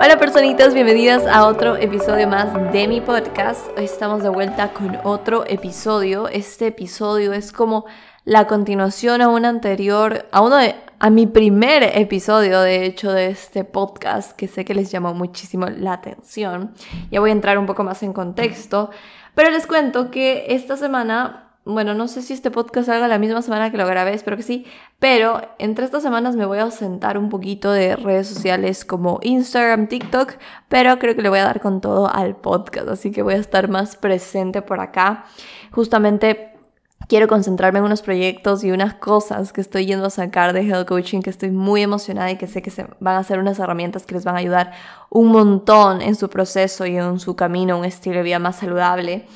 Hola 0.00 0.16
personitas, 0.16 0.74
bienvenidas 0.74 1.26
a 1.26 1.44
otro 1.48 1.74
episodio 1.74 2.28
más 2.28 2.72
de 2.72 2.86
mi 2.86 3.00
podcast. 3.00 3.66
Hoy 3.76 3.84
estamos 3.84 4.22
de 4.22 4.28
vuelta 4.28 4.72
con 4.72 4.96
otro 5.02 5.44
episodio. 5.44 6.28
Este 6.28 6.68
episodio 6.68 7.32
es 7.32 7.50
como 7.50 7.84
la 8.24 8.46
continuación 8.46 9.22
a 9.22 9.28
un 9.28 9.44
anterior, 9.44 10.28
a 10.30 10.40
uno 10.40 10.54
de, 10.58 10.76
a 11.00 11.10
mi 11.10 11.26
primer 11.26 11.82
episodio 11.98 12.60
de 12.60 12.84
hecho 12.84 13.10
de 13.10 13.26
este 13.26 13.64
podcast 13.64 14.36
que 14.36 14.46
sé 14.46 14.64
que 14.64 14.72
les 14.72 14.92
llamó 14.92 15.14
muchísimo 15.14 15.66
la 15.66 15.94
atención. 15.94 16.74
Ya 17.10 17.18
voy 17.18 17.30
a 17.30 17.32
entrar 17.32 17.58
un 17.58 17.66
poco 17.66 17.82
más 17.82 18.00
en 18.04 18.12
contexto, 18.12 18.90
pero 19.34 19.50
les 19.50 19.66
cuento 19.66 20.12
que 20.12 20.44
esta 20.50 20.76
semana 20.76 21.47
bueno, 21.68 21.92
no 21.92 22.08
sé 22.08 22.22
si 22.22 22.32
este 22.32 22.50
podcast 22.50 22.86
salga 22.86 23.08
la 23.08 23.18
misma 23.18 23.42
semana 23.42 23.70
que 23.70 23.76
lo 23.76 23.86
grabé, 23.86 24.14
espero 24.14 24.38
que 24.38 24.42
sí, 24.42 24.64
pero 24.98 25.42
entre 25.58 25.84
estas 25.84 26.02
semanas 26.02 26.34
me 26.34 26.46
voy 26.46 26.58
a 26.58 26.62
ausentar 26.62 27.18
un 27.18 27.28
poquito 27.28 27.70
de 27.70 27.94
redes 27.94 28.26
sociales 28.26 28.86
como 28.86 29.20
Instagram, 29.22 29.86
TikTok, 29.86 30.32
pero 30.68 30.98
creo 30.98 31.14
que 31.14 31.20
le 31.20 31.28
voy 31.28 31.40
a 31.40 31.44
dar 31.44 31.60
con 31.60 31.82
todo 31.82 32.08
al 32.12 32.36
podcast, 32.36 32.88
así 32.88 33.10
que 33.10 33.20
voy 33.20 33.34
a 33.34 33.36
estar 33.38 33.68
más 33.68 33.96
presente 33.96 34.62
por 34.62 34.80
acá. 34.80 35.26
Justamente 35.70 36.54
quiero 37.06 37.28
concentrarme 37.28 37.80
en 37.80 37.84
unos 37.84 38.00
proyectos 38.00 38.64
y 38.64 38.70
unas 38.70 38.94
cosas 38.94 39.52
que 39.52 39.60
estoy 39.60 39.84
yendo 39.84 40.06
a 40.06 40.10
sacar 40.10 40.54
de 40.54 40.62
Health 40.62 40.88
Coaching 40.88 41.20
que 41.20 41.28
estoy 41.28 41.50
muy 41.50 41.82
emocionada 41.82 42.30
y 42.30 42.36
que 42.38 42.46
sé 42.46 42.62
que 42.62 42.70
se 42.70 42.86
van 42.98 43.16
a 43.16 43.24
ser 43.24 43.40
unas 43.40 43.58
herramientas 43.58 44.06
que 44.06 44.14
les 44.14 44.24
van 44.24 44.36
a 44.36 44.38
ayudar 44.38 44.72
un 45.10 45.28
montón 45.28 46.00
en 46.00 46.14
su 46.14 46.30
proceso 46.30 46.86
y 46.86 46.96
en 46.96 47.20
su 47.20 47.36
camino 47.36 47.74
a 47.74 47.78
un 47.78 47.84
estilo 47.84 48.16
de 48.16 48.22
vida 48.22 48.38
más 48.38 48.56
saludable. 48.56 49.26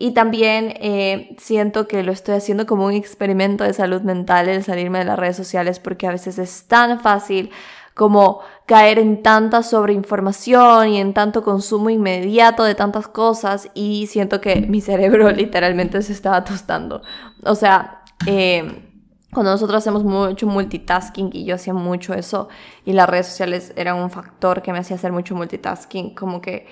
Y 0.00 0.12
también 0.12 0.74
eh, 0.76 1.34
siento 1.38 1.88
que 1.88 2.04
lo 2.04 2.12
estoy 2.12 2.36
haciendo 2.36 2.66
como 2.66 2.86
un 2.86 2.92
experimento 2.92 3.64
de 3.64 3.72
salud 3.72 4.02
mental 4.02 4.48
el 4.48 4.62
salirme 4.62 5.00
de 5.00 5.04
las 5.04 5.18
redes 5.18 5.36
sociales 5.36 5.80
porque 5.80 6.06
a 6.06 6.12
veces 6.12 6.38
es 6.38 6.64
tan 6.64 7.00
fácil 7.00 7.50
como 7.94 8.40
caer 8.66 9.00
en 9.00 9.24
tanta 9.24 9.64
sobreinformación 9.64 10.90
y 10.90 11.00
en 11.00 11.14
tanto 11.14 11.42
consumo 11.42 11.90
inmediato 11.90 12.62
de 12.62 12.76
tantas 12.76 13.08
cosas 13.08 13.70
y 13.74 14.06
siento 14.06 14.40
que 14.40 14.60
mi 14.60 14.80
cerebro 14.80 15.30
literalmente 15.32 16.00
se 16.02 16.12
estaba 16.12 16.44
tostando. 16.44 17.02
O 17.42 17.56
sea, 17.56 18.04
eh, 18.26 18.84
cuando 19.32 19.50
nosotros 19.50 19.78
hacemos 19.78 20.04
mucho 20.04 20.46
multitasking 20.46 21.30
y 21.32 21.44
yo 21.44 21.56
hacía 21.56 21.74
mucho 21.74 22.14
eso 22.14 22.48
y 22.84 22.92
las 22.92 23.08
redes 23.08 23.26
sociales 23.26 23.72
eran 23.74 23.96
un 23.96 24.10
factor 24.10 24.62
que 24.62 24.72
me 24.72 24.78
hacía 24.78 24.94
hacer 24.94 25.10
mucho 25.10 25.34
multitasking, 25.34 26.14
como 26.14 26.40
que 26.40 26.68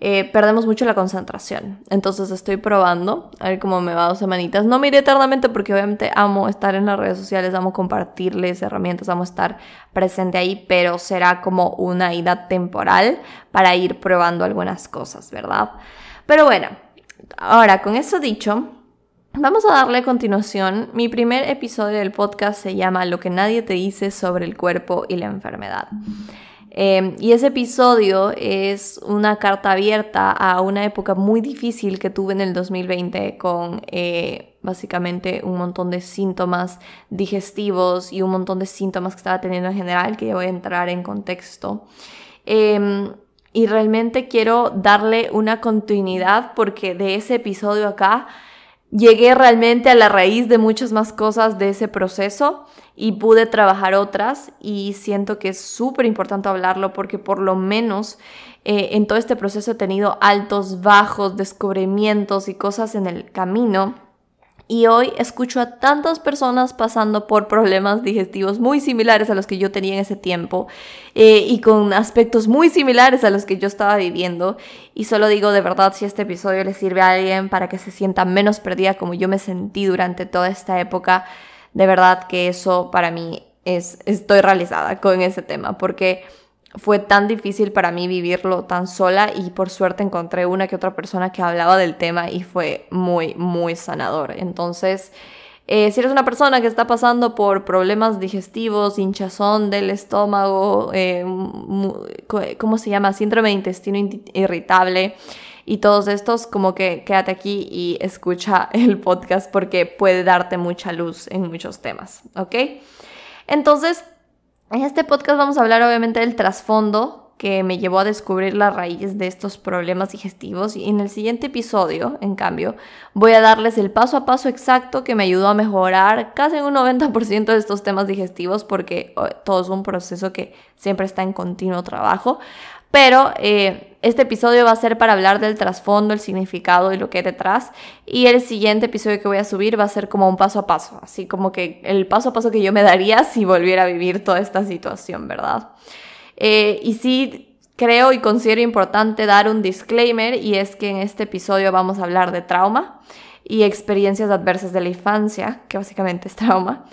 eh, 0.00 0.30
perdemos 0.32 0.64
mucho 0.64 0.84
la 0.84 0.94
concentración. 0.94 1.80
Entonces 1.90 2.30
estoy 2.30 2.56
probando 2.56 3.30
a 3.40 3.48
ver 3.48 3.58
cómo 3.58 3.80
me 3.80 3.94
va 3.94 4.08
dos 4.08 4.18
semanitas. 4.18 4.64
No 4.64 4.78
miré 4.78 4.98
eternamente 4.98 5.48
porque 5.48 5.72
obviamente 5.72 6.12
amo 6.14 6.48
estar 6.48 6.76
en 6.76 6.86
las 6.86 6.98
redes 6.98 7.18
sociales, 7.18 7.52
amo 7.54 7.72
compartirles 7.72 8.62
herramientas, 8.62 9.08
amo 9.08 9.24
estar 9.24 9.58
presente 9.92 10.38
ahí, 10.38 10.64
pero 10.68 10.98
será 10.98 11.40
como 11.40 11.70
una 11.70 12.14
ida 12.14 12.46
temporal 12.46 13.18
para 13.50 13.74
ir 13.74 13.98
probando 13.98 14.44
algunas 14.44 14.86
cosas, 14.86 15.32
¿verdad? 15.32 15.72
Pero 16.26 16.44
bueno, 16.44 16.68
ahora 17.36 17.82
con 17.82 17.96
eso 17.96 18.20
dicho, 18.20 18.68
Vamos 19.40 19.64
a 19.66 19.72
darle 19.72 19.98
a 19.98 20.02
continuación. 20.02 20.88
Mi 20.94 21.08
primer 21.08 21.48
episodio 21.48 21.98
del 21.98 22.10
podcast 22.10 22.60
se 22.60 22.74
llama 22.74 23.04
Lo 23.04 23.20
que 23.20 23.30
nadie 23.30 23.62
te 23.62 23.74
dice 23.74 24.10
sobre 24.10 24.44
el 24.44 24.56
cuerpo 24.56 25.04
y 25.08 25.14
la 25.14 25.26
enfermedad. 25.26 25.86
Em, 26.70 27.16
y 27.18 27.32
ese 27.32 27.48
episodio 27.48 28.30
es 28.36 29.00
una 29.06 29.36
carta 29.36 29.72
abierta 29.72 30.30
a 30.30 30.60
una 30.60 30.84
época 30.84 31.14
muy 31.14 31.40
difícil 31.40 31.98
que 31.98 32.10
tuve 32.10 32.34
en 32.34 32.40
el 32.40 32.52
2020 32.52 33.38
con 33.38 33.82
eh, 33.86 34.56
básicamente 34.62 35.40
un 35.44 35.56
montón 35.56 35.90
de 35.90 36.00
síntomas 36.00 36.78
digestivos 37.10 38.12
y 38.12 38.22
un 38.22 38.30
montón 38.30 38.58
de 38.58 38.66
síntomas 38.66 39.14
que 39.14 39.18
estaba 39.18 39.40
teniendo 39.40 39.70
en 39.70 39.76
general, 39.76 40.16
que 40.16 40.26
ya 40.26 40.34
voy 40.34 40.46
a 40.46 40.48
entrar 40.48 40.88
en 40.88 41.02
contexto. 41.02 41.84
Em, 42.44 43.12
y 43.52 43.66
realmente 43.66 44.28
quiero 44.28 44.70
darle 44.70 45.30
una 45.32 45.60
continuidad 45.60 46.52
porque 46.54 46.94
de 46.94 47.14
ese 47.14 47.36
episodio 47.36 47.88
acá 47.88 48.26
llegué 48.90 49.34
realmente 49.34 49.90
a 49.90 49.94
la 49.94 50.08
raíz 50.08 50.48
de 50.48 50.58
muchas 50.58 50.92
más 50.92 51.12
cosas 51.12 51.58
de 51.58 51.70
ese 51.70 51.88
proceso 51.88 52.66
y 52.96 53.12
pude 53.12 53.46
trabajar 53.46 53.94
otras 53.94 54.52
y 54.60 54.94
siento 54.94 55.38
que 55.38 55.50
es 55.50 55.60
súper 55.60 56.06
importante 56.06 56.48
hablarlo 56.48 56.92
porque 56.92 57.18
por 57.18 57.38
lo 57.38 57.54
menos 57.54 58.18
eh, 58.64 58.90
en 58.92 59.06
todo 59.06 59.18
este 59.18 59.36
proceso 59.36 59.72
he 59.72 59.76
tenido 59.76 60.18
altos, 60.20 60.80
bajos, 60.80 61.36
descubrimientos 61.36 62.48
y 62.48 62.54
cosas 62.54 62.94
en 62.94 63.06
el 63.06 63.30
camino 63.30 63.94
y 64.70 64.86
hoy 64.86 65.14
escucho 65.16 65.60
a 65.60 65.78
tantas 65.78 66.20
personas 66.20 66.74
pasando 66.74 67.26
por 67.26 67.48
problemas 67.48 68.02
digestivos 68.02 68.60
muy 68.60 68.80
similares 68.80 69.30
a 69.30 69.34
los 69.34 69.46
que 69.46 69.56
yo 69.56 69.72
tenía 69.72 69.94
en 69.94 70.00
ese 70.00 70.14
tiempo 70.14 70.68
eh, 71.14 71.38
y 71.48 71.62
con 71.62 71.94
aspectos 71.94 72.48
muy 72.48 72.68
similares 72.68 73.24
a 73.24 73.30
los 73.30 73.46
que 73.46 73.56
yo 73.56 73.66
estaba 73.66 73.96
viviendo. 73.96 74.58
Y 74.94 75.04
solo 75.04 75.26
digo 75.28 75.52
de 75.52 75.62
verdad 75.62 75.94
si 75.94 76.04
este 76.04 76.22
episodio 76.22 76.64
le 76.64 76.74
sirve 76.74 77.00
a 77.00 77.12
alguien 77.12 77.48
para 77.48 77.70
que 77.70 77.78
se 77.78 77.90
sienta 77.90 78.26
menos 78.26 78.60
perdida 78.60 78.94
como 78.94 79.14
yo 79.14 79.26
me 79.26 79.38
sentí 79.38 79.86
durante 79.86 80.26
toda 80.26 80.48
esta 80.48 80.78
época, 80.78 81.24
de 81.72 81.86
verdad 81.86 82.26
que 82.28 82.48
eso 82.48 82.90
para 82.90 83.10
mí 83.10 83.42
es, 83.64 84.00
estoy 84.04 84.42
realizada 84.42 85.00
con 85.00 85.22
ese 85.22 85.40
tema 85.40 85.78
porque 85.78 86.24
fue 86.76 86.98
tan 86.98 87.28
difícil 87.28 87.72
para 87.72 87.90
mí 87.90 88.06
vivirlo 88.08 88.64
tan 88.64 88.86
sola 88.86 89.32
y 89.34 89.50
por 89.50 89.70
suerte 89.70 90.02
encontré 90.02 90.46
una 90.46 90.68
que 90.68 90.76
otra 90.76 90.94
persona 90.94 91.32
que 91.32 91.42
hablaba 91.42 91.76
del 91.76 91.96
tema 91.96 92.30
y 92.30 92.42
fue 92.42 92.86
muy, 92.90 93.34
muy 93.34 93.74
sanador. 93.74 94.32
Entonces, 94.36 95.12
eh, 95.66 95.90
si 95.92 96.00
eres 96.00 96.12
una 96.12 96.24
persona 96.24 96.60
que 96.60 96.66
está 96.66 96.86
pasando 96.86 97.34
por 97.34 97.64
problemas 97.64 98.20
digestivos, 98.20 98.98
hinchazón 98.98 99.70
del 99.70 99.90
estómago, 99.90 100.90
eh, 100.92 101.24
¿cómo 102.58 102.78
se 102.78 102.90
llama? 102.90 103.12
Síndrome 103.12 103.50
de 103.50 103.54
intestino 103.54 103.98
irritable 104.32 105.14
y 105.64 105.78
todos 105.78 106.08
estos, 106.08 106.46
como 106.46 106.74
que 106.74 107.02
quédate 107.04 107.30
aquí 107.30 107.68
y 107.70 107.98
escucha 108.00 108.68
el 108.72 108.98
podcast 108.98 109.50
porque 109.50 109.84
puede 109.86 110.24
darte 110.24 110.56
mucha 110.56 110.92
luz 110.92 111.28
en 111.28 111.48
muchos 111.48 111.80
temas, 111.80 112.22
¿ok? 112.34 112.54
Entonces, 113.46 114.04
en 114.70 114.82
este 114.82 115.04
podcast 115.04 115.38
vamos 115.38 115.58
a 115.58 115.62
hablar 115.62 115.82
obviamente 115.82 116.20
del 116.20 116.36
trasfondo 116.36 117.24
que 117.38 117.62
me 117.62 117.78
llevó 117.78 118.00
a 118.00 118.04
descubrir 118.04 118.54
la 118.54 118.70
raíz 118.70 119.16
de 119.16 119.28
estos 119.28 119.58
problemas 119.58 120.10
digestivos 120.10 120.74
y 120.74 120.88
en 120.88 120.98
el 120.98 121.08
siguiente 121.08 121.46
episodio, 121.46 122.18
en 122.20 122.34
cambio, 122.34 122.74
voy 123.14 123.32
a 123.32 123.40
darles 123.40 123.78
el 123.78 123.92
paso 123.92 124.16
a 124.16 124.26
paso 124.26 124.48
exacto 124.48 125.04
que 125.04 125.14
me 125.14 125.22
ayudó 125.22 125.46
a 125.46 125.54
mejorar 125.54 126.34
casi 126.34 126.56
un 126.56 126.74
90% 126.74 127.44
de 127.44 127.56
estos 127.56 127.84
temas 127.84 128.08
digestivos 128.08 128.64
porque 128.64 129.12
oh, 129.16 129.28
todo 129.44 129.62
es 129.62 129.68
un 129.68 129.84
proceso 129.84 130.32
que 130.32 130.52
siempre 130.74 131.06
está 131.06 131.22
en 131.22 131.32
continuo 131.32 131.84
trabajo. 131.84 132.40
Pero 132.90 133.32
eh, 133.38 133.87
este 134.00 134.22
episodio 134.22 134.64
va 134.64 134.70
a 134.70 134.76
ser 134.76 134.96
para 134.96 135.14
hablar 135.14 135.40
del 135.40 135.56
trasfondo, 135.56 136.14
el 136.14 136.20
significado 136.20 136.92
y 136.92 136.98
lo 136.98 137.10
que 137.10 137.18
hay 137.18 137.24
detrás. 137.24 137.72
Y 138.06 138.26
el 138.26 138.40
siguiente 138.40 138.86
episodio 138.86 139.20
que 139.20 139.26
voy 139.26 139.38
a 139.38 139.44
subir 139.44 139.78
va 139.78 139.84
a 139.84 139.88
ser 139.88 140.08
como 140.08 140.28
un 140.28 140.36
paso 140.36 140.60
a 140.60 140.66
paso, 140.66 141.00
así 141.02 141.26
como 141.26 141.50
que 141.50 141.80
el 141.84 142.06
paso 142.06 142.28
a 142.28 142.32
paso 142.32 142.50
que 142.50 142.62
yo 142.62 142.72
me 142.72 142.82
daría 142.82 143.24
si 143.24 143.44
volviera 143.44 143.84
a 143.84 143.86
vivir 143.86 144.22
toda 144.22 144.38
esta 144.38 144.64
situación, 144.64 145.26
¿verdad? 145.26 145.70
Eh, 146.36 146.78
y 146.82 146.94
sí 146.94 147.56
creo 147.74 148.12
y 148.12 148.18
considero 148.18 148.60
importante 148.60 149.26
dar 149.26 149.48
un 149.48 149.62
disclaimer 149.62 150.34
y 150.34 150.56
es 150.56 150.76
que 150.76 150.90
en 150.90 150.96
este 150.98 151.24
episodio 151.24 151.72
vamos 151.72 151.98
a 151.98 152.04
hablar 152.04 152.32
de 152.32 152.42
trauma 152.42 153.00
y 153.44 153.62
experiencias 153.62 154.30
adversas 154.30 154.72
de 154.72 154.80
la 154.80 154.88
infancia, 154.88 155.62
que 155.68 155.78
básicamente 155.78 156.28
es 156.28 156.36
trauma. 156.36 156.84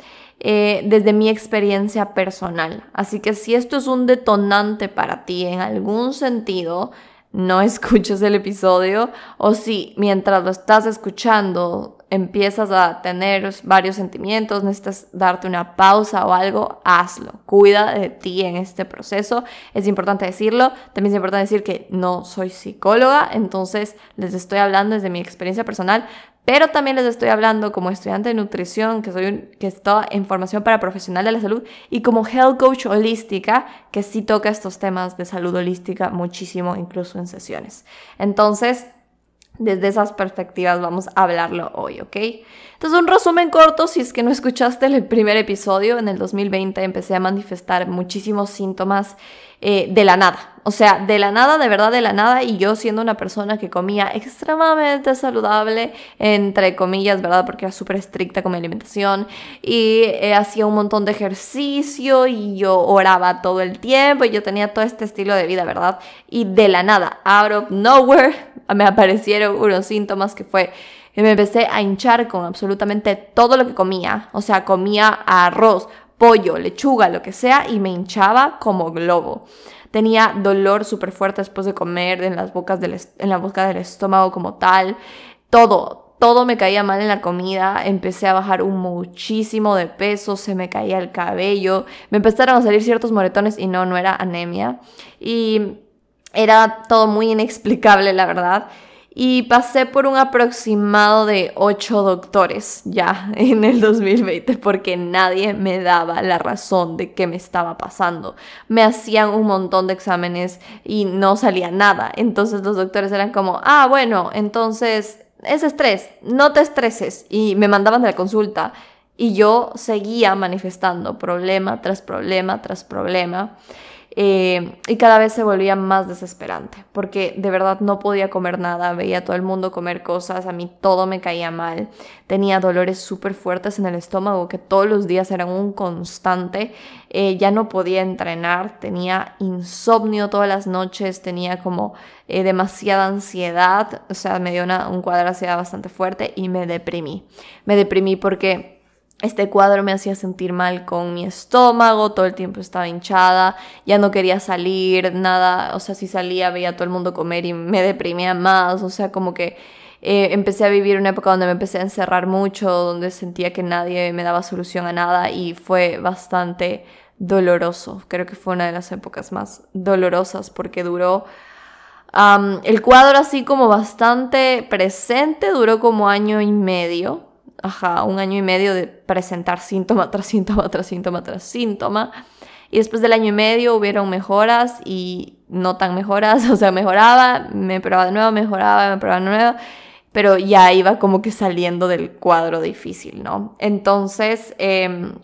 Eh, 0.41 0.83
desde 0.85 1.13
mi 1.13 1.29
experiencia 1.29 2.13
personal. 2.13 2.83
Así 2.93 3.21
que 3.21 3.33
si 3.33 3.55
esto 3.55 3.77
es 3.77 3.87
un 3.87 4.05
detonante 4.05 4.89
para 4.89 5.25
ti 5.25 5.45
en 5.45 5.61
algún 5.61 6.13
sentido, 6.13 6.91
no 7.31 7.61
escuches 7.61 8.21
el 8.21 8.35
episodio 8.35 9.09
o 9.37 9.53
si 9.53 9.93
mientras 9.97 10.43
lo 10.43 10.49
estás 10.49 10.85
escuchando 10.85 11.97
empiezas 12.09 12.71
a 12.71 13.01
tener 13.01 13.53
varios 13.63 13.95
sentimientos, 13.95 14.63
necesitas 14.63 15.07
darte 15.11 15.47
una 15.47 15.75
pausa 15.75 16.25
o 16.25 16.33
algo, 16.33 16.81
hazlo. 16.85 17.41
Cuida 17.45 17.93
de 17.93 18.09
ti 18.09 18.41
en 18.41 18.57
este 18.57 18.85
proceso. 18.85 19.43
Es 19.73 19.87
importante 19.87 20.25
decirlo. 20.25 20.71
También 20.93 21.13
es 21.13 21.15
importante 21.15 21.43
decir 21.43 21.63
que 21.63 21.87
no 21.89 22.23
soy 22.23 22.49
psicóloga, 22.49 23.29
entonces 23.31 23.95
les 24.17 24.33
estoy 24.33 24.59
hablando 24.59 24.95
desde 24.95 25.09
mi 25.09 25.19
experiencia 25.19 25.65
personal, 25.65 26.07
pero 26.45 26.69
también 26.69 26.95
les 26.95 27.05
estoy 27.05 27.29
hablando 27.29 27.71
como 27.71 27.89
estudiante 27.89 28.29
de 28.29 28.35
nutrición, 28.35 29.01
que 29.01 29.11
soy 29.11 29.49
que 29.59 29.67
está 29.67 30.05
en 30.09 30.25
formación 30.25 30.63
para 30.63 30.79
profesional 30.79 31.25
de 31.25 31.31
la 31.31 31.41
salud, 31.41 31.63
y 31.89 32.01
como 32.01 32.25
health 32.25 32.57
coach 32.57 32.85
holística, 32.85 33.65
que 33.91 34.03
sí 34.03 34.21
toca 34.21 34.49
estos 34.49 34.77
temas 34.79 35.17
de 35.17 35.25
salud 35.25 35.55
holística 35.55 36.11
muchísimo, 36.11 36.75
incluso 36.75 37.17
en 37.17 37.27
sesiones. 37.27 37.85
Entonces, 38.19 38.85
desde 39.57 39.87
esas 39.87 40.13
perspectivas 40.13 40.81
vamos 40.81 41.07
a 41.15 41.23
hablarlo 41.23 41.71
hoy, 41.73 42.01
¿ok? 42.01 42.15
Entonces, 42.73 42.99
un 42.99 43.07
resumen 43.07 43.49
corto, 43.49 43.87
si 43.87 44.01
es 44.01 44.11
que 44.13 44.21
no 44.21 44.31
escuchaste 44.31 44.85
el 44.85 45.05
primer 45.05 45.37
episodio, 45.37 45.97
en 45.97 46.07
el 46.07 46.17
2020 46.17 46.83
empecé 46.83 47.15
a 47.15 47.19
manifestar 47.19 47.87
muchísimos 47.87 48.49
síntomas 48.49 49.15
eh, 49.67 49.87
de 49.89 50.05
la 50.05 50.15
nada. 50.15 50.51
O 50.61 50.69
sea, 50.69 50.99
de 50.99 51.17
la 51.17 51.31
nada, 51.31 51.57
de 51.57 51.67
verdad 51.67 51.91
de 51.91 52.01
la 52.01 52.13
nada, 52.13 52.43
y 52.43 52.57
yo 52.57 52.75
siendo 52.75 53.01
una 53.01 53.17
persona 53.17 53.57
que 53.57 53.71
comía 53.71 54.11
extremadamente 54.13 55.15
saludable, 55.15 55.91
entre 56.19 56.75
comillas, 56.75 57.19
¿verdad? 57.19 57.47
Porque 57.47 57.65
era 57.65 57.71
súper 57.71 57.95
estricta 57.95 58.43
con 58.43 58.51
mi 58.51 58.59
alimentación 58.59 59.27
y 59.63 60.01
eh, 60.03 60.35
hacía 60.35 60.67
un 60.67 60.75
montón 60.75 61.03
de 61.05 61.13
ejercicio 61.13 62.27
y 62.27 62.55
yo 62.55 62.79
oraba 62.79 63.41
todo 63.41 63.59
el 63.59 63.79
tiempo 63.79 64.23
y 64.25 64.29
yo 64.29 64.43
tenía 64.43 64.71
todo 64.71 64.85
este 64.85 65.03
estilo 65.03 65.33
de 65.33 65.47
vida, 65.47 65.63
¿verdad? 65.65 65.97
Y 66.29 66.43
de 66.45 66.67
la 66.67 66.83
nada, 66.83 67.21
out 67.23 67.51
of 67.51 67.71
nowhere, 67.71 68.35
me 68.75 68.83
aparecieron 68.85 69.55
unos 69.55 69.87
síntomas 69.87 70.35
que 70.35 70.43
fue 70.43 70.71
me 71.21 71.31
empecé 71.31 71.67
a 71.71 71.81
hinchar 71.81 72.27
con 72.27 72.43
absolutamente 72.43 73.15
todo 73.15 73.55
lo 73.57 73.65
que 73.65 73.73
comía. 73.73 74.27
O 74.33 74.41
sea, 74.41 74.65
comía 74.65 75.07
arroz, 75.07 75.87
pollo, 76.17 76.57
lechuga, 76.57 77.09
lo 77.09 77.21
que 77.21 77.31
sea, 77.31 77.67
y 77.69 77.79
me 77.79 77.89
hinchaba 77.89 78.57
como 78.59 78.91
globo. 78.91 79.45
Tenía 79.91 80.33
dolor 80.37 80.85
súper 80.85 81.11
fuerte 81.11 81.41
después 81.41 81.65
de 81.65 81.73
comer 81.73 82.23
en 82.23 82.35
las 82.35 82.53
bocas 82.53 82.79
del, 82.79 82.99
en 83.17 83.29
la 83.29 83.37
boca 83.37 83.67
del 83.67 83.77
estómago 83.77 84.31
como 84.31 84.55
tal. 84.55 84.97
Todo, 85.49 86.15
todo 86.19 86.45
me 86.45 86.57
caía 86.57 86.83
mal 86.83 87.01
en 87.01 87.07
la 87.07 87.21
comida. 87.21 87.81
Empecé 87.85 88.27
a 88.27 88.33
bajar 88.33 88.61
un 88.61 88.77
muchísimo 88.77 89.75
de 89.75 89.87
peso, 89.87 90.35
se 90.35 90.53
me 90.53 90.69
caía 90.69 90.97
el 90.97 91.11
cabello. 91.11 91.85
Me 92.09 92.17
empezaron 92.17 92.57
a 92.57 92.61
salir 92.61 92.83
ciertos 92.83 93.11
moretones 93.11 93.57
y 93.57 93.67
no, 93.67 93.85
no 93.85 93.95
era 93.95 94.13
anemia. 94.15 94.79
Y 95.19 95.79
era 96.33 96.83
todo 96.89 97.07
muy 97.07 97.31
inexplicable, 97.31 98.11
la 98.11 98.25
verdad 98.25 98.67
y 99.17 99.43
pasé 99.43 99.85
por 99.85 100.05
un 100.07 100.17
aproximado 100.17 101.25
de 101.25 101.53
ocho 101.55 102.03
doctores 102.03 102.81
ya 102.83 103.31
en 103.35 103.63
el 103.63 103.79
2020 103.79 104.57
porque 104.57 104.97
nadie 104.97 105.53
me 105.53 105.81
daba 105.81 106.21
la 106.21 106.37
razón 106.37 106.97
de 106.97 107.13
qué 107.13 107.25
me 107.25 107.37
estaba 107.37 107.77
pasando. 107.77 108.35
Me 108.67 108.83
hacían 108.83 109.29
un 109.29 109.47
montón 109.47 109.87
de 109.87 109.93
exámenes 109.93 110.59
y 110.83 111.05
no 111.05 111.37
salía 111.37 111.71
nada. 111.71 112.11
Entonces 112.15 112.61
los 112.61 112.75
doctores 112.75 113.13
eran 113.13 113.31
como, 113.31 113.61
ah, 113.63 113.87
bueno, 113.89 114.31
entonces 114.33 115.23
es 115.43 115.63
estrés, 115.63 116.09
no 116.21 116.51
te 116.51 116.59
estreses. 116.59 117.25
Y 117.29 117.55
me 117.55 117.69
mandaban 117.69 118.01
de 118.01 118.09
la 118.09 118.15
consulta 118.17 118.73
y 119.15 119.33
yo 119.33 119.71
seguía 119.75 120.35
manifestando 120.35 121.17
problema 121.17 121.81
tras 121.81 122.01
problema 122.01 122.61
tras 122.61 122.83
problema. 122.83 123.55
Eh, 124.17 124.79
y 124.87 124.95
cada 124.95 125.19
vez 125.19 125.33
se 125.33 125.43
volvía 125.43 125.75
más 125.75 126.07
desesperante, 126.07 126.85
porque 126.93 127.33
de 127.37 127.49
verdad 127.49 127.81
no 127.81 127.99
podía 127.99 128.29
comer 128.29 128.59
nada, 128.59 128.93
veía 128.93 129.17
a 129.17 129.23
todo 129.25 129.35
el 129.35 129.41
mundo 129.41 129.73
comer 129.73 130.03
cosas, 130.03 130.45
a 130.45 130.53
mí 130.53 130.71
todo 130.79 131.05
me 131.05 131.19
caía 131.19 131.51
mal, 131.51 131.89
tenía 132.25 132.61
dolores 132.61 132.97
súper 132.97 133.33
fuertes 133.33 133.77
en 133.77 133.85
el 133.87 133.95
estómago 133.95 134.47
que 134.47 134.57
todos 134.57 134.85
los 134.87 135.05
días 135.05 135.31
eran 135.31 135.49
un 135.49 135.73
constante, 135.73 136.73
eh, 137.09 137.35
ya 137.37 137.51
no 137.51 137.67
podía 137.67 138.01
entrenar, 138.01 138.79
tenía 138.79 139.35
insomnio 139.39 140.29
todas 140.29 140.47
las 140.47 140.65
noches, 140.65 141.21
tenía 141.21 141.61
como 141.61 141.93
eh, 142.29 142.43
demasiada 142.43 143.07
ansiedad, 143.07 144.03
o 144.09 144.13
sea, 144.13 144.39
me 144.39 144.51
dio 144.51 144.63
un 144.63 145.01
cuadro 145.01 145.23
de 145.23 145.29
ansiedad 145.29 145.57
bastante 145.57 145.89
fuerte 145.89 146.31
y 146.37 146.47
me 146.47 146.65
deprimí. 146.65 147.25
Me 147.65 147.75
deprimí 147.75 148.15
porque 148.15 148.74
este 149.21 149.49
cuadro 149.49 149.81
me 149.83 149.93
hacía 149.93 150.15
sentir 150.15 150.53
mal 150.53 150.85
con 150.85 151.13
mi 151.13 151.25
estómago, 151.25 152.11
todo 152.11 152.25
el 152.25 152.35
tiempo 152.35 152.59
estaba 152.59 152.87
hinchada, 152.87 153.55
ya 153.85 153.97
no 153.97 154.11
quería 154.11 154.39
salir, 154.39 155.13
nada, 155.13 155.75
o 155.75 155.79
sea, 155.79 155.95
si 155.95 156.07
salía 156.07 156.49
veía 156.49 156.69
a 156.69 156.73
todo 156.73 156.83
el 156.83 156.89
mundo 156.89 157.13
comer 157.13 157.45
y 157.45 157.53
me 157.53 157.81
deprimía 157.81 158.33
más, 158.33 158.83
o 158.83 158.89
sea, 158.89 159.11
como 159.11 159.33
que 159.33 159.57
eh, 160.01 160.29
empecé 160.33 160.65
a 160.65 160.69
vivir 160.69 160.97
una 160.97 161.09
época 161.09 161.31
donde 161.31 161.45
me 161.45 161.53
empecé 161.53 161.79
a 161.79 161.81
encerrar 161.81 162.27
mucho, 162.27 162.69
donde 162.69 163.09
sentía 163.09 163.53
que 163.53 163.63
nadie 163.63 164.11
me 164.13 164.23
daba 164.23 164.43
solución 164.43 164.85
a 164.85 164.93
nada 164.93 165.31
y 165.31 165.53
fue 165.53 165.97
bastante 165.97 166.85
doloroso, 167.17 168.03
creo 168.09 168.25
que 168.25 168.35
fue 168.35 168.53
una 168.53 168.65
de 168.65 168.73
las 168.73 168.91
épocas 168.91 169.31
más 169.31 169.63
dolorosas 169.73 170.49
porque 170.49 170.83
duró... 170.83 171.25
el 172.63 172.81
cuadro 172.81 173.17
así 173.17 173.43
como 173.45 173.67
bastante 173.69 174.65
presente 174.69 175.51
duró 175.51 175.79
como 175.79 176.09
año 176.09 176.41
y 176.41 176.51
medio, 176.51 177.34
un 178.05 178.19
año 178.19 178.37
y 178.37 178.41
medio 178.41 178.73
de 178.73 178.87
presentar 178.87 179.59
síntoma 179.59 180.09
tras 180.11 180.25
síntoma 180.25 180.69
tras 180.69 180.87
síntoma 180.87 181.23
tras 181.23 181.43
síntoma. 181.43 182.11
Y 182.71 182.77
después 182.77 183.01
del 183.01 183.13
año 183.13 183.27
y 183.27 183.31
medio 183.31 183.75
hubieron 183.75 184.09
mejoras 184.09 184.79
y 184.83 185.37
no 185.47 185.77
tan 185.77 185.95
mejoras, 185.95 186.49
o 186.49 186.55
sea, 186.55 186.71
mejoraba, 186.71 187.47
me 187.53 187.79
probaba 187.81 188.05
de 188.07 188.11
nuevo, 188.11 188.31
mejoraba, 188.31 188.89
me 188.89 188.97
probaba 188.97 189.19
de 189.19 189.25
nuevo, 189.25 189.57
pero 190.11 190.37
ya 190.37 190.71
iba 190.73 190.97
como 190.99 191.21
que 191.21 191.31
saliendo 191.31 191.87
del 191.87 192.11
cuadro 192.11 192.61
difícil, 192.61 193.23
¿no? 193.23 193.55
Entonces, 193.59 194.55
em, 194.57 195.15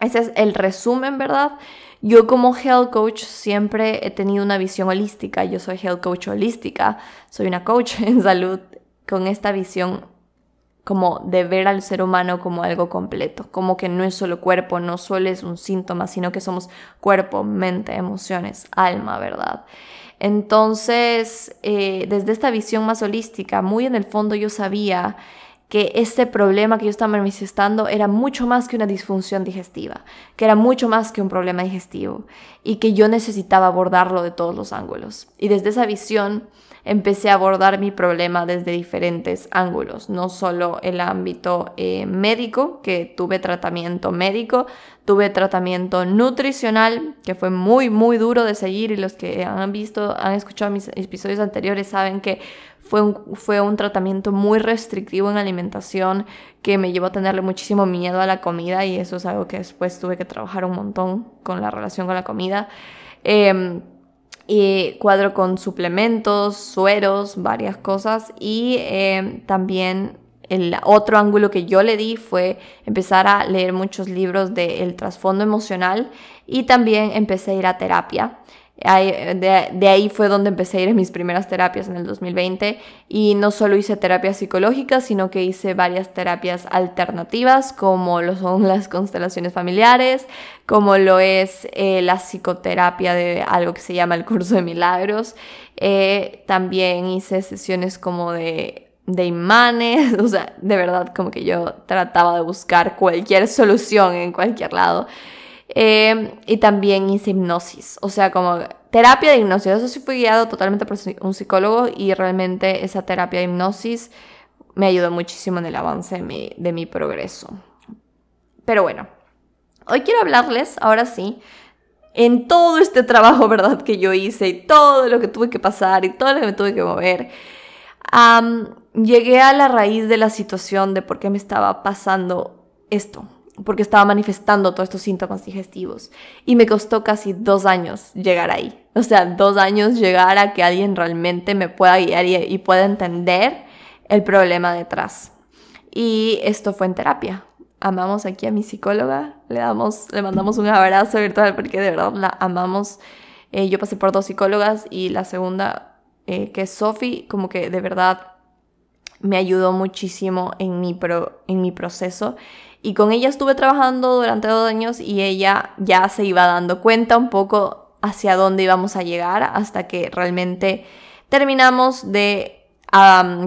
ese 0.00 0.20
es 0.20 0.32
el 0.36 0.54
resumen, 0.54 1.18
¿verdad? 1.18 1.52
Yo 2.02 2.26
como 2.26 2.54
health 2.54 2.90
coach 2.90 3.24
siempre 3.24 4.06
he 4.06 4.10
tenido 4.10 4.44
una 4.44 4.58
visión 4.58 4.88
holística, 4.88 5.44
yo 5.44 5.58
soy 5.58 5.78
health 5.82 6.00
coach 6.00 6.28
holística, 6.28 6.98
soy 7.30 7.46
una 7.46 7.64
coach 7.64 8.00
en 8.00 8.22
salud 8.22 8.60
con 9.08 9.26
esta 9.26 9.52
visión 9.52 10.06
como 10.86 11.20
de 11.24 11.42
ver 11.42 11.66
al 11.66 11.82
ser 11.82 12.00
humano 12.00 12.38
como 12.38 12.62
algo 12.62 12.88
completo, 12.88 13.48
como 13.50 13.76
que 13.76 13.88
no 13.88 14.04
es 14.04 14.14
solo 14.14 14.40
cuerpo, 14.40 14.78
no 14.78 14.98
solo 14.98 15.28
es 15.28 15.42
un 15.42 15.56
síntoma, 15.56 16.06
sino 16.06 16.30
que 16.30 16.40
somos 16.40 16.70
cuerpo, 17.00 17.42
mente, 17.42 17.96
emociones, 17.96 18.68
alma, 18.70 19.18
¿verdad? 19.18 19.64
Entonces, 20.20 21.56
eh, 21.64 22.06
desde 22.08 22.30
esta 22.30 22.52
visión 22.52 22.86
más 22.86 23.02
holística, 23.02 23.62
muy 23.62 23.84
en 23.84 23.96
el 23.96 24.04
fondo 24.04 24.36
yo 24.36 24.48
sabía 24.48 25.16
que 25.68 25.90
ese 25.96 26.24
problema 26.24 26.78
que 26.78 26.84
yo 26.84 26.90
estaba 26.90 27.18
manifestando 27.18 27.88
era 27.88 28.06
mucho 28.06 28.46
más 28.46 28.68
que 28.68 28.76
una 28.76 28.86
disfunción 28.86 29.42
digestiva, 29.42 30.04
que 30.36 30.44
era 30.44 30.54
mucho 30.54 30.88
más 30.88 31.10
que 31.10 31.20
un 31.20 31.28
problema 31.28 31.64
digestivo 31.64 32.26
y 32.62 32.76
que 32.76 32.92
yo 32.92 33.08
necesitaba 33.08 33.66
abordarlo 33.66 34.22
de 34.22 34.30
todos 34.30 34.54
los 34.54 34.72
ángulos. 34.72 35.26
Y 35.36 35.48
desde 35.48 35.70
esa 35.70 35.84
visión 35.84 36.44
empecé 36.86 37.30
a 37.30 37.34
abordar 37.34 37.80
mi 37.80 37.90
problema 37.90 38.46
desde 38.46 38.70
diferentes 38.70 39.48
ángulos, 39.50 40.08
no 40.08 40.28
solo 40.28 40.78
el 40.82 41.00
ámbito 41.00 41.72
eh, 41.76 42.06
médico, 42.06 42.80
que 42.80 43.12
tuve 43.16 43.40
tratamiento 43.40 44.12
médico, 44.12 44.66
tuve 45.04 45.28
tratamiento 45.30 46.04
nutricional, 46.04 47.16
que 47.24 47.34
fue 47.34 47.50
muy, 47.50 47.90
muy 47.90 48.18
duro 48.18 48.44
de 48.44 48.54
seguir 48.54 48.92
y 48.92 48.96
los 48.96 49.14
que 49.14 49.44
han 49.44 49.72
visto, 49.72 50.16
han 50.16 50.34
escuchado 50.34 50.70
mis 50.70 50.88
episodios 50.94 51.40
anteriores 51.40 51.88
saben 51.88 52.20
que 52.20 52.40
fue 52.78 53.02
un, 53.02 53.34
fue 53.34 53.60
un 53.60 53.76
tratamiento 53.76 54.30
muy 54.30 54.60
restrictivo 54.60 55.28
en 55.28 55.38
alimentación 55.38 56.24
que 56.62 56.78
me 56.78 56.92
llevó 56.92 57.06
a 57.06 57.12
tenerle 57.12 57.40
muchísimo 57.40 57.84
miedo 57.84 58.20
a 58.20 58.26
la 58.26 58.40
comida 58.40 58.84
y 58.84 58.96
eso 58.96 59.16
es 59.16 59.26
algo 59.26 59.48
que 59.48 59.58
después 59.58 59.98
tuve 59.98 60.16
que 60.16 60.24
trabajar 60.24 60.64
un 60.64 60.76
montón 60.76 61.26
con 61.42 61.60
la 61.60 61.72
relación 61.72 62.06
con 62.06 62.14
la 62.14 62.22
comida. 62.22 62.68
Em, 63.24 63.82
y 64.46 64.92
cuadro 64.98 65.34
con 65.34 65.58
suplementos, 65.58 66.56
sueros, 66.56 67.34
varias 67.42 67.76
cosas. 67.76 68.32
Y 68.38 68.76
eh, 68.78 69.42
también 69.46 70.18
el 70.48 70.76
otro 70.84 71.18
ángulo 71.18 71.50
que 71.50 71.64
yo 71.64 71.82
le 71.82 71.96
di 71.96 72.16
fue 72.16 72.58
empezar 72.84 73.26
a 73.26 73.46
leer 73.46 73.72
muchos 73.72 74.08
libros 74.08 74.54
del 74.54 74.94
trasfondo 74.94 75.42
emocional 75.42 76.10
y 76.46 76.64
también 76.64 77.10
empecé 77.14 77.52
a 77.52 77.54
ir 77.54 77.66
a 77.66 77.78
terapia 77.78 78.38
de, 78.78 79.88
ahí 79.88 80.10
fue 80.10 80.28
donde 80.28 80.48
empecé 80.48 80.78
a 80.78 80.80
ir 80.82 80.88
a 80.90 80.94
mis 80.94 81.10
primeras 81.10 81.48
terapias 81.48 81.88
en 81.88 81.96
el 81.96 82.06
2020 82.06 82.78
y 83.08 83.34
no 83.34 83.50
solo 83.50 83.76
hice 83.76 83.96
terapias 83.96 84.36
psicológicas, 84.36 85.04
sino 85.04 85.30
que 85.30 85.42
hice 85.42 85.72
varias 85.72 86.12
terapias 86.12 86.66
alternativas 86.70 87.72
como 87.72 88.20
lo 88.20 88.36
son 88.36 88.68
las 88.68 88.88
constelaciones 88.88 89.52
familiares, 89.54 90.26
como 90.66 90.98
lo 90.98 91.18
es 91.18 91.66
eh, 91.72 92.02
la 92.02 92.18
psicoterapia 92.18 93.14
de 93.14 93.42
algo 93.42 93.72
que 93.72 93.80
se 93.80 93.94
llama 93.94 94.14
el 94.14 94.26
curso 94.26 94.56
de 94.56 94.62
milagros. 94.62 95.36
Eh, 95.78 96.44
también 96.46 97.06
hice 97.06 97.40
sesiones 97.40 97.98
como 97.98 98.32
de, 98.32 98.90
de 99.06 99.24
imanes, 99.24 100.12
o 100.20 100.28
sea, 100.28 100.54
de 100.60 100.76
verdad 100.76 101.14
como 101.14 101.30
que 101.30 101.44
yo 101.44 101.74
trataba 101.86 102.36
de 102.36 102.42
buscar 102.42 102.96
cualquier 102.96 103.48
solución 103.48 104.14
en 104.14 104.32
cualquier 104.32 104.74
lado. 104.74 105.06
Em, 105.78 106.30
y 106.46 106.56
también 106.56 107.10
hice 107.10 107.32
hipnosis, 107.32 107.98
o 108.00 108.08
sea, 108.08 108.30
como 108.30 108.60
terapia 108.90 109.32
de 109.32 109.36
hipnosis. 109.36 109.72
Eso 109.72 109.88
sí 109.88 110.00
fui 110.00 110.16
guiado 110.16 110.48
totalmente 110.48 110.86
por 110.86 110.96
un 111.20 111.34
psicólogo 111.34 111.86
y 111.94 112.14
realmente 112.14 112.82
esa 112.82 113.02
terapia 113.02 113.40
de 113.40 113.44
hipnosis 113.44 114.10
me 114.74 114.86
ayudó 114.86 115.10
muchísimo 115.10 115.58
en 115.58 115.66
el 115.66 115.76
avance 115.76 116.14
de 116.14 116.22
mi, 116.22 116.50
de 116.56 116.72
mi 116.72 116.86
progreso. 116.86 117.50
Pero 118.64 118.84
bueno, 118.84 119.06
hoy 119.86 120.00
quiero 120.00 120.22
hablarles, 120.22 120.76
ahora 120.80 121.04
sí, 121.04 121.42
en 122.14 122.48
todo 122.48 122.78
este 122.78 123.02
trabajo, 123.02 123.46
¿verdad? 123.50 123.82
Que 123.82 123.98
yo 123.98 124.14
hice 124.14 124.48
y 124.48 124.66
todo 124.66 125.06
lo 125.08 125.20
que 125.20 125.28
tuve 125.28 125.50
que 125.50 125.58
pasar 125.58 126.06
y 126.06 126.08
todo 126.08 126.32
lo 126.32 126.40
que 126.40 126.46
me 126.46 126.52
tuve 126.54 126.74
que 126.74 126.82
mover. 126.82 127.28
llegué 128.94 129.42
a 129.42 129.52
la 129.52 129.68
raíz 129.68 130.08
de 130.08 130.16
la 130.16 130.30
situación 130.30 130.94
de 130.94 131.02
por 131.02 131.18
qué 131.18 131.28
me 131.28 131.36
estaba 131.36 131.82
pasando 131.82 132.64
esto 132.88 133.28
porque 133.64 133.82
estaba 133.82 134.04
manifestando 134.04 134.72
todos 134.72 134.88
estos 134.88 135.02
síntomas 135.02 135.44
digestivos. 135.44 136.10
Y 136.44 136.56
me 136.56 136.66
costó 136.66 137.02
casi 137.02 137.32
dos 137.32 137.66
años 137.66 138.12
llegar 138.14 138.50
ahí. 138.50 138.86
O 138.94 139.02
sea, 139.02 139.24
dos 139.24 139.56
años 139.56 139.94
llegar 139.98 140.38
a 140.38 140.52
que 140.52 140.62
alguien 140.62 140.96
realmente 140.96 141.54
me 141.54 141.68
pueda 141.68 141.98
guiar 141.98 142.26
y, 142.26 142.58
pueda 142.58 142.84
entender 142.84 143.64
el 144.08 144.22
problema 144.22 144.74
detrás. 144.74 145.32
Y 145.90 146.40
esto 146.42 146.72
fue 146.72 146.86
en 146.86 146.94
terapia. 146.94 147.44
Amamos 147.80 148.26
aquí 148.26 148.46
a 148.46 148.50
mi 148.50 148.62
psicóloga, 148.62 149.36
le, 149.48 149.60
damos, 149.60 150.10
le 150.12 150.22
mandamos 150.22 150.58
un 150.58 150.66
abrazo 150.66 151.18
virtual 151.18 151.54
porque 151.54 151.80
de 151.80 151.90
verdad 151.90 152.12
la 152.14 152.36
amamos. 152.40 152.98
Eh, 153.52 153.68
yo 153.68 153.78
pasé 153.78 153.96
por 153.96 154.12
dos 154.12 154.26
psicólogas 154.26 154.86
y 154.90 155.10
la 155.10 155.24
segunda, 155.24 155.98
eh, 156.26 156.52
que 156.52 156.62
es 156.62 156.70
Sophie, 156.70 157.26
como 157.28 157.48
que 157.48 157.70
de 157.70 157.80
verdad 157.80 158.32
me 159.20 159.36
ayudó 159.36 159.72
muchísimo 159.72 160.52
en 160.58 160.80
mi, 160.80 160.94
pro, 160.94 161.42
en 161.46 161.60
mi 161.60 161.72
proceso. 161.72 162.36
Y 162.82 162.94
con 162.94 163.12
ella 163.12 163.28
estuve 163.28 163.54
trabajando 163.54 164.16
durante 164.16 164.48
dos 164.48 164.68
años 164.68 165.00
y 165.00 165.22
ella 165.22 165.70
ya 165.78 166.08
se 166.08 166.24
iba 166.24 166.46
dando 166.46 166.80
cuenta 166.80 167.16
un 167.16 167.30
poco 167.30 167.96
hacia 168.02 168.36
dónde 168.36 168.62
íbamos 168.62 168.96
a 168.96 169.02
llegar 169.02 169.42
hasta 169.42 169.88
que 169.88 170.10
realmente 170.12 170.84
terminamos 171.28 172.12
de 172.12 172.52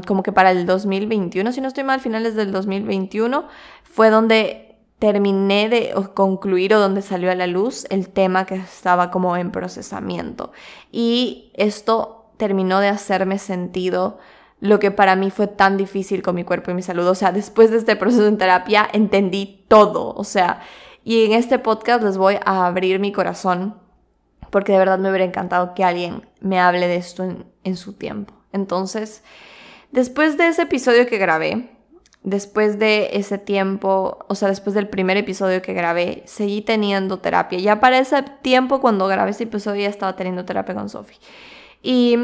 como 0.05 0.21
que 0.21 0.31
para 0.31 0.51
el 0.51 0.65
2021, 0.65 1.51
si 1.51 1.62
no 1.62 1.69
estoy 1.69 1.83
mal, 1.83 2.00
finales 2.01 2.36
del 2.36 2.51
2021, 2.51 3.48
fue 3.83 4.09
donde 4.09 4.77
terminé 5.00 5.69
de 5.69 5.95
concluir 6.13 6.74
o 6.74 6.79
donde 6.79 7.01
salió 7.01 7.31
a 7.31 7.36
la 7.36 7.48
luz 7.48 7.88
el 7.89 8.09
tema 8.09 8.45
que 8.45 8.55
estaba 8.55 9.09
como 9.09 9.38
en 9.38 9.51
procesamiento. 9.51 10.51
Y 10.91 11.51
esto 11.55 12.25
terminó 12.38 12.79
de 12.79 12.89
hacerme 12.89 13.39
sentido 13.39 14.19
lo 14.61 14.79
que 14.79 14.91
para 14.91 15.15
mí 15.15 15.31
fue 15.31 15.47
tan 15.47 15.77
difícil 15.77 16.21
con 16.21 16.35
mi 16.35 16.43
cuerpo 16.43 16.71
y 16.71 16.73
mi 16.73 16.81
salud. 16.81 17.07
O 17.07 17.15
sea, 17.15 17.31
después 17.31 17.71
de 17.71 17.77
este 17.77 17.95
proceso 17.95 18.27
en 18.27 18.37
terapia 18.37 18.87
entendí 18.91 19.65
todo. 19.67 20.13
O 20.15 20.23
sea, 20.23 20.61
y 21.03 21.25
en 21.25 21.33
este 21.33 21.59
podcast 21.59 22.03
les 22.03 22.17
voy 22.17 22.37
a 22.45 22.65
abrir 22.65 22.99
mi 22.99 23.11
corazón 23.11 23.75
porque 24.49 24.71
de 24.71 24.79
verdad 24.79 24.99
me 24.99 25.09
hubiera 25.09 25.25
encantado 25.25 25.73
que 25.73 25.83
alguien 25.83 26.27
me 26.41 26.59
hable 26.59 26.87
de 26.87 26.95
esto 26.95 27.23
en, 27.63 27.77
su 27.77 27.93
tiempo. 27.93 28.33
Entonces, 28.51 29.23
después 29.91 30.37
de 30.37 30.47
ese 30.47 30.63
episodio 30.63 31.05
que 31.05 31.19
grabé, 31.19 31.69
después 32.23 32.79
de 32.79 33.11
ese 33.13 33.37
tiempo, 33.37 34.25
o 34.27 34.35
sea, 34.35 34.49
después 34.49 34.73
del 34.73 34.89
primer 34.89 35.17
episodio 35.17 35.61
que 35.61 35.73
grabé, 35.73 36.23
seguí 36.25 36.61
teniendo 36.61 37.19
terapia. 37.19 37.59
Ya 37.59 37.79
para 37.79 37.99
ese 37.99 38.23
tiempo, 38.41 38.81
cuando 38.81 39.07
grabé 39.07 39.31
ese 39.31 39.43
episodio, 39.43 39.83
ya 39.83 39.89
estaba 39.89 40.15
teniendo 40.15 40.45
terapia 40.45 40.73
con 40.73 40.89
Sophie. 40.89 41.19
Y 41.83 42.17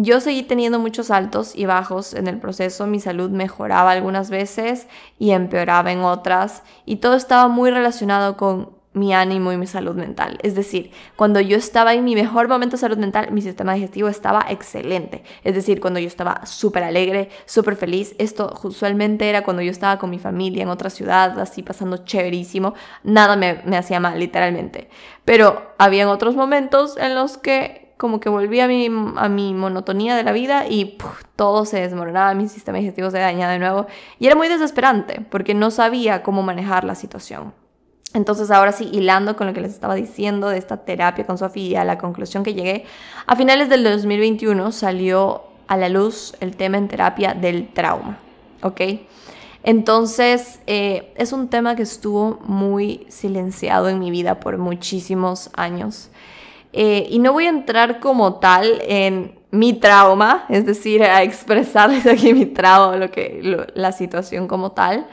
yo 0.00 0.20
seguí 0.20 0.44
teniendo 0.44 0.78
muchos 0.78 1.10
altos 1.10 1.56
y 1.56 1.66
bajos 1.66 2.14
en 2.14 2.28
el 2.28 2.38
proceso, 2.38 2.86
mi 2.86 3.00
salud 3.00 3.30
mejoraba 3.30 3.90
algunas 3.90 4.30
veces 4.30 4.86
y 5.18 5.32
empeoraba 5.32 5.90
en 5.90 6.00
otras, 6.00 6.62
y 6.84 6.96
todo 6.96 7.16
estaba 7.16 7.48
muy 7.48 7.72
relacionado 7.72 8.36
con 8.36 8.78
mi 8.92 9.12
ánimo 9.12 9.52
y 9.52 9.56
mi 9.56 9.66
salud 9.66 9.96
mental. 9.96 10.38
Es 10.42 10.54
decir, 10.54 10.92
cuando 11.16 11.40
yo 11.40 11.56
estaba 11.56 11.94
en 11.94 12.04
mi 12.04 12.14
mejor 12.14 12.46
momento 12.46 12.76
de 12.76 12.80
salud 12.80 12.96
mental, 12.96 13.32
mi 13.32 13.42
sistema 13.42 13.74
digestivo 13.74 14.08
estaba 14.08 14.46
excelente. 14.48 15.24
Es 15.42 15.56
decir, 15.56 15.80
cuando 15.80 15.98
yo 15.98 16.06
estaba 16.06 16.46
súper 16.46 16.84
alegre, 16.84 17.28
súper 17.44 17.74
feliz, 17.74 18.14
esto 18.18 18.54
usualmente 18.62 19.28
era 19.28 19.42
cuando 19.42 19.62
yo 19.62 19.70
estaba 19.72 19.98
con 19.98 20.10
mi 20.10 20.20
familia 20.20 20.62
en 20.62 20.68
otra 20.68 20.90
ciudad, 20.90 21.38
así 21.40 21.62
pasando 21.64 21.98
chéverísimo, 21.98 22.74
nada 23.02 23.34
me, 23.34 23.76
hacía 23.76 23.98
mal, 23.98 24.18
literalmente. 24.18 24.88
Pero 25.24 25.74
habían 25.76 26.08
otros 26.08 26.36
momentos 26.36 26.96
en 26.98 27.16
los 27.16 27.36
que 27.36 27.87
como 27.98 28.20
que 28.20 28.28
volví 28.28 28.60
a 28.60 28.68
mi, 28.68 28.88
a 29.16 29.28
mi 29.28 29.52
monotonía 29.52 30.16
de 30.16 30.22
la 30.22 30.32
vida 30.32 30.66
y 30.66 30.96
todo 31.36 31.66
se 31.66 31.80
desmoronaba, 31.80 32.32
mi 32.34 32.48
sistema 32.48 32.78
digestivo 32.78 33.10
se 33.10 33.18
dañaba 33.18 33.52
de 33.52 33.58
nuevo. 33.58 33.86
Y 34.18 34.26
era 34.26 34.36
muy 34.36 34.48
desesperante 34.48 35.20
porque 35.30 35.52
no 35.52 35.70
sabía 35.70 36.22
cómo 36.22 36.42
manejar 36.42 36.84
la 36.84 36.94
situación. 36.94 37.52
Entonces 38.14 38.50
ahora 38.50 38.72
sí, 38.72 38.88
hilando 38.90 39.36
con 39.36 39.46
lo 39.46 39.52
que 39.52 39.60
les 39.60 39.72
estaba 39.72 39.94
diciendo 39.94 40.48
de 40.48 40.56
esta 40.56 40.78
terapia 40.78 41.26
con 41.26 41.36
Sofía, 41.36 41.84
la 41.84 41.98
conclusión 41.98 42.42
que 42.42 42.54
llegué, 42.54 42.86
a 43.26 43.36
finales 43.36 43.68
del 43.68 43.84
2021 43.84 44.72
salió 44.72 45.42
a 45.66 45.76
la 45.76 45.90
luz 45.90 46.34
el 46.40 46.56
tema 46.56 46.78
en 46.78 46.88
terapia 46.88 47.34
del 47.34 47.68
trauma, 47.68 48.18
¿ok? 48.62 48.80
Entonces 49.62 50.60
eh, 50.66 51.12
es 51.16 51.32
un 51.32 51.48
tema 51.48 51.76
que 51.76 51.82
estuvo 51.82 52.38
muy 52.44 53.06
silenciado 53.10 53.90
en 53.90 53.98
mi 53.98 54.10
vida 54.10 54.40
por 54.40 54.56
muchísimos 54.56 55.50
años. 55.54 56.10
Eh, 56.80 57.08
y 57.10 57.18
no 57.18 57.32
voy 57.32 57.46
a 57.46 57.48
entrar 57.48 57.98
como 57.98 58.34
tal 58.34 58.80
en 58.86 59.36
mi 59.50 59.72
trauma, 59.72 60.44
es 60.48 60.64
decir, 60.64 61.02
a 61.02 61.24
expresarles 61.24 62.06
aquí 62.06 62.32
mi 62.32 62.46
trauma, 62.46 62.96
lo 62.96 63.10
que, 63.10 63.66
la 63.74 63.90
situación 63.90 64.46
como 64.46 64.70
tal, 64.70 65.08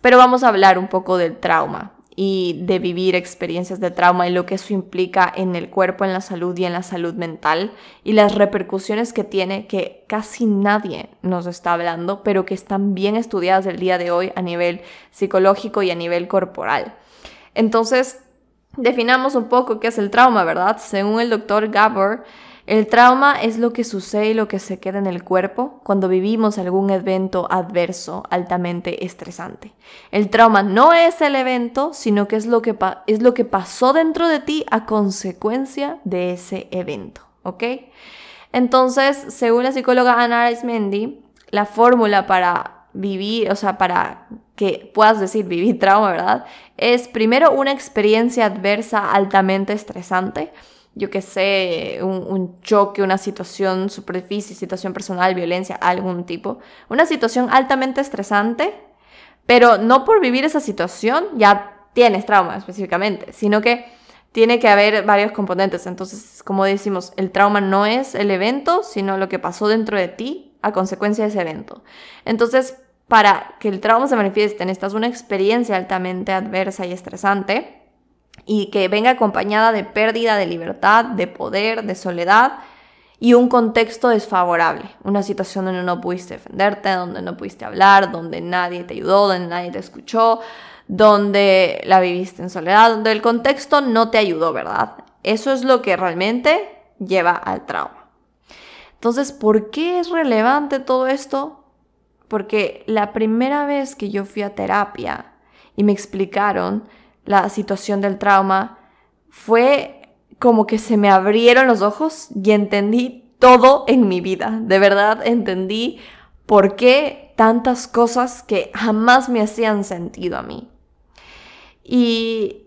pero 0.00 0.18
vamos 0.18 0.42
a 0.42 0.48
hablar 0.48 0.76
un 0.76 0.88
poco 0.88 1.16
del 1.16 1.36
trauma, 1.36 1.92
y 2.16 2.62
de 2.64 2.80
vivir 2.80 3.14
experiencias 3.14 3.78
de 3.78 3.92
trauma 3.92 4.26
y 4.26 4.32
lo 4.32 4.44
que 4.44 4.56
eso 4.56 4.74
implica 4.74 5.32
en 5.36 5.54
el 5.54 5.70
cuerpo, 5.70 6.04
en 6.04 6.12
la 6.12 6.20
salud 6.20 6.58
y 6.58 6.64
en 6.64 6.72
la 6.72 6.82
salud 6.82 7.14
mental 7.14 7.70
y 8.02 8.14
las 8.14 8.34
repercusiones 8.34 9.12
que 9.12 9.22
tiene 9.22 9.68
que 9.68 10.02
casi 10.08 10.44
nadie 10.44 11.10
nos 11.22 11.46
está 11.46 11.74
hablando, 11.74 12.24
pero 12.24 12.44
que 12.44 12.54
están 12.54 12.96
bien 12.96 13.14
estudiadas 13.14 13.66
el 13.66 13.78
día 13.78 13.98
de 13.98 14.10
hoy 14.10 14.32
a 14.34 14.42
nivel 14.42 14.80
psicológico 15.12 15.84
y 15.84 15.92
a 15.92 15.94
nivel 15.94 16.26
corporal. 16.26 16.96
Entonces, 17.54 18.18
definamos 18.78 19.34
un 19.34 19.48
poco 19.48 19.80
qué 19.80 19.88
es 19.88 19.98
el 19.98 20.10
trauma, 20.10 20.44
¿verdad? 20.44 20.78
Según 20.78 21.20
el 21.20 21.30
doctor 21.30 21.68
Gabor, 21.68 22.24
el 22.66 22.86
trauma 22.86 23.40
es 23.40 23.58
lo 23.58 23.72
que 23.72 23.82
sucede 23.82 24.28
y 24.28 24.34
lo 24.34 24.46
que 24.46 24.58
se 24.58 24.78
queda 24.78 24.98
en 24.98 25.06
el 25.06 25.24
cuerpo 25.24 25.80
cuando 25.84 26.06
vivimos 26.06 26.58
algún 26.58 26.90
evento 26.90 27.48
adverso 27.50 28.24
altamente 28.28 29.06
estresante. 29.06 29.72
El 30.10 30.28
trauma 30.28 30.62
no 30.62 30.92
es 30.92 31.20
el 31.22 31.34
evento, 31.34 31.94
sino 31.94 32.28
que 32.28 32.36
es 32.36 32.46
lo 32.46 32.60
que, 32.60 32.76
es 33.06 33.22
lo 33.22 33.32
que 33.32 33.46
pasó 33.46 33.94
dentro 33.94 34.28
de 34.28 34.40
ti 34.40 34.66
a 34.70 34.84
consecuencia 34.84 35.98
de 36.04 36.32
ese 36.32 36.68
evento, 36.70 37.22
¿ok? 37.42 37.64
Entonces, 38.52 39.16
según 39.28 39.64
la 39.64 39.72
psicóloga 39.72 40.22
Ana 40.22 40.44
Arismendi, 40.44 41.22
la 41.50 41.64
fórmula 41.64 42.26
para 42.26 42.86
vivir, 42.92 43.50
o 43.50 43.56
sea, 43.56 43.78
para 43.78 44.28
que 44.58 44.90
puedas 44.92 45.20
decir 45.20 45.46
vivir 45.46 45.78
trauma, 45.78 46.10
¿verdad? 46.10 46.44
Es 46.76 47.06
primero 47.06 47.52
una 47.52 47.70
experiencia 47.70 48.44
adversa 48.44 49.12
altamente 49.12 49.72
estresante 49.72 50.50
yo 50.98 51.10
qué 51.10 51.22
sé, 51.22 52.00
un, 52.02 52.60
choque, 52.62 53.02
una 53.02 53.18
situación 53.18 53.88
súper 53.88 54.16
difícil, 54.22 54.56
situación 54.56 54.92
personal, 54.92 55.32
violencia, 55.34 55.76
algún 55.76 56.24
tipo. 56.24 56.58
Una 56.88 57.06
situación 57.06 57.48
altamente 57.50 58.00
estresante, 58.00 58.74
pero 59.46 59.78
no 59.78 60.04
por 60.04 60.20
vivir 60.20 60.44
esa 60.44 60.58
situación 60.58 61.24
ya 61.36 61.86
tienes 61.92 62.26
trauma 62.26 62.56
específicamente, 62.56 63.32
sino 63.32 63.60
que 63.60 63.86
tiene 64.32 64.58
que 64.58 64.68
haber 64.68 65.04
varios 65.04 65.30
componentes. 65.30 65.86
Entonces, 65.86 66.42
como 66.42 66.64
decimos, 66.64 67.12
el 67.16 67.30
trauma 67.30 67.60
no 67.60 67.86
es 67.86 68.16
el 68.16 68.32
evento, 68.32 68.82
sino 68.82 69.18
lo 69.18 69.28
que 69.28 69.38
pasó 69.38 69.68
dentro 69.68 69.96
de 69.96 70.08
ti 70.08 70.56
a 70.62 70.72
consecuencia 70.72 71.24
de 71.24 71.30
ese 71.30 71.40
evento. 71.40 71.84
Entonces, 72.24 72.76
para 73.08 73.54
que 73.58 73.68
el 73.68 73.80
trauma 73.80 74.06
se 74.06 74.16
manifieste, 74.16 74.64
necesitas 74.64 74.94
una 74.94 75.06
experiencia 75.06 75.76
altamente 75.76 76.32
adversa 76.32 76.86
y 76.86 76.92
estresante 76.92 77.82
y 78.44 78.66
que 78.66 78.88
venga 78.88 79.10
acompañada 79.10 79.72
de 79.72 79.84
pérdida 79.84 80.36
de 80.36 80.46
libertad, 80.46 81.04
de 81.06 81.26
poder, 81.26 81.84
de 81.84 81.94
soledad 81.94 82.60
y 83.18 83.34
un 83.34 83.48
contexto 83.48 84.10
desfavorable, 84.10 84.84
una 85.02 85.22
situación 85.22 85.64
donde 85.64 85.82
no 85.82 86.00
pudiste 86.00 86.34
defenderte, 86.34 86.90
donde 86.90 87.22
no 87.22 87.36
pudiste 87.36 87.64
hablar, 87.64 88.12
donde 88.12 88.40
nadie 88.40 88.84
te 88.84 88.94
ayudó, 88.94 89.26
donde 89.26 89.48
nadie 89.48 89.72
te 89.72 89.78
escuchó, 89.78 90.40
donde 90.86 91.82
la 91.84 92.00
viviste 92.00 92.42
en 92.42 92.50
soledad, 92.50 92.90
donde 92.90 93.10
el 93.12 93.22
contexto 93.22 93.80
no 93.80 94.10
te 94.10 94.18
ayudó, 94.18 94.52
¿verdad? 94.52 94.92
Eso 95.22 95.52
es 95.52 95.64
lo 95.64 95.82
que 95.82 95.96
realmente 95.96 96.82
lleva 96.98 97.32
al 97.32 97.66
trauma. 97.66 98.06
Entonces, 98.94 99.32
¿por 99.32 99.70
qué 99.70 99.98
es 99.98 100.10
relevante 100.10 100.78
todo 100.78 101.06
esto? 101.06 101.57
Porque 102.28 102.84
la 102.86 103.12
primera 103.12 103.66
vez 103.66 103.96
que 103.96 104.10
yo 104.10 104.24
fui 104.24 104.42
a 104.42 104.54
terapia 104.54 105.32
y 105.76 105.84
me 105.84 105.92
explicaron 105.92 106.84
la 107.24 107.48
situación 107.48 108.00
del 108.00 108.18
trauma, 108.18 108.78
fue 109.30 109.98
como 110.38 110.66
que 110.66 110.78
se 110.78 110.96
me 110.96 111.10
abrieron 111.10 111.66
los 111.66 111.82
ojos 111.82 112.28
y 112.34 112.52
entendí 112.52 113.32
todo 113.38 113.84
en 113.88 114.08
mi 114.08 114.20
vida. 114.20 114.58
De 114.62 114.78
verdad 114.78 115.20
entendí 115.26 115.98
por 116.46 116.76
qué 116.76 117.32
tantas 117.36 117.86
cosas 117.86 118.42
que 118.42 118.70
jamás 118.74 119.28
me 119.28 119.40
hacían 119.40 119.84
sentido 119.84 120.38
a 120.38 120.42
mí. 120.42 120.68
Y 121.84 122.64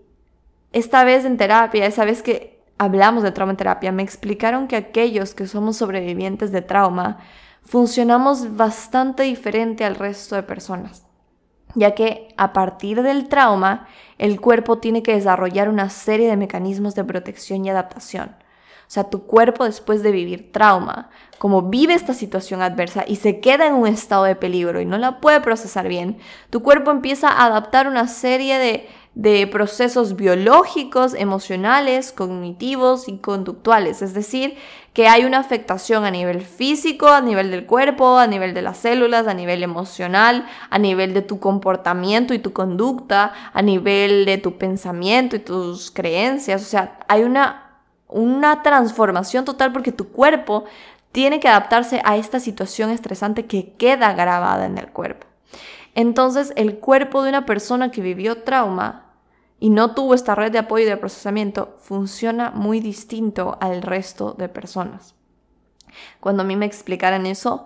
esta 0.72 1.04
vez 1.04 1.26
en 1.26 1.38
terapia, 1.38 1.86
esa 1.86 2.06
vez 2.06 2.24
que 2.24 2.62
hablamos 2.78 3.24
de 3.24 3.32
trauma 3.32 3.52
en 3.52 3.58
terapia, 3.58 3.92
me 3.92 4.04
explicaron 4.04 4.68
que 4.68 4.76
aquellos 4.76 5.34
que 5.34 5.48
somos 5.48 5.78
sobrevivientes 5.78 6.52
de 6.52 6.62
trauma 6.62 7.20
funcionamos 7.64 8.56
bastante 8.56 9.24
diferente 9.24 9.86
al 9.86 9.96
resto 9.96 10.36
de 10.36 10.44
personas 10.44 11.06
ya 11.76 11.96
que 11.96 12.34
a 12.38 12.54
partir 12.54 13.02
del 13.02 13.28
trauma 13.28 13.88
el 14.18 14.40
cuerpo 14.40 14.80
tiene 14.80 15.04
que 15.04 15.14
desarrollar 15.14 15.70
una 15.70 15.90
serie 15.90 16.28
de 16.28 16.38
mecanismos 16.38 16.96
de 16.96 17.04
protección 17.04 17.66
y 17.66 17.70
adaptación. 17.70 18.36
O 18.82 18.94
sea, 18.94 19.06
tu 19.06 19.26
cuerpo 19.26 19.64
después 19.64 20.04
de 20.04 20.12
vivir 20.12 20.52
trauma, 20.52 21.10
como 21.40 21.70
vive 21.70 21.94
esta 21.94 22.14
situación 22.14 22.62
adversa 22.62 23.06
y 23.08 23.16
se 23.16 23.40
queda 23.40 23.66
en 23.66 23.76
un 23.76 23.88
estado 23.88 24.26
de 24.26 24.36
peligro 24.36 24.82
y 24.82 24.86
no 24.86 24.98
la 24.98 25.22
puede 25.22 25.40
procesar 25.40 25.88
bien, 25.88 26.18
tu 26.50 26.62
cuerpo 26.62 26.92
empieza 26.92 27.30
a 27.30 27.46
adaptar 27.46 27.88
una 27.88 28.10
serie 28.10 28.58
de, 28.58 28.90
de 29.16 29.48
procesos 29.48 30.18
biológicos, 30.18 31.14
emocionales, 31.14 32.12
cognitivos 32.12 33.08
y 33.08 33.20
conductuales. 33.20 34.02
Es 34.02 34.14
decir, 34.14 34.58
que 34.94 35.08
hay 35.08 35.24
una 35.24 35.40
afectación 35.40 36.04
a 36.04 36.12
nivel 36.12 36.42
físico, 36.42 37.08
a 37.08 37.22
nivel 37.22 37.50
del 37.50 37.66
cuerpo, 37.66 38.18
a 38.18 38.28
nivel 38.28 38.54
de 38.54 38.62
las 38.62 38.78
células, 38.78 39.28
a 39.28 39.34
nivel 39.34 39.64
emocional, 39.64 40.46
a 40.70 40.78
nivel 40.80 41.14
de 41.14 41.22
tu 41.22 41.40
comportamiento 41.40 42.34
y 42.34 42.40
tu 42.40 42.52
conducta, 42.52 43.32
a 43.54 43.62
nivel 43.62 44.26
de 44.26 44.38
tu 44.38 44.58
pensamiento 44.58 45.38
y 45.38 45.40
tus 45.40 45.92
creencias. 45.92 46.62
O 46.62 46.66
sea, 46.66 47.00
hay 47.08 47.24
una, 47.24 47.80
una 48.10 48.64
transformación 48.64 49.46
total 49.46 49.72
porque 49.72 49.94
tu 49.94 50.10
cuerpo 50.10 50.66
tiene 51.14 51.40
que 51.40 51.48
adaptarse 51.48 52.02
a 52.04 52.18
esta 52.18 52.42
situación 52.42 52.90
estresante 52.90 53.46
que 53.46 53.74
queda 53.74 54.14
grabada 54.14 54.66
en 54.66 54.78
el 54.78 54.88
cuerpo. 54.88 55.26
Entonces, 55.96 56.52
el 56.56 56.80
cuerpo 56.80 57.24
de 57.24 57.30
una 57.30 57.46
persona 57.46 57.92
que 57.92 58.02
vivió 58.02 58.44
trauma 58.44 59.11
y 59.62 59.70
no 59.70 59.94
tuvo 59.94 60.16
esta 60.16 60.34
red 60.34 60.52
de 60.52 60.58
apoyo 60.58 60.86
y 60.86 60.90
de 60.90 60.98
procesamiento 60.98 61.78
funciona 61.78 62.50
muy 62.50 62.80
distinto 62.80 63.60
al 63.62 63.84
resto 63.84 64.34
de 64.34 64.50
personas. 64.50 65.14
Cuando 66.20 66.42
a 66.42 66.46
mí 66.48 66.56
me 66.56 66.66
explicaran 66.66 67.28
eso, 67.28 67.66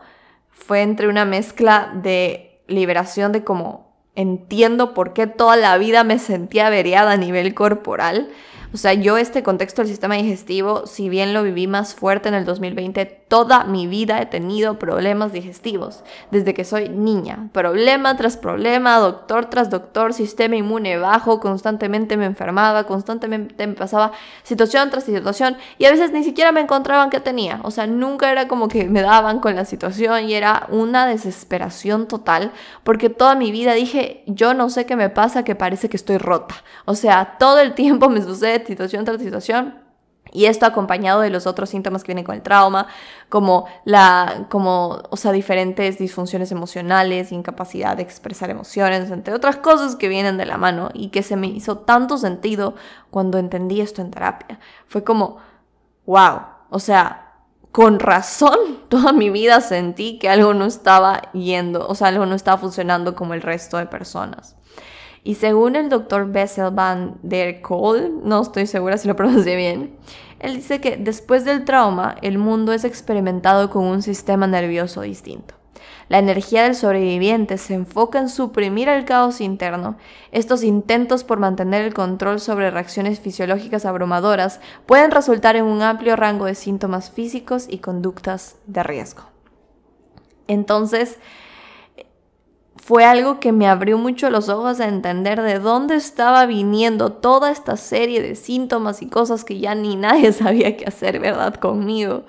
fue 0.49 0.81
entre 0.81 1.07
una 1.07 1.23
mezcla 1.23 1.93
de 1.95 2.61
liberación 2.67 3.31
de 3.31 3.45
cómo 3.45 3.84
entiendo 4.15 4.93
por 4.93 5.13
qué 5.13 5.27
toda 5.27 5.55
la 5.55 5.77
vida 5.77 6.03
me 6.03 6.19
sentía 6.19 6.67
averiada 6.67 7.11
a 7.11 7.17
nivel 7.17 7.53
corporal, 7.53 8.29
o 8.75 8.77
sea, 8.77 8.93
yo 8.93 9.17
este 9.17 9.41
contexto 9.41 9.81
del 9.81 9.89
sistema 9.89 10.15
digestivo, 10.15 10.85
si 10.85 11.07
bien 11.07 11.33
lo 11.33 11.43
viví 11.43 11.65
más 11.65 11.95
fuerte 11.95 12.27
en 12.27 12.35
el 12.35 12.43
2020, 12.43 13.05
toda 13.29 13.63
mi 13.63 13.87
vida 13.87 14.21
he 14.21 14.25
tenido 14.25 14.77
problemas 14.79 15.31
digestivos, 15.31 16.03
desde 16.29 16.53
que 16.53 16.65
soy 16.65 16.89
niña. 16.89 17.47
Problema 17.53 18.17
tras 18.17 18.35
problema, 18.35 18.97
doctor 18.97 19.45
tras 19.45 19.69
doctor, 19.69 20.13
sistema 20.13 20.57
inmune 20.57 20.97
bajo, 20.97 21.39
constantemente 21.39 22.17
me 22.17 22.25
enfermaba, 22.25 22.83
constantemente 22.83 23.65
me 23.65 23.75
pasaba 23.75 24.11
situación 24.43 24.89
tras 24.89 25.05
situación 25.05 25.55
y 25.77 25.85
a 25.85 25.91
veces 25.91 26.11
ni 26.11 26.25
siquiera 26.25 26.51
me 26.51 26.59
encontraban 26.59 27.09
qué 27.09 27.21
tenía. 27.21 27.61
O 27.63 27.71
sea, 27.71 27.87
nunca 27.87 28.29
era 28.29 28.49
como 28.49 28.67
que 28.67 28.89
me 28.89 29.01
daban 29.01 29.39
con 29.39 29.55
la 29.55 29.63
situación 29.63 30.29
y 30.29 30.33
era 30.33 30.67
una 30.69 31.07
desesperación 31.07 32.09
total 32.09 32.51
porque 32.83 33.09
toda 33.09 33.35
mi 33.35 33.51
vida 33.51 33.73
dije, 33.73 34.04
yo 34.27 34.53
no 34.53 34.69
sé 34.69 34.85
qué 34.85 34.95
me 34.95 35.09
pasa, 35.09 35.43
que 35.43 35.55
parece 35.55 35.89
que 35.89 35.97
estoy 35.97 36.17
rota. 36.17 36.55
O 36.85 36.95
sea, 36.95 37.37
todo 37.39 37.59
el 37.59 37.73
tiempo 37.73 38.09
me 38.09 38.21
sucede 38.21 38.65
situación 38.65 39.05
tras 39.05 39.21
situación. 39.21 39.85
Y 40.31 40.45
esto 40.47 40.65
acompañado 40.65 41.21
de 41.21 41.29
los 41.29 41.47
otros 41.47 41.69
síntomas 41.69 42.03
que 42.03 42.09
vienen 42.09 42.25
con 42.25 42.35
el 42.35 42.41
trauma, 42.41 42.87
como 43.29 43.67
la, 43.85 44.47
como, 44.49 45.03
o 45.09 45.17
sea, 45.17 45.31
diferentes 45.31 45.97
disfunciones 45.97 46.51
emocionales, 46.51 47.31
incapacidad 47.31 47.95
de 47.95 48.03
expresar 48.03 48.49
emociones, 48.49 49.09
entre 49.11 49.33
otras 49.33 49.57
cosas 49.57 49.95
que 49.95 50.09
vienen 50.09 50.37
de 50.37 50.45
la 50.45 50.57
mano 50.57 50.89
y 50.93 51.07
que 51.09 51.23
se 51.23 51.37
me 51.37 51.47
hizo 51.47 51.77
tanto 51.77 52.17
sentido 52.17 52.75
cuando 53.11 53.37
entendí 53.37 53.79
esto 53.79 54.01
en 54.01 54.11
terapia. 54.11 54.59
Fue 54.87 55.03
como, 55.05 55.37
wow, 56.05 56.41
o 56.69 56.79
sea, 56.79 57.24
con 57.75 57.99
razón 57.99 58.57
toda 58.87 59.11
mi 59.11 59.29
vida 59.29 59.59
sentí 59.59 60.17
que 60.17 60.29
algo 60.29 60.53
no 60.53 60.63
estaba 60.63 61.29
yendo, 61.33 61.85
o 61.85 61.93
sea, 61.93 62.07
algo 62.07 62.25
no 62.25 62.33
estaba 62.33 62.57
funcionando 62.57 63.15
como 63.15 63.33
el 63.33 63.41
resto 63.41 63.75
de 63.75 63.85
personas. 63.85 64.55
Y 65.25 65.35
según 65.35 65.75
el 65.75 65.89
doctor 65.89 66.31
Bessel 66.31 66.71
van 66.71 67.17
der 67.21 67.61
Kolk, 67.61 68.23
no 68.23 68.41
estoy 68.41 68.65
segura 68.65 68.97
si 68.97 69.09
lo 69.09 69.15
pronuncié 69.17 69.57
bien, 69.57 69.97
él 70.39 70.55
dice 70.55 70.79
que 70.79 70.95
después 70.95 71.43
del 71.43 71.65
trauma 71.65 72.15
el 72.21 72.37
mundo 72.37 72.71
es 72.71 72.85
experimentado 72.85 73.69
con 73.69 73.83
un 73.83 74.01
sistema 74.01 74.47
nervioso 74.47 75.01
distinto. 75.01 75.55
La 76.07 76.19
energía 76.19 76.63
del 76.63 76.75
sobreviviente 76.75 77.57
se 77.57 77.73
enfoca 77.73 78.19
en 78.19 78.29
suprimir 78.29 78.89
el 78.89 79.05
caos 79.05 79.41
interno. 79.41 79.97
Estos 80.31 80.63
intentos 80.63 81.23
por 81.23 81.39
mantener 81.39 81.83
el 81.83 81.93
control 81.93 82.39
sobre 82.39 82.69
reacciones 82.69 83.19
fisiológicas 83.19 83.85
abrumadoras 83.85 84.59
pueden 84.85 85.11
resultar 85.11 85.55
en 85.55 85.65
un 85.65 85.81
amplio 85.81 86.15
rango 86.15 86.45
de 86.45 86.55
síntomas 86.55 87.09
físicos 87.09 87.65
y 87.69 87.79
conductas 87.79 88.57
de 88.67 88.83
riesgo. 88.83 89.23
Entonces, 90.47 91.17
fue 92.85 93.03
algo 93.03 93.39
que 93.39 93.51
me 93.51 93.67
abrió 93.67 93.97
mucho 93.97 94.29
los 94.29 94.47
ojos 94.47 94.79
a 94.79 94.87
entender 94.87 95.41
de 95.41 95.57
dónde 95.57 95.95
estaba 95.95 96.45
viniendo 96.45 97.13
toda 97.13 97.49
esta 97.49 97.77
serie 97.77 98.21
de 98.21 98.35
síntomas 98.35 99.01
y 99.01 99.07
cosas 99.07 99.43
que 99.43 99.59
ya 99.59 99.73
ni 99.73 99.95
nadie 99.95 100.31
sabía 100.33 100.77
qué 100.77 100.85
hacer, 100.85 101.19
¿verdad? 101.19 101.55
Conmigo. 101.55 102.25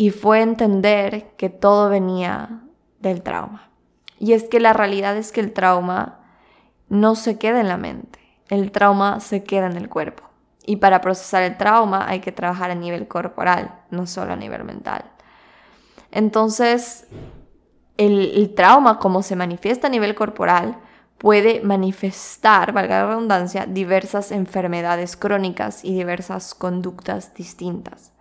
Y 0.00 0.12
fue 0.12 0.40
entender 0.40 1.34
que 1.36 1.50
todo 1.50 1.90
venía 1.90 2.62
del 3.00 3.20
trauma. 3.20 3.68
Y 4.18 4.32
es 4.32 4.44
que 4.44 4.58
la 4.58 4.72
realidad 4.72 5.14
es 5.14 5.30
que 5.30 5.40
el 5.40 5.52
trauma 5.52 6.20
no 6.88 7.16
se 7.16 7.36
queda 7.36 7.60
en 7.60 7.68
la 7.68 7.76
mente, 7.76 8.18
el 8.48 8.72
trauma 8.72 9.20
se 9.20 9.44
queda 9.44 9.66
en 9.66 9.76
el 9.76 9.90
cuerpo. 9.90 10.22
Y 10.64 10.76
para 10.76 11.02
procesar 11.02 11.42
el 11.42 11.58
trauma 11.58 12.08
hay 12.08 12.20
que 12.20 12.32
trabajar 12.32 12.70
a 12.70 12.74
nivel 12.74 13.08
corporal, 13.08 13.74
no 13.90 14.06
solo 14.06 14.32
a 14.32 14.36
nivel 14.36 14.64
mental. 14.64 15.04
Entonces, 16.10 17.06
el, 17.98 18.54
trauma, 18.56 19.00
como 19.00 19.22
se 19.22 19.36
manifiesta 19.36 19.88
a 19.88 19.90
nivel 19.90 20.14
corporal, 20.14 20.78
puede 21.18 21.60
manifestar, 21.60 22.72
valga 22.72 23.02
la 23.02 23.08
redundancia, 23.08 23.66
diversas 23.66 24.32
enfermedades 24.32 25.18
crónicas 25.18 25.84
y 25.84 25.92
diversas 25.92 26.54
conductas 26.54 27.34
distintas. 27.34 28.14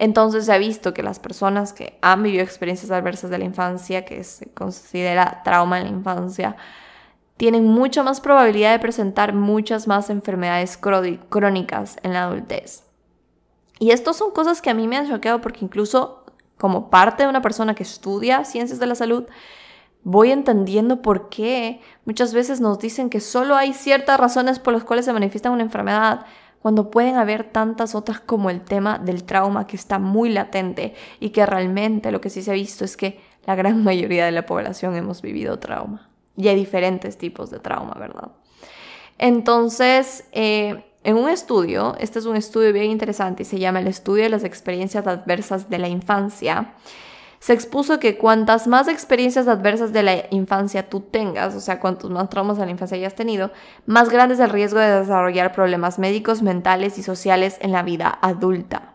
Entonces 0.00 0.46
se 0.46 0.52
ha 0.52 0.58
visto 0.58 0.94
que 0.94 1.02
las 1.02 1.18
personas 1.18 1.72
que 1.72 1.98
han 2.02 2.22
vivido 2.22 2.44
experiencias 2.44 2.92
adversas 2.92 3.30
de 3.30 3.38
la 3.38 3.44
infancia, 3.44 4.04
que 4.04 4.22
se 4.22 4.48
considera 4.52 5.42
trauma 5.42 5.78
en 5.78 5.84
la 5.86 5.90
infancia, 5.90 6.54
tienen 7.36 7.64
mucha 7.64 8.04
más 8.04 8.20
probabilidad 8.20 8.70
de 8.70 8.78
presentar 8.78 9.32
muchas 9.32 9.88
más 9.88 10.08
enfermedades 10.08 10.78
crónicas 10.78 11.96
en 12.04 12.12
la 12.12 12.24
adultez. 12.24 12.84
Y 13.80 13.90
estas 13.90 14.16
son 14.16 14.30
cosas 14.30 14.62
que 14.62 14.70
a 14.70 14.74
mí 14.74 14.86
me 14.86 14.96
han 14.96 15.08
choqueado 15.08 15.40
porque 15.40 15.64
incluso 15.64 16.24
como 16.58 16.90
parte 16.90 17.24
de 17.24 17.28
una 17.28 17.42
persona 17.42 17.74
que 17.74 17.82
estudia 17.82 18.44
ciencias 18.44 18.78
de 18.78 18.86
la 18.86 18.94
salud, 18.94 19.24
voy 20.04 20.30
entendiendo 20.30 21.02
por 21.02 21.28
qué 21.28 21.80
muchas 22.04 22.32
veces 22.32 22.60
nos 22.60 22.78
dicen 22.78 23.10
que 23.10 23.18
solo 23.18 23.56
hay 23.56 23.72
ciertas 23.72 24.20
razones 24.20 24.60
por 24.60 24.74
las 24.74 24.84
cuales 24.84 25.06
se 25.06 25.12
manifiesta 25.12 25.50
una 25.50 25.64
enfermedad, 25.64 26.24
cuando 26.62 26.90
pueden 26.90 27.16
haber 27.16 27.44
tantas 27.44 27.94
otras 27.94 28.20
como 28.20 28.50
el 28.50 28.62
tema 28.62 28.98
del 28.98 29.24
trauma 29.24 29.66
que 29.66 29.76
está 29.76 29.98
muy 29.98 30.30
latente 30.30 30.94
y 31.20 31.30
que 31.30 31.46
realmente 31.46 32.10
lo 32.10 32.20
que 32.20 32.30
sí 32.30 32.42
se 32.42 32.50
ha 32.50 32.54
visto 32.54 32.84
es 32.84 32.96
que 32.96 33.20
la 33.46 33.54
gran 33.54 33.82
mayoría 33.84 34.24
de 34.24 34.32
la 34.32 34.46
población 34.46 34.94
hemos 34.96 35.22
vivido 35.22 35.58
trauma. 35.58 36.08
Y 36.36 36.48
hay 36.48 36.56
diferentes 36.56 37.18
tipos 37.18 37.50
de 37.50 37.58
trauma, 37.58 37.94
¿verdad? 37.98 38.30
Entonces, 39.18 40.24
eh, 40.30 40.84
en 41.02 41.16
un 41.16 41.28
estudio, 41.28 41.96
este 41.98 42.18
es 42.18 42.26
un 42.26 42.36
estudio 42.36 42.72
bien 42.72 42.90
interesante 42.90 43.42
y 43.42 43.46
se 43.46 43.58
llama 43.58 43.80
el 43.80 43.88
estudio 43.88 44.24
de 44.24 44.30
las 44.30 44.44
experiencias 44.44 45.06
adversas 45.06 45.68
de 45.68 45.78
la 45.78 45.88
infancia, 45.88 46.74
se 47.40 47.52
expuso 47.52 48.00
que 48.00 48.18
cuantas 48.18 48.66
más 48.66 48.88
experiencias 48.88 49.46
adversas 49.46 49.92
de 49.92 50.02
la 50.02 50.24
infancia 50.30 50.88
tú 50.88 51.00
tengas, 51.00 51.54
o 51.54 51.60
sea, 51.60 51.78
cuantos 51.78 52.10
más 52.10 52.28
traumas 52.28 52.58
de 52.58 52.64
la 52.64 52.70
infancia 52.70 52.96
hayas 52.96 53.14
tenido, 53.14 53.52
más 53.86 54.08
grande 54.10 54.34
es 54.34 54.40
el 54.40 54.50
riesgo 54.50 54.80
de 54.80 55.00
desarrollar 55.00 55.52
problemas 55.52 55.98
médicos, 55.98 56.42
mentales 56.42 56.98
y 56.98 57.02
sociales 57.02 57.58
en 57.60 57.72
la 57.72 57.82
vida 57.82 58.18
adulta. 58.22 58.94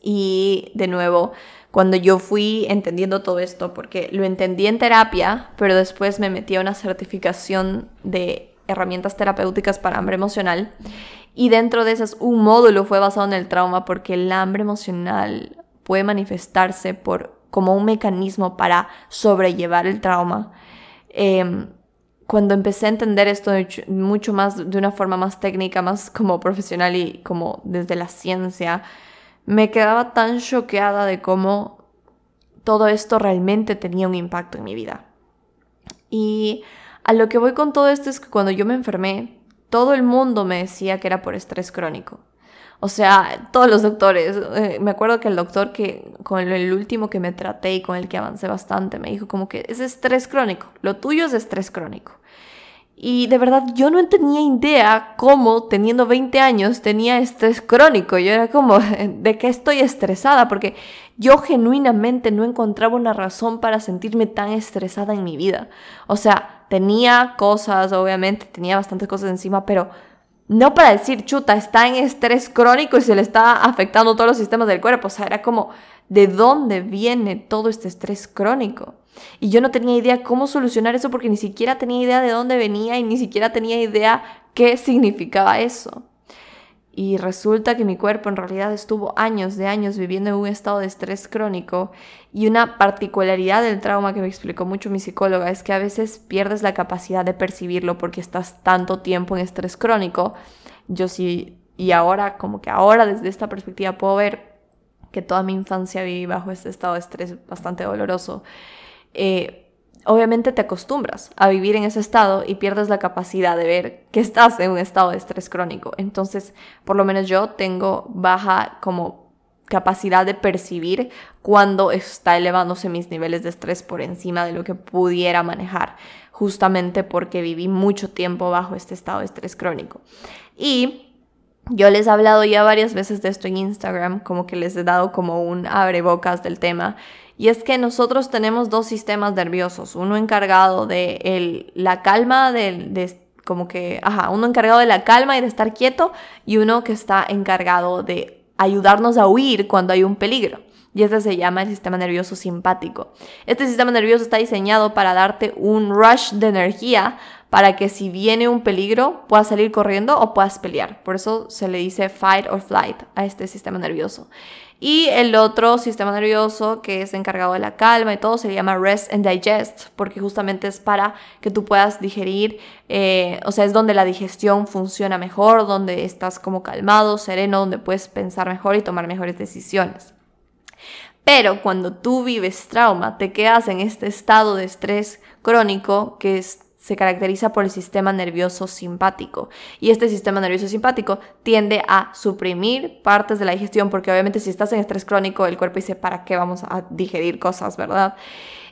Y 0.00 0.70
de 0.74 0.86
nuevo, 0.86 1.32
cuando 1.70 1.96
yo 1.96 2.18
fui 2.18 2.66
entendiendo 2.68 3.22
todo 3.22 3.40
esto, 3.40 3.74
porque 3.74 4.08
lo 4.12 4.24
entendí 4.24 4.66
en 4.66 4.78
terapia, 4.78 5.50
pero 5.56 5.74
después 5.74 6.20
me 6.20 6.30
metí 6.30 6.54
a 6.54 6.60
una 6.60 6.74
certificación 6.74 7.88
de 8.04 8.54
herramientas 8.68 9.16
terapéuticas 9.16 9.78
para 9.78 9.98
hambre 9.98 10.14
emocional. 10.14 10.72
Y 11.34 11.48
dentro 11.48 11.84
de 11.84 11.92
esas, 11.92 12.16
un 12.20 12.40
módulo 12.44 12.84
fue 12.84 13.00
basado 13.00 13.26
en 13.26 13.32
el 13.32 13.48
trauma 13.48 13.84
porque 13.84 14.14
el 14.14 14.30
hambre 14.30 14.62
emocional 14.62 15.63
puede 15.84 16.02
manifestarse 16.04 16.94
por, 16.94 17.40
como 17.50 17.76
un 17.76 17.84
mecanismo 17.84 18.56
para 18.56 18.88
sobrellevar 19.08 19.86
el 19.86 20.00
trauma. 20.00 20.52
Em, 21.10 21.68
cuando 22.26 22.54
empecé 22.54 22.86
a 22.86 22.88
entender 22.88 23.28
esto 23.28 23.52
mucho 23.86 24.32
más, 24.32 24.70
de 24.70 24.78
una 24.78 24.90
forma 24.90 25.16
más 25.16 25.40
técnica, 25.40 25.82
más 25.82 26.10
como 26.10 26.40
profesional 26.40 26.96
y 26.96 27.20
como 27.22 27.60
desde 27.64 27.94
la 27.94 28.08
ciencia, 28.08 28.82
me 29.46 29.70
quedaba 29.70 30.14
tan 30.14 30.40
choqueada 30.40 31.04
de 31.06 31.20
cómo 31.20 31.84
todo 32.64 32.88
esto 32.88 33.18
realmente 33.18 33.76
tenía 33.76 34.08
un 34.08 34.14
impacto 34.14 34.58
en 34.58 34.64
mi 34.64 34.74
vida. 34.74 35.04
Y 36.08 36.64
a 37.04 37.12
lo 37.12 37.28
que 37.28 37.38
voy 37.38 37.52
con 37.52 37.72
todo 37.72 37.88
esto 37.88 38.08
es 38.08 38.20
que 38.20 38.30
cuando 38.30 38.50
yo 38.50 38.64
me 38.64 38.74
enfermé, 38.74 39.38
todo 39.68 39.92
el 39.92 40.02
mundo 40.02 40.44
me 40.44 40.58
decía 40.58 40.98
que 40.98 41.08
era 41.08 41.20
por 41.20 41.34
estrés 41.34 41.70
crónico. 41.70 42.20
O 42.80 42.88
sea, 42.88 43.48
todos 43.52 43.68
los 43.68 43.82
doctores, 43.82 44.36
eh, 44.54 44.78
me 44.80 44.90
acuerdo 44.90 45.20
que 45.20 45.28
el 45.28 45.36
doctor 45.36 45.72
que 45.72 46.12
con 46.22 46.40
el 46.40 46.72
último 46.72 47.08
que 47.08 47.20
me 47.20 47.32
traté 47.32 47.74
y 47.74 47.82
con 47.82 47.96
el 47.96 48.08
que 48.08 48.18
avancé 48.18 48.46
bastante 48.46 48.98
me 48.98 49.10
dijo 49.10 49.26
como 49.26 49.48
que 49.48 49.64
es 49.68 49.80
estrés 49.80 50.28
crónico, 50.28 50.66
lo 50.82 50.96
tuyo 50.96 51.26
es 51.26 51.32
estrés 51.32 51.70
crónico. 51.70 52.12
Y 52.96 53.26
de 53.26 53.38
verdad 53.38 53.64
yo 53.74 53.90
no 53.90 54.06
tenía 54.08 54.40
idea 54.40 55.14
cómo 55.16 55.64
teniendo 55.64 56.06
20 56.06 56.38
años 56.40 56.80
tenía 56.80 57.18
estrés 57.18 57.60
crónico. 57.60 58.18
Yo 58.18 58.30
era 58.32 58.48
como, 58.48 58.78
¿de 59.18 59.38
qué 59.38 59.48
estoy 59.48 59.80
estresada? 59.80 60.48
Porque 60.48 60.76
yo 61.16 61.38
genuinamente 61.38 62.30
no 62.30 62.44
encontraba 62.44 62.96
una 62.96 63.12
razón 63.12 63.60
para 63.60 63.80
sentirme 63.80 64.26
tan 64.26 64.50
estresada 64.50 65.12
en 65.12 65.24
mi 65.24 65.36
vida. 65.36 65.68
O 66.06 66.16
sea, 66.16 66.64
tenía 66.68 67.34
cosas, 67.36 67.92
obviamente, 67.92 68.46
tenía 68.46 68.76
bastantes 68.76 69.08
cosas 69.08 69.30
encima, 69.30 69.66
pero 69.66 69.90
no 70.48 70.74
para 70.74 70.92
decir, 70.92 71.24
chuta, 71.24 71.54
está 71.54 71.88
en 71.88 71.94
estrés 71.96 72.48
crónico 72.48 72.98
y 72.98 73.00
se 73.02 73.14
le 73.14 73.22
está 73.22 73.64
afectando 73.64 74.14
todos 74.14 74.28
los 74.28 74.36
sistemas 74.36 74.68
del 74.68 74.80
cuerpo. 74.80 75.06
O 75.06 75.10
sea, 75.10 75.26
era 75.26 75.42
como, 75.42 75.70
¿de 76.08 76.26
dónde 76.26 76.80
viene 76.80 77.36
todo 77.36 77.68
este 77.68 77.88
estrés 77.88 78.28
crónico? 78.28 78.94
Y 79.40 79.48
yo 79.48 79.60
no 79.60 79.70
tenía 79.70 79.96
idea 79.96 80.22
cómo 80.22 80.46
solucionar 80.46 80.94
eso 80.94 81.10
porque 81.10 81.30
ni 81.30 81.36
siquiera 81.36 81.78
tenía 81.78 82.02
idea 82.02 82.20
de 82.20 82.30
dónde 82.30 82.56
venía 82.56 82.98
y 82.98 83.02
ni 83.02 83.16
siquiera 83.16 83.52
tenía 83.52 83.80
idea 83.80 84.22
qué 84.54 84.76
significaba 84.76 85.60
eso. 85.60 86.02
Y 86.96 87.16
resulta 87.16 87.76
que 87.76 87.84
mi 87.84 87.96
cuerpo 87.96 88.28
en 88.28 88.36
realidad 88.36 88.72
estuvo 88.72 89.18
años 89.18 89.56
de 89.56 89.66
años 89.66 89.98
viviendo 89.98 90.30
en 90.30 90.36
un 90.36 90.46
estado 90.46 90.78
de 90.78 90.86
estrés 90.86 91.26
crónico 91.26 91.90
y 92.32 92.46
una 92.46 92.78
particularidad 92.78 93.62
del 93.62 93.80
trauma 93.80 94.14
que 94.14 94.20
me 94.20 94.28
explicó 94.28 94.64
mucho 94.64 94.90
mi 94.90 95.00
psicóloga 95.00 95.50
es 95.50 95.64
que 95.64 95.72
a 95.72 95.78
veces 95.78 96.18
pierdes 96.18 96.62
la 96.62 96.72
capacidad 96.72 97.24
de 97.24 97.34
percibirlo 97.34 97.98
porque 97.98 98.20
estás 98.20 98.62
tanto 98.62 99.00
tiempo 99.00 99.36
en 99.36 99.42
estrés 99.42 99.76
crónico. 99.76 100.34
Yo 100.86 101.08
sí, 101.08 101.58
y 101.76 101.90
ahora, 101.90 102.36
como 102.36 102.60
que 102.60 102.70
ahora 102.70 103.06
desde 103.06 103.28
esta 103.28 103.48
perspectiva 103.48 103.98
puedo 103.98 104.14
ver 104.16 104.54
que 105.10 105.22
toda 105.22 105.42
mi 105.42 105.52
infancia 105.52 106.02
viví 106.04 106.26
bajo 106.26 106.52
este 106.52 106.68
estado 106.68 106.94
de 106.94 107.00
estrés 107.00 107.44
bastante 107.46 107.84
doloroso. 107.84 108.44
Eh, 109.14 109.63
obviamente 110.04 110.52
te 110.52 110.62
acostumbras 110.62 111.30
a 111.36 111.48
vivir 111.48 111.76
en 111.76 111.84
ese 111.84 112.00
estado 112.00 112.44
y 112.46 112.56
pierdes 112.56 112.88
la 112.88 112.98
capacidad 112.98 113.56
de 113.56 113.66
ver 113.66 114.06
que 114.10 114.20
estás 114.20 114.58
en 114.60 114.70
un 114.70 114.78
estado 114.78 115.10
de 115.10 115.16
estrés 115.16 115.48
crónico. 115.48 115.92
Entonces, 115.96 116.54
por 116.84 116.96
lo 116.96 117.04
menos 117.04 117.28
yo 117.28 117.50
tengo 117.50 118.06
baja 118.10 118.78
como 118.80 119.24
capacidad 119.66 120.26
de 120.26 120.34
percibir 120.34 121.10
cuando 121.42 121.90
está 121.90 122.36
elevándose 122.36 122.88
mis 122.88 123.10
niveles 123.10 123.42
de 123.42 123.48
estrés 123.48 123.82
por 123.82 124.02
encima 124.02 124.44
de 124.44 124.52
lo 124.52 124.62
que 124.64 124.74
pudiera 124.74 125.42
manejar, 125.42 125.96
justamente 126.30 127.02
porque 127.02 127.40
viví 127.40 127.68
mucho 127.68 128.10
tiempo 128.10 128.50
bajo 128.50 128.74
este 128.74 128.94
estado 128.94 129.20
de 129.20 129.26
estrés 129.26 129.56
crónico. 129.56 130.00
Y 130.56 131.14
yo 131.70 131.88
les 131.88 132.06
he 132.06 132.10
hablado 132.10 132.44
ya 132.44 132.62
varias 132.62 132.92
veces 132.92 133.22
de 133.22 133.30
esto 133.30 133.48
en 133.48 133.56
Instagram, 133.56 134.20
como 134.20 134.46
que 134.46 134.56
les 134.56 134.76
he 134.76 134.84
dado 134.84 135.12
como 135.12 135.42
un 135.42 135.66
abrebocas 135.66 136.42
del 136.42 136.58
tema 136.58 136.96
y 137.36 137.48
es 137.48 137.64
que 137.64 137.78
nosotros 137.78 138.30
tenemos 138.30 138.70
dos 138.70 138.86
sistemas 138.86 139.34
nerviosos, 139.34 139.96
uno 139.96 140.16
encargado 140.16 140.86
de 140.86 141.72
la 141.74 142.02
calma, 142.02 142.52
de, 142.52 143.18
como 143.44 143.66
que, 143.66 144.00
ajá, 144.02 144.30
uno 144.30 144.46
encargado 144.46 144.78
de 144.78 144.86
la 144.86 145.04
calma 145.04 145.36
y 145.36 145.40
de 145.40 145.46
estar 145.46 145.74
quieto 145.74 146.12
y 146.46 146.58
uno 146.58 146.84
que 146.84 146.92
está 146.92 147.24
encargado 147.28 148.02
de 148.02 148.44
ayudarnos 148.56 149.18
a 149.18 149.26
huir 149.26 149.66
cuando 149.66 149.92
hay 149.92 150.04
un 150.04 150.16
peligro. 150.16 150.60
Y 150.96 151.02
este 151.02 151.20
se 151.20 151.36
llama 151.36 151.62
el 151.62 151.68
sistema 151.68 151.98
nervioso 151.98 152.36
simpático. 152.36 153.12
Este 153.46 153.66
sistema 153.66 153.90
nervioso 153.90 154.22
está 154.22 154.36
diseñado 154.36 154.94
para 154.94 155.12
darte 155.12 155.52
un 155.56 155.90
rush 155.90 156.34
de 156.34 156.46
energía 156.46 157.18
para 157.54 157.76
que 157.76 157.88
si 157.88 158.10
viene 158.10 158.48
un 158.48 158.62
peligro 158.62 159.22
puedas 159.28 159.46
salir 159.46 159.70
corriendo 159.70 160.18
o 160.18 160.34
puedas 160.34 160.58
pelear. 160.58 161.04
Por 161.04 161.14
eso 161.14 161.48
se 161.50 161.68
le 161.68 161.78
dice 161.78 162.08
fight 162.08 162.48
or 162.50 162.60
flight 162.60 162.96
a 163.14 163.24
este 163.26 163.46
sistema 163.46 163.78
nervioso. 163.78 164.26
Y 164.80 165.06
el 165.10 165.36
otro 165.36 165.78
sistema 165.78 166.10
nervioso 166.10 166.82
que 166.82 167.02
es 167.02 167.14
encargado 167.14 167.52
de 167.52 167.60
la 167.60 167.76
calma 167.76 168.12
y 168.12 168.16
todo 168.16 168.38
se 168.38 168.52
llama 168.52 168.76
rest 168.76 169.12
and 169.12 169.24
digest, 169.24 169.90
porque 169.94 170.18
justamente 170.18 170.66
es 170.66 170.80
para 170.80 171.14
que 171.40 171.52
tú 171.52 171.64
puedas 171.64 172.00
digerir, 172.00 172.58
eh, 172.88 173.38
o 173.46 173.52
sea, 173.52 173.64
es 173.64 173.72
donde 173.72 173.94
la 173.94 174.04
digestión 174.04 174.66
funciona 174.66 175.16
mejor, 175.16 175.68
donde 175.68 176.04
estás 176.04 176.40
como 176.40 176.64
calmado, 176.64 177.18
sereno, 177.18 177.60
donde 177.60 177.78
puedes 177.78 178.08
pensar 178.08 178.48
mejor 178.48 178.74
y 178.74 178.82
tomar 178.82 179.06
mejores 179.06 179.38
decisiones. 179.38 180.12
Pero 181.22 181.62
cuando 181.62 181.92
tú 181.92 182.24
vives 182.24 182.66
trauma, 182.66 183.16
te 183.16 183.32
quedas 183.32 183.68
en 183.68 183.78
este 183.78 184.08
estado 184.08 184.56
de 184.56 184.64
estrés 184.64 185.20
crónico 185.42 186.18
que 186.18 186.38
es 186.38 186.63
se 186.84 186.96
caracteriza 186.96 187.50
por 187.54 187.64
el 187.64 187.70
sistema 187.70 188.12
nervioso 188.12 188.66
simpático. 188.66 189.48
Y 189.80 189.88
este 189.88 190.10
sistema 190.10 190.38
nervioso 190.42 190.68
simpático 190.68 191.18
tiende 191.42 191.82
a 191.88 192.10
suprimir 192.12 193.00
partes 193.00 193.38
de 193.38 193.46
la 193.46 193.52
digestión, 193.52 193.88
porque 193.88 194.10
obviamente 194.10 194.38
si 194.38 194.50
estás 194.50 194.70
en 194.74 194.80
estrés 194.80 195.06
crónico, 195.06 195.46
el 195.46 195.56
cuerpo 195.56 195.76
dice, 195.76 195.94
¿para 195.94 196.26
qué 196.26 196.36
vamos 196.36 196.62
a 196.62 196.84
digerir 196.90 197.38
cosas, 197.38 197.78
verdad? 197.78 198.16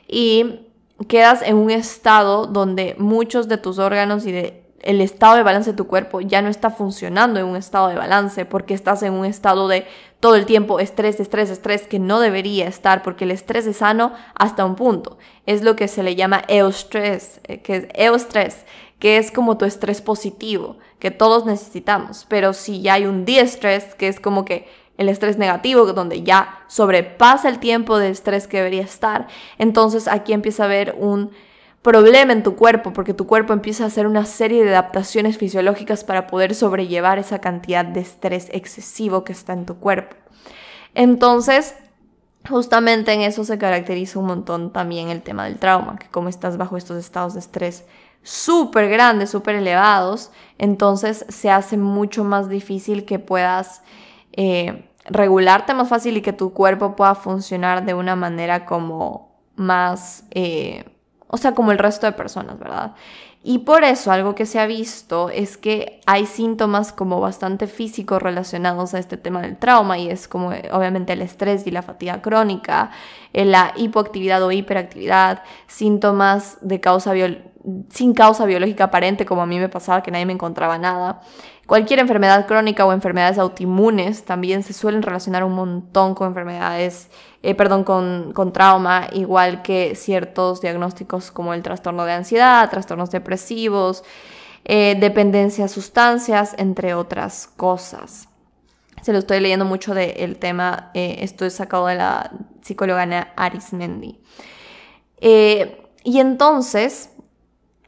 Y 0.07 0.67
quedas 1.07 1.41
en 1.41 1.55
un 1.55 1.71
estado 1.71 2.45
donde 2.45 2.95
muchos 2.99 3.47
de 3.47 3.57
tus 3.57 3.79
órganos 3.79 4.27
y 4.27 4.31
de 4.31 4.62
el 4.83 5.01
estado 5.01 5.35
de 5.35 5.43
balance 5.43 5.71
de 5.71 5.77
tu 5.77 5.87
cuerpo 5.87 6.21
ya 6.21 6.41
no 6.41 6.49
está 6.49 6.69
funcionando 6.69 7.39
en 7.39 7.45
un 7.45 7.55
estado 7.55 7.87
de 7.87 7.95
balance 7.95 8.45
porque 8.45 8.73
estás 8.73 9.01
en 9.01 9.13
un 9.13 9.25
estado 9.25 9.67
de 9.67 9.87
todo 10.19 10.35
el 10.35 10.45
tiempo 10.45 10.79
estrés, 10.79 11.19
estrés, 11.19 11.49
estrés 11.49 11.87
que 11.87 11.99
no 11.99 12.19
debería 12.19 12.67
estar 12.67 13.01
porque 13.01 13.23
el 13.23 13.31
estrés 13.31 13.65
es 13.65 13.77
sano 13.77 14.13
hasta 14.35 14.65
un 14.65 14.75
punto. 14.75 15.17
Es 15.45 15.63
lo 15.63 15.75
que 15.75 15.87
se 15.87 16.03
le 16.03 16.15
llama 16.15 16.43
eustrés, 16.47 17.39
eh, 17.45 17.61
que 17.61 17.75
es 17.75 17.87
eustrés, 17.93 18.65
que 18.99 19.17
es 19.17 19.31
como 19.31 19.57
tu 19.57 19.65
estrés 19.65 20.01
positivo, 20.01 20.77
que 20.99 21.11
todos 21.11 21.45
necesitamos. 21.45 22.25
Pero 22.29 22.53
si 22.53 22.81
ya 22.81 22.93
hay 22.93 23.05
un 23.05 23.25
diestrés, 23.25 23.95
que 23.95 24.07
es 24.07 24.19
como 24.19 24.45
que 24.45 24.67
el 24.97 25.09
estrés 25.09 25.37
negativo, 25.37 25.85
donde 25.93 26.23
ya 26.23 26.59
sobrepasa 26.67 27.49
el 27.49 27.59
tiempo 27.59 27.97
de 27.97 28.09
estrés 28.09 28.47
que 28.47 28.57
debería 28.57 28.83
estar, 28.83 29.27
entonces 29.57 30.07
aquí 30.07 30.33
empieza 30.33 30.63
a 30.63 30.65
haber 30.67 30.95
un 30.97 31.31
problema 31.83 32.33
en 32.33 32.43
tu 32.43 32.55
cuerpo, 32.55 32.93
porque 32.93 33.13
tu 33.13 33.27
cuerpo 33.27 33.53
empieza 33.53 33.83
a 33.83 33.87
hacer 33.87 34.07
una 34.07 34.25
serie 34.25 34.63
de 34.63 34.71
adaptaciones 34.71 35.37
fisiológicas 35.37 36.03
para 36.03 36.27
poder 36.27 36.55
sobrellevar 36.55 37.19
esa 37.19 37.39
cantidad 37.39 37.85
de 37.85 37.99
estrés 37.99 38.47
excesivo 38.51 39.23
que 39.23 39.33
está 39.33 39.53
en 39.53 39.65
tu 39.65 39.75
cuerpo. 39.75 40.15
Entonces, 40.95 41.75
justamente 42.49 43.11
en 43.11 43.21
eso 43.21 43.43
se 43.43 43.57
caracteriza 43.57 44.19
un 44.19 44.27
montón 44.27 44.71
también 44.71 45.09
el 45.09 45.21
tema 45.21 45.43
del 45.43 45.59
trauma, 45.59 45.99
que 45.99 46.07
como 46.07 46.29
estás 46.29 46.57
bajo 46.57 46.77
estos 46.77 46.97
estados 46.97 47.33
de 47.33 47.41
estrés 47.41 47.85
súper 48.23 48.89
grandes, 48.89 49.29
súper 49.29 49.55
elevados, 49.55 50.31
entonces 50.57 51.25
se 51.27 51.51
hace 51.51 51.75
mucho 51.75 52.23
más 52.23 52.47
difícil 52.47 53.03
que 53.03 53.19
puedas 53.19 53.83
eh, 54.31 54.89
regularte 55.05 55.73
más 55.73 55.89
fácil 55.89 56.15
y 56.15 56.21
que 56.21 56.31
tu 56.31 56.53
cuerpo 56.53 56.95
pueda 56.95 57.15
funcionar 57.15 57.85
de 57.85 57.93
una 57.93 58.15
manera 58.15 58.65
como 58.65 59.35
más... 59.57 60.23
Eh, 60.31 60.85
o 61.33 61.37
sea, 61.37 61.55
como 61.55 61.71
el 61.71 61.79
resto 61.79 62.05
de 62.05 62.11
personas, 62.11 62.59
¿verdad? 62.59 62.91
Y 63.45 63.59
por 63.59 63.83
eso 63.83 64.09
algo 64.13 64.35
que 64.35 64.45
se 64.45 64.57
ha 64.57 64.65
visto 64.65 65.29
es 65.29 65.57
que 65.57 65.99
hay 66.05 66.25
síntomas 66.25 66.93
como 66.93 67.19
bastante 67.19 67.67
físicos 67.67 68.21
relacionados 68.21 68.93
a 68.93 68.99
este 68.99 69.17
tema 69.17 69.41
del 69.41 69.57
trauma 69.57 69.97
y 69.97 70.09
es 70.09 70.29
como 70.29 70.53
eh, 70.53 70.69
obviamente 70.71 71.11
el 71.11 71.21
estrés 71.21 71.67
y 71.67 71.71
la 71.71 71.81
fatiga 71.81 72.21
crónica, 72.21 72.91
eh, 73.33 73.43
la 73.43 73.73
hipoactividad 73.75 74.41
o 74.43 74.51
hiperactividad, 74.53 75.43
síntomas 75.67 76.57
de 76.61 76.79
causa 76.79 77.13
sin 77.89 78.13
causa 78.13 78.45
biológica 78.45 78.85
aparente 78.85 79.25
como 79.25 79.41
a 79.41 79.45
mí 79.45 79.59
me 79.59 79.69
pasaba 79.69 80.03
que 80.03 80.11
nadie 80.11 80.25
me 80.25 80.33
encontraba 80.33 80.77
nada. 80.77 81.21
Cualquier 81.65 81.99
enfermedad 81.99 82.45
crónica 82.45 82.85
o 82.85 82.91
enfermedades 82.91 83.37
autoinmunes 83.37 84.25
también 84.25 84.63
se 84.63 84.73
suelen 84.73 85.01
relacionar 85.01 85.45
un 85.45 85.53
montón 85.53 86.13
con 86.13 86.27
enfermedades, 86.27 87.09
eh, 87.41 87.55
perdón, 87.55 87.85
con, 87.85 88.33
con, 88.33 88.51
trauma, 88.51 89.07
igual 89.13 89.61
que 89.61 89.95
ciertos 89.95 90.59
diagnósticos 90.59 91.31
como 91.31 91.53
el 91.53 91.63
trastorno 91.63 92.03
de 92.03 92.11
ansiedad, 92.11 92.69
trastornos 92.69 93.11
depresivos, 93.11 93.32
eh, 94.65 94.95
dependencia 94.99 95.65
a 95.65 95.67
sustancias, 95.67 96.55
entre 96.57 96.93
otras 96.93 97.47
cosas. 97.57 98.29
Se 99.01 99.11
lo 99.11 99.19
estoy 99.19 99.39
leyendo 99.39 99.65
mucho 99.65 99.93
del 99.93 100.37
tema, 100.37 100.91
eh, 100.93 101.17
esto 101.19 101.45
es 101.45 101.53
sacado 101.53 101.87
de 101.87 101.95
la 101.95 102.31
psicóloga 102.61 103.01
Ana 103.01 103.33
Arismendi. 103.35 104.19
y 106.05 106.19
entonces, 106.19 107.09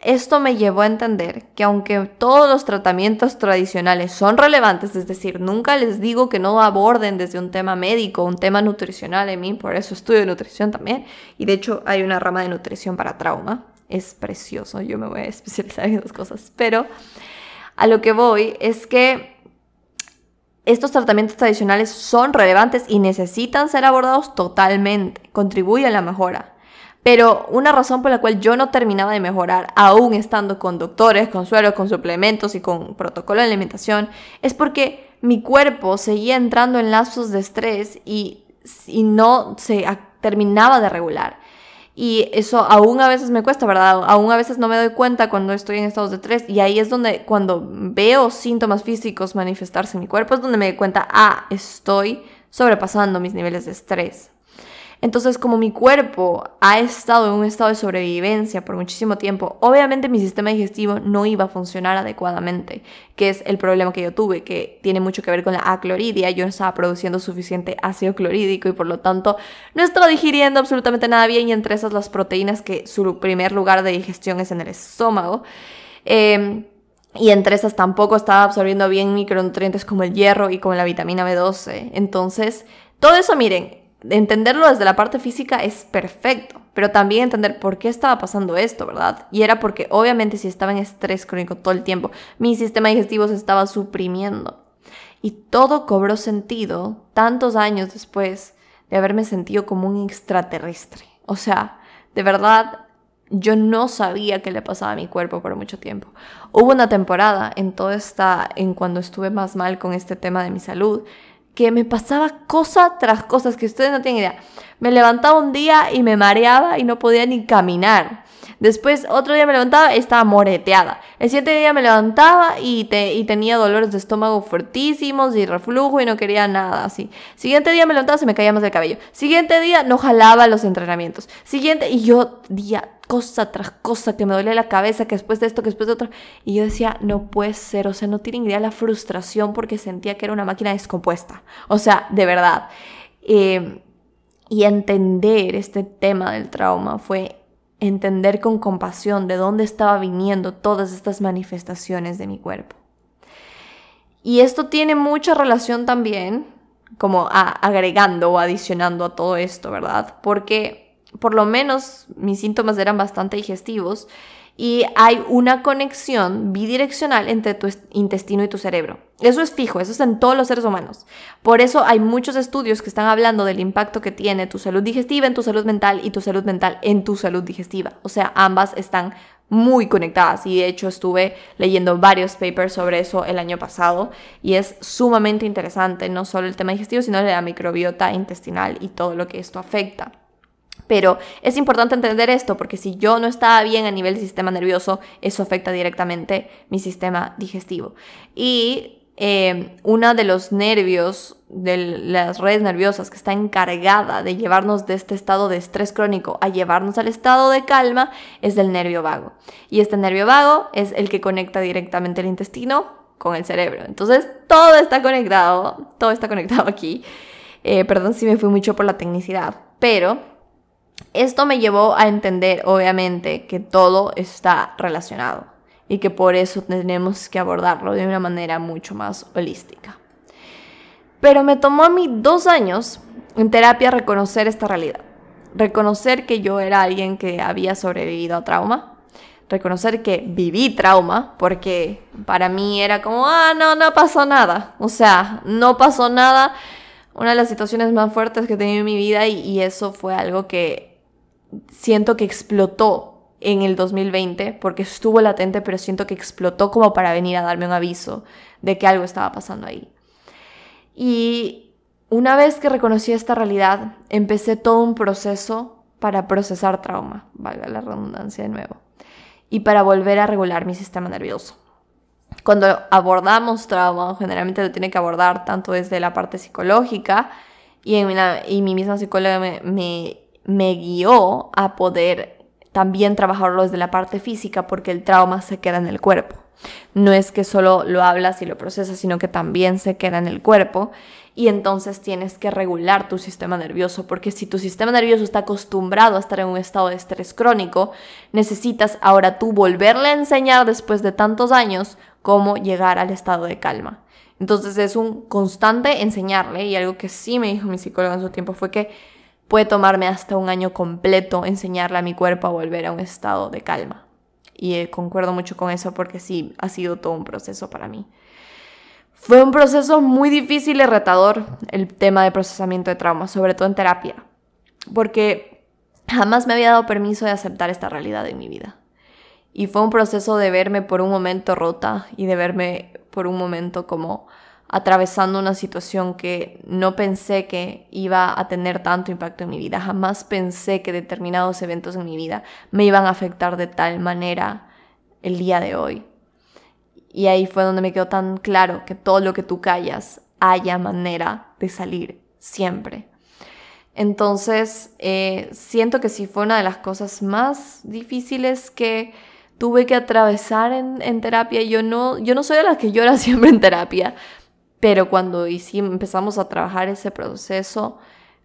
esto 0.06 0.40
me 0.40 0.56
llevó 0.56 0.82
a 0.82 0.86
entender 0.86 1.48
que 1.56 1.64
aunque 1.64 2.00
todos 2.02 2.48
los 2.48 2.64
tratamientos 2.64 3.40
tradicionales 3.40 4.12
son 4.12 4.38
relevantes, 4.38 4.96
es 4.96 5.08
decir, 5.08 5.42
nunca 5.42 5.78
les 5.78 6.00
digo 6.00 6.30
que 6.30 6.38
no 6.38 6.62
aborden 6.62 7.18
desde 7.18 7.40
un 7.40 7.50
tema 7.50 7.76
médico, 7.76 8.24
un 8.24 8.38
tema 8.38 8.62
nutricional 8.62 9.30
en 9.30 9.42
mí, 9.42 9.56
por 9.56 9.76
eso 9.76 9.96
estudio 9.96 10.24
nutrición 10.28 10.70
también, 10.70 11.06
y 11.40 11.46
de 11.46 11.54
hecho 11.54 11.82
hay 11.88 12.04
una 12.04 12.20
rama 12.20 12.44
de 12.44 12.50
nutrición 12.50 12.96
para 12.98 13.18
trauma, 13.18 13.66
es 13.90 14.14
precioso, 14.14 14.82
yo 14.82 14.98
me 14.98 15.08
voy 15.08 15.22
a 15.22 15.26
especializar 15.26 15.86
en 15.86 16.00
esas 16.00 16.14
cosas, 16.14 16.52
pero 16.56 16.86
a 17.76 17.88
lo 17.88 18.02
que 18.02 18.12
voy 18.12 18.56
es 18.60 18.88
que 18.88 19.36
estos 20.66 20.92
tratamientos 20.92 21.38
tradicionales 21.38 21.90
son 21.90 22.34
relevantes 22.34 22.86
y 22.88 23.00
necesitan 23.00 23.70
ser 23.70 23.86
abordados 23.86 24.34
totalmente, 24.34 25.30
contribuyen 25.32 25.88
a 25.88 25.92
la 25.92 26.02
mejora. 26.02 26.54
Pero 27.04 27.46
una 27.52 27.72
razón 27.72 28.02
por 28.02 28.10
la 28.10 28.20
cual 28.20 28.40
yo 28.40 28.58
no 28.58 28.70
terminaba 28.70 29.12
de 29.12 29.20
mejorar, 29.20 29.68
aún 29.76 30.16
estando 30.16 30.58
con 30.58 30.80
doctores, 30.80 31.30
con 31.30 31.46
sueros, 31.46 31.74
con 31.74 31.88
suplementos 31.88 32.56
y 32.56 32.62
con 32.62 32.96
protocolo 32.96 33.42
de 33.42 33.46
alimentación, 33.46 34.10
es 34.42 34.56
porque 34.56 35.08
mi 35.22 35.44
cuerpo 35.44 36.00
seguía 36.00 36.36
entrando 36.36 36.80
en 36.80 36.90
lazos 36.90 37.30
de 37.30 37.40
estrés 37.40 38.00
y, 38.06 38.42
no 38.88 39.56
se 39.60 39.86
terminaba 40.20 40.82
de 40.82 40.90
regular. 40.90 41.38
Y 41.96 42.30
eso 42.34 42.60
aún 42.60 43.00
a 43.00 43.08
veces 43.08 43.30
me 43.30 43.42
cuesta, 43.42 43.66
¿verdad? 43.66 44.04
Aún 44.06 44.30
a 44.32 44.38
veces 44.38 44.58
no 44.58 44.68
me 44.68 44.76
doy 44.76 44.90
cuenta 44.90 45.30
cuando 45.30 45.54
estoy 45.54 45.78
en 45.78 45.86
estados 45.86 46.10
de 46.10 46.18
estrés. 46.18 46.44
Y 46.50 46.60
ahí 46.60 46.78
es 46.78 46.90
donde 46.90 47.24
cuando 47.24 47.66
veo 47.72 48.32
síntomas 48.32 48.84
físicos 48.84 49.34
manifestarse 49.34 49.96
en 49.96 50.02
mi 50.02 50.08
cuerpo, 50.08 50.36
es 50.36 50.42
donde 50.42 50.58
me 50.58 50.68
doy 50.68 50.76
cuenta, 50.76 51.08
ah, 51.10 51.46
estoy 51.50 52.24
sobrepasando 52.50 53.22
mis 53.22 53.34
niveles 53.34 53.66
de 53.66 53.72
estrés. 53.72 54.30
Entonces, 55.06 55.38
como 55.38 55.60
mi 55.60 55.70
cuerpo 55.70 56.44
ha 56.62 56.80
estado 56.80 57.28
en 57.28 57.34
un 57.34 57.46
estado 57.46 57.70
de 57.70 57.76
sobrevivencia 57.76 58.66
por 58.66 58.76
muchísimo 58.76 59.20
tiempo, 59.20 59.56
obviamente 59.60 60.10
mi 60.10 60.20
sistema 60.20 60.50
digestivo 60.50 61.00
no 61.00 61.28
iba 61.28 61.44
a 61.44 61.48
funcionar 61.48 61.96
adecuadamente, 61.96 62.82
que 63.16 63.30
es 63.30 63.44
el 63.46 63.60
problema 63.60 63.94
que 63.94 64.02
yo 64.02 64.16
tuve, 64.16 64.44
que 64.44 64.80
tiene 64.82 65.00
mucho 65.00 65.22
que 65.22 65.30
ver 65.30 65.44
con 65.44 65.54
la 65.54 65.62
acloridia. 65.64 66.32
Yo 66.32 66.44
no 66.44 66.50
estaba 66.50 66.74
produciendo 66.74 67.20
suficiente 67.20 67.78
ácido 67.84 68.16
clorhídrico 68.16 68.68
y 68.68 68.72
por 68.72 68.88
lo 68.88 69.00
tanto 69.00 69.38
no 69.76 69.84
estaba 69.84 70.08
digiriendo 70.08 70.60
absolutamente 70.60 71.08
nada 71.08 71.28
bien 71.28 71.50
y 71.50 71.52
entre 71.52 71.76
esas 71.76 71.94
las 71.94 72.10
proteínas 72.10 72.64
que 72.64 72.88
su 72.88 73.20
primer 73.20 73.52
lugar 73.52 73.84
de 73.84 73.92
digestión 73.92 74.40
es 74.40 74.50
en 74.52 74.62
el 74.62 74.70
estómago. 74.70 75.44
Em, 76.04 76.66
y 77.14 77.30
entre 77.30 77.54
esas 77.54 77.76
tampoco 77.76 78.16
estaba 78.16 78.44
absorbiendo 78.44 78.90
bien 78.90 79.14
micronutrientes 79.14 79.86
como 79.86 80.02
el 80.02 80.16
hierro 80.16 80.50
y 80.50 80.58
como 80.58 80.74
la 80.74 80.84
vitamina 80.84 81.24
B12. 81.32 81.92
Entonces, 81.94 82.66
todo 83.00 83.14
eso, 83.14 83.36
miren, 83.36 83.85
entenderlo 84.10 84.70
desde 84.70 84.86
la 84.86 84.96
parte 84.96 85.20
física 85.20 85.58
es 85.58 85.86
perfecto, 85.86 86.62
pero 86.74 86.92
también 86.92 87.24
entender 87.24 87.60
por 87.60 87.78
qué 87.78 87.90
estaba 87.90 88.18
pasando 88.18 88.58
esto, 88.58 88.86
¿verdad? 88.86 89.28
Y 89.32 89.44
era 89.44 89.60
porque 89.60 89.88
obviamente 89.90 90.38
si 90.38 90.48
estaba 90.48 90.72
en 90.72 90.78
estrés 90.80 91.26
crónico 91.26 91.56
todo 91.56 91.74
el 91.74 91.84
tiempo, 91.84 92.12
mi 92.38 92.56
sistema 92.56 92.90
digestivo 92.90 93.28
se 93.28 93.36
estaba 93.36 93.68
suprimiendo. 93.68 94.64
Y 95.22 95.32
todo 95.32 95.86
cobró 95.86 96.18
sentido 96.18 96.98
tantos 97.14 97.56
años 97.56 97.94
después 97.94 98.54
de 98.90 98.98
haberme 98.98 99.24
sentido 99.24 99.66
como 99.66 99.88
un 99.88 100.06
extraterrestre. 100.06 101.06
O 101.26 101.36
sea, 101.36 101.80
de 102.14 102.24
verdad, 102.24 102.86
yo 103.30 103.56
no 103.56 103.88
sabía 103.88 104.42
qué 104.42 104.52
le 104.52 104.62
pasaba 104.62 104.92
a 104.92 104.96
mi 104.96 105.08
cuerpo 105.08 105.42
por 105.42 105.56
mucho 105.56 105.80
tiempo. 105.80 106.10
Hubo 106.52 106.72
una 106.72 106.90
temporada 106.90 107.52
en 107.56 107.72
toda 107.72 107.96
esta, 107.96 108.48
en 108.56 108.74
cuando 108.74 109.00
estuve 109.00 109.32
más 109.32 109.56
mal 109.56 109.80
con 109.80 109.94
este 109.94 110.16
tema 110.16 110.44
de 110.44 110.52
mi 110.52 110.60
salud, 110.60 111.04
que 111.56 111.72
me 111.72 111.86
pasaba 111.86 112.30
cosa 112.48 112.98
tras 113.00 113.24
cosas 113.24 113.56
que 113.56 113.66
ustedes 113.66 113.92
no 113.92 114.02
tienen 114.02 114.20
idea. 114.20 114.40
Me 114.80 114.92
levantaba 114.92 115.40
un 115.40 115.54
día 115.54 115.94
y 115.94 116.04
me 116.04 116.18
mareaba 116.18 116.78
y 116.78 116.84
no 116.84 117.00
podía 117.00 117.26
ni 117.26 117.46
caminar. 117.46 118.25
Después, 118.60 119.06
otro 119.10 119.34
día 119.34 119.46
me 119.46 119.54
levantaba 119.54 119.94
estaba 119.94 120.24
moreteada. 120.24 121.02
El 121.20 121.30
siguiente 121.30 121.58
día 121.58 121.74
me 121.74 121.82
levantaba 121.82 122.60
y, 122.60 122.88
y 122.92 123.24
tenía 123.26 123.58
dolores 123.58 123.92
de 123.92 123.98
estómago 123.98 124.42
fuertísimos 124.42 125.36
y 125.36 125.46
reflujo 125.46 126.02
y 126.02 126.06
no 126.06 126.18
quería 126.18 126.48
nada 126.48 126.86
así. 126.86 127.10
Siguiente 127.36 127.72
día 127.72 127.86
me 127.86 127.94
levantaba 127.94 128.18
se 128.18 128.26
me 128.26 128.36
caía 128.36 128.54
más 128.54 128.64
el 128.64 128.72
cabello. 128.72 128.98
Siguiente 129.12 129.60
día 129.62 129.84
no 129.84 129.98
jalaba 129.98 130.48
los 130.48 130.64
entrenamientos. 130.64 131.30
Siguiente, 131.44 131.90
y 131.90 132.04
yo 132.04 132.42
día 132.50 132.90
cosa 133.08 133.52
tras 133.52 133.72
cosa, 133.72 134.18
que 134.18 134.26
me 134.26 134.34
dolía 134.34 134.54
la 134.54 134.68
cabeza, 134.68 135.06
que 135.06 135.16
después 135.16 135.40
de 135.40 135.48
esto, 135.48 135.62
que 135.62 135.70
después 135.70 135.88
de 135.88 135.94
otro. 135.94 136.10
Y 136.44 136.56
yo 136.56 136.64
decía, 136.64 136.98
no 137.02 137.30
puede 137.30 137.54
ser, 137.54 137.88
o 137.88 137.94
sea, 137.94 138.08
no 138.08 138.20
tienen 138.20 138.46
idea 138.46 138.60
la 138.60 138.72
frustración 138.72 139.54
porque 139.54 139.78
sentía 139.78 140.18
que 140.18 140.26
era 140.26 140.34
una 140.34 140.46
máquina 140.46 140.72
descompuesta. 140.72 141.44
O 141.68 141.78
sea, 141.78 142.08
de 142.10 142.26
verdad. 142.26 142.70
Eh, 143.22 143.82
y 144.50 144.64
entender 144.64 145.56
este 145.56 145.84
tema 145.84 146.32
del 146.32 146.50
trauma 146.50 147.00
fue 147.00 147.42
entender 147.88 148.40
con 148.40 148.60
compasión 148.60 149.28
de 149.28 149.36
dónde 149.36 149.64
estaba 149.64 149.98
viniendo 149.98 150.54
todas 150.54 150.94
estas 150.94 151.22
manifestaciones 151.22 152.18
de 152.18 152.28
mi 152.28 152.38
cuerpo. 152.38 152.76
Y 154.24 154.40
esto 154.40 154.68
tiene 154.68 154.96
mucha 154.96 155.34
relación 155.34 155.86
también, 155.86 156.48
como 156.98 157.30
agregando 157.32 158.32
o 158.32 158.40
adicionando 158.40 159.06
a 159.06 159.16
todo 159.16 159.38
esto, 159.38 159.72
¿verdad? 159.72 160.16
Porque 160.22 160.98
por 161.20 161.34
lo 161.34 161.46
menos 161.46 162.08
mis 162.16 162.40
síntomas 162.40 162.78
eran 162.78 162.98
bastante 162.98 163.38
digestivos 163.38 164.08
y 164.58 164.84
hay 164.96 165.24
una 165.28 165.64
conexión 165.64 166.54
bidireccional 166.54 167.28
entre 167.28 167.54
tu 167.54 167.68
intestino 167.92 168.44
y 168.44 168.48
tu 168.48 168.58
cerebro. 168.58 169.00
Eso 169.22 169.42
es 169.42 169.52
fijo, 169.52 169.80
eso 169.80 169.92
es 169.92 170.00
en 170.00 170.20
todos 170.20 170.36
los 170.36 170.48
seres 170.48 170.66
humanos. 170.66 171.06
Por 171.42 171.62
eso 171.62 171.84
hay 171.86 172.00
muchos 172.00 172.36
estudios 172.36 172.82
que 172.82 172.90
están 172.90 173.08
hablando 173.08 173.46
del 173.46 173.60
impacto 173.60 174.02
que 174.02 174.12
tiene 174.12 174.48
tu 174.48 174.60
salud 174.60 174.84
digestiva 174.84 175.28
en 175.28 175.34
tu 175.34 175.44
salud 175.44 175.66
mental 175.66 176.02
y 176.04 176.12
tu 176.12 176.22
salud 176.22 176.44
mental 176.44 176.80
en 176.82 177.04
tu 177.04 177.16
salud 177.16 177.44
digestiva. 177.44 177.94
O 178.04 178.10
sea, 178.10 178.32
ambas 178.36 178.74
están 178.76 179.14
muy 179.48 179.88
conectadas 179.88 180.46
y 180.46 180.60
de 180.60 180.68
hecho 180.68 180.88
estuve 180.88 181.36
leyendo 181.58 181.98
varios 181.98 182.36
papers 182.36 182.74
sobre 182.74 183.00
eso 183.00 183.26
el 183.26 183.40
año 183.40 183.58
pasado 183.60 184.12
y 184.42 184.56
es 184.56 184.76
sumamente 184.82 185.46
interesante 185.46 186.10
no 186.10 186.26
solo 186.26 186.48
el 186.48 186.56
tema 186.56 186.72
digestivo, 186.72 187.02
sino 187.02 187.22
la 187.22 187.42
microbiota 187.42 188.12
intestinal 188.12 188.78
y 188.82 188.88
todo 188.90 189.16
lo 189.16 189.28
que 189.28 189.40
esto 189.40 189.60
afecta. 189.60 190.12
Pero 190.88 191.18
es 191.42 191.58
importante 191.58 191.96
entender 191.96 192.30
esto 192.30 192.58
porque 192.58 192.78
si 192.78 192.96
yo 192.96 193.20
no 193.20 193.28
estaba 193.28 193.64
bien 193.64 193.86
a 193.86 193.92
nivel 193.92 194.16
del 194.16 194.24
sistema 194.24 194.52
nervioso, 194.52 195.00
eso 195.22 195.44
afecta 195.44 195.72
directamente 195.72 196.50
mi 196.70 196.80
sistema 196.80 197.36
digestivo. 197.38 197.96
Y 198.36 199.02
eh, 199.18 199.78
uno 199.84 200.14
de 200.14 200.26
los 200.26 200.52
nervios 200.52 201.38
de 201.48 201.78
las 201.78 202.40
redes 202.40 202.62
nerviosas 202.62 203.10
que 203.10 203.16
está 203.16 203.32
encargada 203.32 204.24
de 204.24 204.36
llevarnos 204.36 204.86
de 204.88 204.96
este 204.96 205.16
estado 205.16 205.48
de 205.48 205.56
estrés 205.56 205.94
crónico 205.94 206.38
a 206.42 206.50
llevarnos 206.50 206.98
al 206.98 207.08
estado 207.08 207.50
de 207.50 207.64
calma 207.64 208.12
es 208.42 208.56
del 208.56 208.74
nervio 208.74 209.04
vago. 209.04 209.32
Y 209.70 209.80
este 209.80 209.96
nervio 209.96 210.26
vago 210.26 210.68
es 210.74 210.92
el 210.98 211.08
que 211.08 211.22
conecta 211.22 211.62
directamente 211.62 212.22
el 212.22 212.28
intestino 212.28 212.88
con 213.18 213.36
el 213.36 213.46
cerebro. 213.46 213.84
Entonces 213.86 214.28
todo 214.48 214.76
está 214.76 215.02
conectado, 215.02 215.94
todo 215.98 216.12
está 216.12 216.28
conectado 216.28 216.68
aquí. 216.68 217.04
Eh, 217.64 217.86
perdón 217.86 218.14
si 218.14 218.26
me 218.26 218.38
fui 218.38 218.50
mucho 218.50 218.76
por 218.76 218.86
la 218.86 218.98
tecnicidad, 218.98 219.56
pero 219.80 220.35
esto 221.14 221.46
me 221.46 221.60
llevó 221.60 221.96
a 221.96 222.08
entender, 222.08 222.62
obviamente, 222.66 223.46
que 223.48 223.60
todo 223.60 224.12
está 224.16 224.76
relacionado 224.78 225.46
y 225.88 226.00
que 226.00 226.10
por 226.10 226.36
eso 226.36 226.62
tenemos 226.62 227.30
que 227.30 227.40
abordarlo 227.40 227.94
de 227.94 228.06
una 228.06 228.20
manera 228.20 228.60
mucho 228.60 228.96
más 228.96 229.26
holística. 229.34 229.98
Pero 231.22 231.44
me 231.44 231.56
tomó 231.56 231.84
a 231.84 231.90
mí 231.90 232.08
dos 232.10 232.48
años 232.48 233.00
en 233.36 233.50
terapia 233.50 233.92
reconocer 233.92 234.48
esta 234.48 234.68
realidad. 234.68 235.02
Reconocer 235.54 236.26
que 236.26 236.42
yo 236.42 236.60
era 236.60 236.82
alguien 236.82 237.18
que 237.18 237.42
había 237.42 237.76
sobrevivido 237.76 238.36
a 238.36 238.44
trauma. 238.44 238.94
Reconocer 239.48 240.02
que 240.02 240.24
viví 240.26 240.72
trauma, 240.72 241.36
porque 241.38 242.04
para 242.26 242.50
mí 242.50 242.82
era 242.82 243.02
como, 243.02 243.26
ah, 243.26 243.54
no, 243.58 243.76
no 243.76 243.94
pasó 243.94 244.26
nada. 244.26 244.76
O 244.80 244.90
sea, 244.90 245.42
no 245.46 245.78
pasó 245.78 246.10
nada 246.10 246.56
una 247.16 247.30
de 247.30 247.36
las 247.36 247.48
situaciones 247.48 247.94
más 247.94 248.14
fuertes 248.14 248.46
que 248.46 248.54
he 248.54 248.58
tenido 248.58 248.80
en 248.80 248.86
mi 248.86 248.98
vida 248.98 249.26
y, 249.26 249.62
eso 249.62 249.94
fue 249.94 250.14
algo 250.14 250.48
que 250.48 251.02
siento 251.72 252.18
que 252.18 252.26
explotó 252.26 253.30
en 253.40 253.62
el 253.62 253.76
2020 253.78 254.54
porque 254.54 254.84
estuvo 254.84 255.22
latente, 255.22 255.62
pero 255.62 255.78
siento 255.78 256.06
que 256.08 256.14
explotó 256.14 256.72
como 256.72 256.94
para 256.94 257.14
venir 257.14 257.38
a 257.38 257.42
darme 257.42 257.66
un 257.66 257.72
aviso 257.72 258.26
de 258.62 258.78
que 258.78 258.86
algo 258.86 259.06
estaba 259.06 259.32
pasando 259.32 259.66
ahí. 259.66 259.90
Y 260.94 261.74
una 262.10 262.36
vez 262.36 262.60
que 262.60 262.70
reconocí 262.70 263.14
esta 263.14 263.34
realidad, 263.34 263.94
empecé 264.10 264.58
todo 264.58 264.84
un 264.84 264.94
proceso 264.94 265.84
para 266.00 266.28
procesar 266.28 266.82
trauma, 266.82 267.30
valga 267.34 267.68
la 267.70 267.80
redundancia 267.80 268.44
de 268.44 268.50
nuevo, 268.50 268.78
y 269.50 269.62
para 269.62 269.84
volver 269.84 270.20
a 270.20 270.28
regular 270.28 270.66
mi 270.66 270.76
sistema 270.76 271.08
nervioso 271.08 271.65
cuando 272.44 272.80
abordamos 272.92 273.68
trauma, 273.68 274.16
generalmente 274.20 274.62
lo 274.62 274.72
tiene 274.72 274.92
que 274.92 274.98
abordar 274.98 275.46
tanto 275.46 275.72
desde 275.72 276.00
la 276.00 276.14
parte 276.14 276.38
psicológica 276.38 277.32
y, 277.84 277.96
en 277.96 278.16
y 278.48 278.62
mi 278.62 278.76
misma 278.76 278.98
psicóloga 278.98 279.40
me, 279.40 279.62
me, 279.64 280.20
me 280.44 280.76
guió 280.76 281.50
a 281.56 281.76
poder 281.76 282.46
también 282.72 283.16
trabajarlo 283.16 283.64
desde 283.64 283.78
la 283.78 283.90
parte 283.90 284.20
física 284.20 284.68
porque 284.68 284.92
el 284.92 285.04
trauma 285.04 285.42
se 285.42 285.60
queda 285.60 285.78
en 285.78 285.88
el 285.88 286.02
cuerpo. 286.02 286.36
No 286.94 287.14
es 287.14 287.32
que 287.32 287.44
solo 287.44 287.84
lo 287.84 288.04
hablas 288.04 288.42
y 288.42 288.46
lo 288.46 288.58
procesas, 288.58 288.98
sino 288.98 289.18
que 289.18 289.28
también 289.28 289.80
se 289.80 289.98
queda 289.98 290.18
en 290.18 290.28
el 290.28 290.42
cuerpo 290.42 290.92
y 291.36 291.50
entonces 291.50 292.02
tienes 292.02 292.38
que 292.38 292.50
regular 292.50 293.10
tu 293.10 293.18
sistema 293.18 293.58
nervioso, 293.58 294.08
porque 294.08 294.32
si 294.32 294.46
tu 294.46 294.58
sistema 294.58 294.92
nervioso 294.94 295.24
está 295.24 295.40
acostumbrado 295.40 296.16
a 296.16 296.20
estar 296.20 296.40
en 296.40 296.48
un 296.48 296.58
estado 296.58 296.88
de 296.88 296.96
estrés 296.96 297.34
crónico, 297.34 297.92
necesitas 298.32 298.98
ahora 299.02 299.38
tú 299.38 299.52
volverle 299.52 300.10
a 300.10 300.14
enseñar 300.14 300.66
después 300.66 301.04
de 301.04 301.12
tantos 301.12 301.52
años 301.52 301.98
cómo 302.26 302.56
llegar 302.56 302.98
al 302.98 303.12
estado 303.12 303.46
de 303.46 303.60
calma. 303.60 304.00
Entonces 304.40 304.80
es 304.80 304.96
un 304.96 305.22
constante 305.28 306.02
enseñarle 306.02 306.66
y 306.66 306.76
algo 306.76 306.98
que 306.98 307.08
sí 307.08 307.38
me 307.38 307.54
dijo 307.54 307.68
mi 307.68 307.78
psicólogo 307.78 308.16
en 308.16 308.22
su 308.22 308.32
tiempo 308.32 308.54
fue 308.54 308.72
que 308.72 308.90
puede 309.48 309.66
tomarme 309.66 310.08
hasta 310.08 310.36
un 310.36 310.50
año 310.50 310.74
completo 310.74 311.46
enseñarle 311.46 312.00
a 312.00 312.02
mi 312.02 312.16
cuerpo 312.16 312.48
a 312.48 312.50
volver 312.50 312.88
a 312.88 312.92
un 312.92 313.00
estado 313.00 313.52
de 313.52 313.62
calma. 313.62 314.08
Y 314.56 314.74
eh, 314.74 314.90
concuerdo 314.90 315.34
mucho 315.34 315.56
con 315.56 315.70
eso 315.70 315.94
porque 315.94 316.20
sí, 316.20 316.56
ha 316.58 316.68
sido 316.68 316.96
todo 316.96 317.14
un 317.14 317.26
proceso 317.26 317.70
para 317.70 317.88
mí. 317.88 318.08
Fue 319.14 319.44
un 319.44 319.52
proceso 319.52 320.02
muy 320.02 320.32
difícil 320.32 320.82
y 320.82 320.86
retador 320.88 321.46
el 321.70 321.94
tema 321.94 322.24
de 322.24 322.32
procesamiento 322.32 322.90
de 322.90 322.96
trauma, 322.96 323.28
sobre 323.28 323.54
todo 323.54 323.68
en 323.68 323.76
terapia, 323.76 324.16
porque 324.96 325.64
jamás 326.08 326.48
me 326.48 326.54
había 326.54 326.72
dado 326.72 326.88
permiso 326.88 327.26
de 327.26 327.32
aceptar 327.32 327.70
esta 327.70 327.88
realidad 327.88 328.28
en 328.28 328.40
mi 328.40 328.50
vida. 328.50 328.78
Y 329.58 329.68
fue 329.68 329.82
un 329.82 329.90
proceso 329.90 330.36
de 330.36 330.52
verme 330.52 330.82
por 330.82 331.00
un 331.00 331.10
momento 331.10 331.56
rota 331.56 332.08
y 332.18 332.26
de 332.26 332.36
verme 332.36 332.92
por 333.10 333.26
un 333.26 333.38
momento 333.38 333.88
como 333.88 334.28
atravesando 334.68 335.40
una 335.40 335.54
situación 335.54 336.16
que 336.16 336.60
no 336.68 336.98
pensé 336.98 337.48
que 337.48 337.88
iba 337.90 338.38
a 338.38 338.50
tener 338.50 338.84
tanto 338.84 339.12
impacto 339.12 339.46
en 339.46 339.52
mi 339.52 339.58
vida. 339.58 339.80
Jamás 339.80 340.26
pensé 340.26 340.82
que 340.82 340.92
determinados 340.92 341.62
eventos 341.62 341.96
en 341.96 342.04
mi 342.04 342.18
vida 342.18 342.44
me 342.72 342.84
iban 342.84 343.06
a 343.06 343.12
afectar 343.12 343.56
de 343.56 343.68
tal 343.68 344.02
manera 344.02 344.68
el 345.22 345.38
día 345.38 345.62
de 345.62 345.78
hoy. 345.78 346.04
Y 347.14 347.28
ahí 347.28 347.48
fue 347.48 347.64
donde 347.64 347.82
me 347.82 347.94
quedó 347.94 348.10
tan 348.10 348.36
claro 348.36 348.84
que 348.86 348.94
todo 348.94 349.22
lo 349.22 349.32
que 349.32 349.42
tú 349.42 349.62
callas 349.62 350.20
haya 350.42 350.78
manera 350.78 351.54
de 351.60 351.70
salir 351.70 352.22
siempre. 352.40 353.08
Entonces, 353.94 354.94
eh, 355.00 355.48
siento 355.54 356.02
que 356.02 356.10
sí 356.10 356.28
fue 356.28 356.44
una 356.44 356.58
de 356.58 356.64
las 356.64 356.76
cosas 356.76 357.22
más 357.22 357.80
difíciles 357.86 358.70
que 358.70 359.14
tuve 359.58 359.86
que 359.86 359.96
atravesar 359.96 360.72
en, 360.74 361.22
terapia. 361.22 361.64
Yo 361.64 361.84
no, 361.84 362.18
yo 362.18 362.36
no 362.36 362.44
soy 362.44 362.58
de 362.58 362.64
las 362.64 362.78
que 362.78 362.92
llora 362.92 363.18
siempre 363.18 363.50
en 363.50 363.60
terapia, 363.60 364.16
pero 364.80 365.10
cuando 365.10 365.48
hicimos, 365.48 365.92
empezamos 365.92 366.38
a 366.38 366.50
trabajar 366.50 366.90
ese 366.90 367.12
proceso 367.12 368.00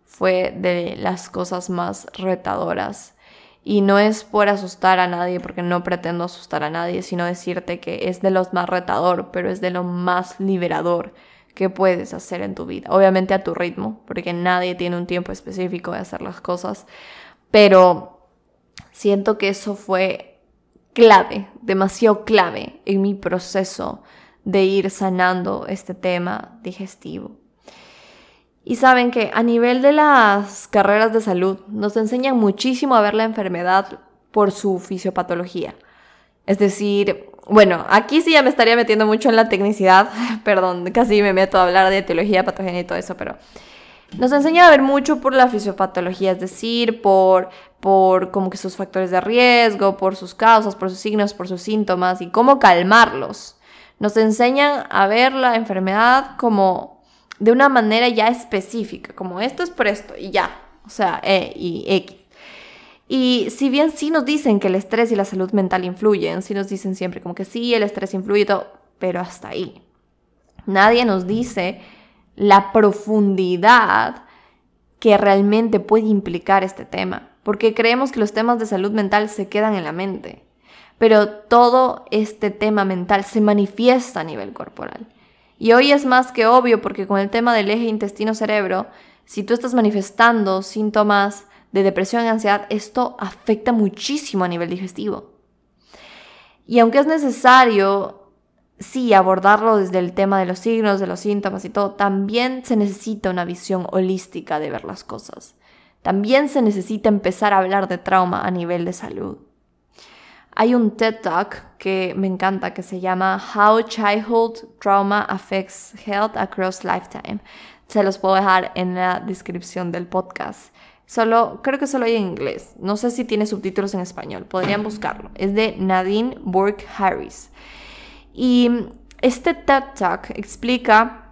fue 0.05 0.53
de 0.57 0.96
las 0.96 1.31
cosas 1.31 1.70
más 1.70 2.07
retadoras. 2.18 3.14
Y 3.62 3.83
no 3.83 3.99
es 3.99 4.25
por 4.25 4.49
asustar 4.49 4.99
a 4.99 5.07
nadie, 5.07 5.38
porque 5.38 5.62
no 5.62 5.85
pretendo 5.85 6.25
asustar 6.25 6.64
a 6.64 6.70
nadie, 6.70 7.03
sino 7.03 7.27
decirte 7.27 7.79
que 7.79 8.09
es 8.09 8.23
de 8.23 8.31
los 8.31 8.53
más 8.53 8.68
retador, 8.68 9.31
pero 9.33 9.51
es 9.51 9.61
de 9.61 9.70
lo 9.70 9.85
más 9.85 10.40
liberador 10.40 11.12
que 11.55 11.68
puedes 11.68 12.14
hacer 12.14 12.40
en 12.40 12.55
tu 12.55 12.66
vida. 12.66 12.88
Obviamente 12.90 13.35
a 13.35 13.44
tu 13.44 13.55
ritmo, 13.55 14.01
porque 14.07 14.33
nadie 14.33 14.75
tiene 14.75 14.96
un 14.96 15.07
tiempo 15.07 15.31
específico 15.31 15.92
de 15.92 15.99
hacer 15.99 16.23
las 16.23 16.40
cosas, 16.40 16.87
pero 17.51 18.27
siento 18.92 19.37
que 19.37 19.51
eso 19.51 19.77
fue 19.77 20.29
clave, 20.92 21.48
demasiado 21.62 22.24
clave 22.24 22.81
en 22.85 23.03
mi 23.03 23.14
proceso 23.14 24.03
de 24.44 24.64
ir 24.64 24.90
sanando 24.90 25.66
este 25.68 25.94
tema 25.94 26.59
digestivo. 26.62 27.33
Y 28.64 28.76
saben 28.76 29.11
que 29.11 29.31
a 29.33 29.42
nivel 29.42 29.83
de 29.83 29.92
las 29.92 30.68
carreras 30.68 31.12
de 31.12 31.20
salud 31.20 31.61
nos 31.68 31.96
enseñan 31.96 32.37
muchísimo 32.37 32.94
a 32.94 33.00
ver 33.00 33.14
la 33.14 33.24
enfermedad 33.24 34.00
por 34.31 34.53
su 34.53 34.79
fisiopatología. 34.79 35.74
Es 36.46 36.59
decir, 36.59 37.31
bueno, 37.48 37.85
aquí 37.88 38.20
sí 38.20 38.33
ya 38.33 38.42
me 38.42 38.50
estaría 38.50 38.76
metiendo 38.76 39.07
mucho 39.07 39.29
en 39.29 39.37
la 39.37 39.48
tecnicidad, 39.48 40.09
perdón, 40.44 40.85
casi 40.92 41.22
me 41.22 41.33
meto 41.33 41.59
a 41.59 41.64
hablar 41.64 41.90
de 41.90 41.98
etiología, 41.98 42.44
patogenia 42.44 42.81
y 42.81 42.85
todo 42.85 42.98
eso, 42.98 43.16
pero 43.16 43.37
nos 44.18 44.33
enseña 44.33 44.66
a 44.66 44.70
ver 44.70 44.83
mucho 44.83 45.20
por 45.20 45.35
la 45.35 45.48
fisiopatología, 45.48 46.33
es 46.33 46.40
decir, 46.40 47.00
por, 47.03 47.48
por 47.80 48.30
como 48.30 48.50
que 48.50 48.58
sus 48.58 48.76
factores 48.76 49.10
de 49.10 49.20
riesgo, 49.20 49.96
por 49.96 50.16
sus 50.16 50.34
causas, 50.34 50.76
por 50.76 50.90
sus 50.90 50.98
signos, 50.98 51.34
por 51.34 51.48
sus 51.48 51.62
síntomas 51.62 52.20
y 52.20 52.28
cómo 52.28 52.58
calmarlos. 52.58 53.56
Nos 53.98 54.16
enseñan 54.16 54.86
a 54.90 55.06
ver 55.06 55.32
la 55.32 55.56
enfermedad 55.56 56.36
como 56.36 57.02
de 57.38 57.52
una 57.52 57.68
manera 57.68 58.08
ya 58.08 58.28
específica, 58.28 59.14
como 59.14 59.40
esto 59.40 59.62
es 59.62 59.70
por 59.70 59.86
esto 59.88 60.14
y 60.16 60.30
ya, 60.30 60.50
o 60.86 60.90
sea, 60.90 61.20
E 61.22 61.52
y 61.56 61.84
X. 61.86 62.16
Y 63.08 63.48
si 63.50 63.70
bien 63.70 63.90
sí 63.90 64.10
nos 64.10 64.24
dicen 64.24 64.60
que 64.60 64.68
el 64.68 64.76
estrés 64.76 65.10
y 65.10 65.16
la 65.16 65.24
salud 65.24 65.50
mental 65.50 65.84
influyen, 65.84 66.42
sí 66.42 66.54
nos 66.54 66.68
dicen 66.68 66.94
siempre 66.94 67.20
como 67.20 67.34
que 67.34 67.44
sí, 67.44 67.74
el 67.74 67.82
estrés 67.82 68.14
influye 68.14 68.44
todo, 68.44 68.68
pero 68.98 69.20
hasta 69.20 69.48
ahí. 69.48 69.82
Nadie 70.66 71.04
nos 71.04 71.26
dice 71.26 71.80
la 72.36 72.72
profundidad 72.72 74.24
que 75.00 75.16
realmente 75.16 75.80
puede 75.80 76.06
implicar 76.06 76.62
este 76.62 76.84
tema, 76.84 77.29
porque 77.42 77.74
creemos 77.74 78.12
que 78.12 78.20
los 78.20 78.33
temas 78.33 78.59
de 78.59 78.66
salud 78.66 78.90
mental 78.92 79.29
se 79.29 79.48
quedan 79.48 79.74
en 79.74 79.85
la 79.85 79.92
mente, 79.92 80.44
pero 80.98 81.29
todo 81.29 82.05
este 82.11 82.50
tema 82.50 82.85
mental 82.85 83.24
se 83.24 83.40
manifiesta 83.40 84.20
a 84.20 84.24
nivel 84.24 84.53
corporal. 84.53 85.07
Y 85.59 85.72
hoy 85.72 85.92
es 85.92 86.07
más 86.07 86.33
que 86.33 86.46
obvio 86.46 86.81
porque 86.81 87.07
con 87.07 87.18
el 87.18 87.31
tema 87.31 87.55
del 87.55 87.70
eje 87.70 87.85
intestino-cerebro, 87.85 88.87
si 89.24 89.42
tú 89.42 89.55
estás 89.55 89.74
manifestando 89.74 90.62
síntomas 90.62 91.44
de 91.72 91.83
depresión 91.83 92.24
y 92.24 92.29
ansiedad, 92.29 92.66
esto 92.70 93.16
afecta 93.18 93.72
muchísimo 93.72 94.44
a 94.44 94.48
nivel 94.48 94.70
digestivo. 94.70 95.33
Y 96.66 96.79
aunque 96.79 96.98
es 96.98 97.07
necesario, 97.07 98.33
sí, 98.79 99.12
abordarlo 99.12 99.76
desde 99.76 99.98
el 99.98 100.12
tema 100.12 100.40
de 100.40 100.46
los 100.46 100.59
signos, 100.59 101.00
de 101.00 101.07
los 101.07 101.20
síntomas 101.20 101.64
y 101.64 101.70
todo, 101.70 101.92
también 101.92 102.64
se 102.64 102.76
necesita 102.76 103.31
una 103.31 103.44
visión 103.44 103.87
holística 103.90 104.59
de 104.59 104.70
ver 104.70 104.85
las 104.85 105.05
cosas. 105.05 105.55
También 106.02 106.48
se 106.48 106.62
necesita 106.62 107.08
empezar 107.08 107.52
a 107.52 107.58
hablar 107.58 107.88
de 107.88 107.98
trauma 107.98 108.42
a 108.42 108.50
nivel 108.50 108.84
de 108.84 108.92
salud. 108.92 109.38
Hay 110.56 110.74
un 110.74 110.96
TED 110.96 111.20
Talk 111.22 111.76
que 111.78 112.14
me 112.16 112.26
encanta 112.26 112.74
que 112.74 112.82
se 112.82 113.00
llama 113.00 113.40
How 113.54 113.82
Childhood 113.82 114.58
Trauma 114.80 115.22
Affects 115.22 115.94
Health 116.06 116.36
Across 116.36 116.84
Lifetime. 116.84 117.40
Se 117.86 118.02
los 118.02 118.18
puedo 118.18 118.34
dejar 118.34 118.72
en 118.74 118.94
la 118.94 119.20
descripción 119.20 119.92
del 119.92 120.06
podcast. 120.06 120.74
Solo, 121.06 121.60
creo 121.62 121.78
que 121.78 121.86
solo 121.86 122.04
hay 122.04 122.16
en 122.16 122.22
inglés. 122.22 122.74
No 122.78 122.96
sé 122.96 123.10
si 123.10 123.24
tiene 123.24 123.46
subtítulos 123.46 123.94
en 123.94 124.00
español. 124.00 124.44
Podrían 124.44 124.82
buscarlo. 124.82 125.30
Es 125.34 125.54
de 125.54 125.76
Nadine 125.78 126.36
Burke 126.40 126.86
Harris. 126.96 127.50
Y 128.32 128.70
este 129.20 129.54
TED 129.54 129.82
Talk 129.96 130.30
explica 130.30 131.29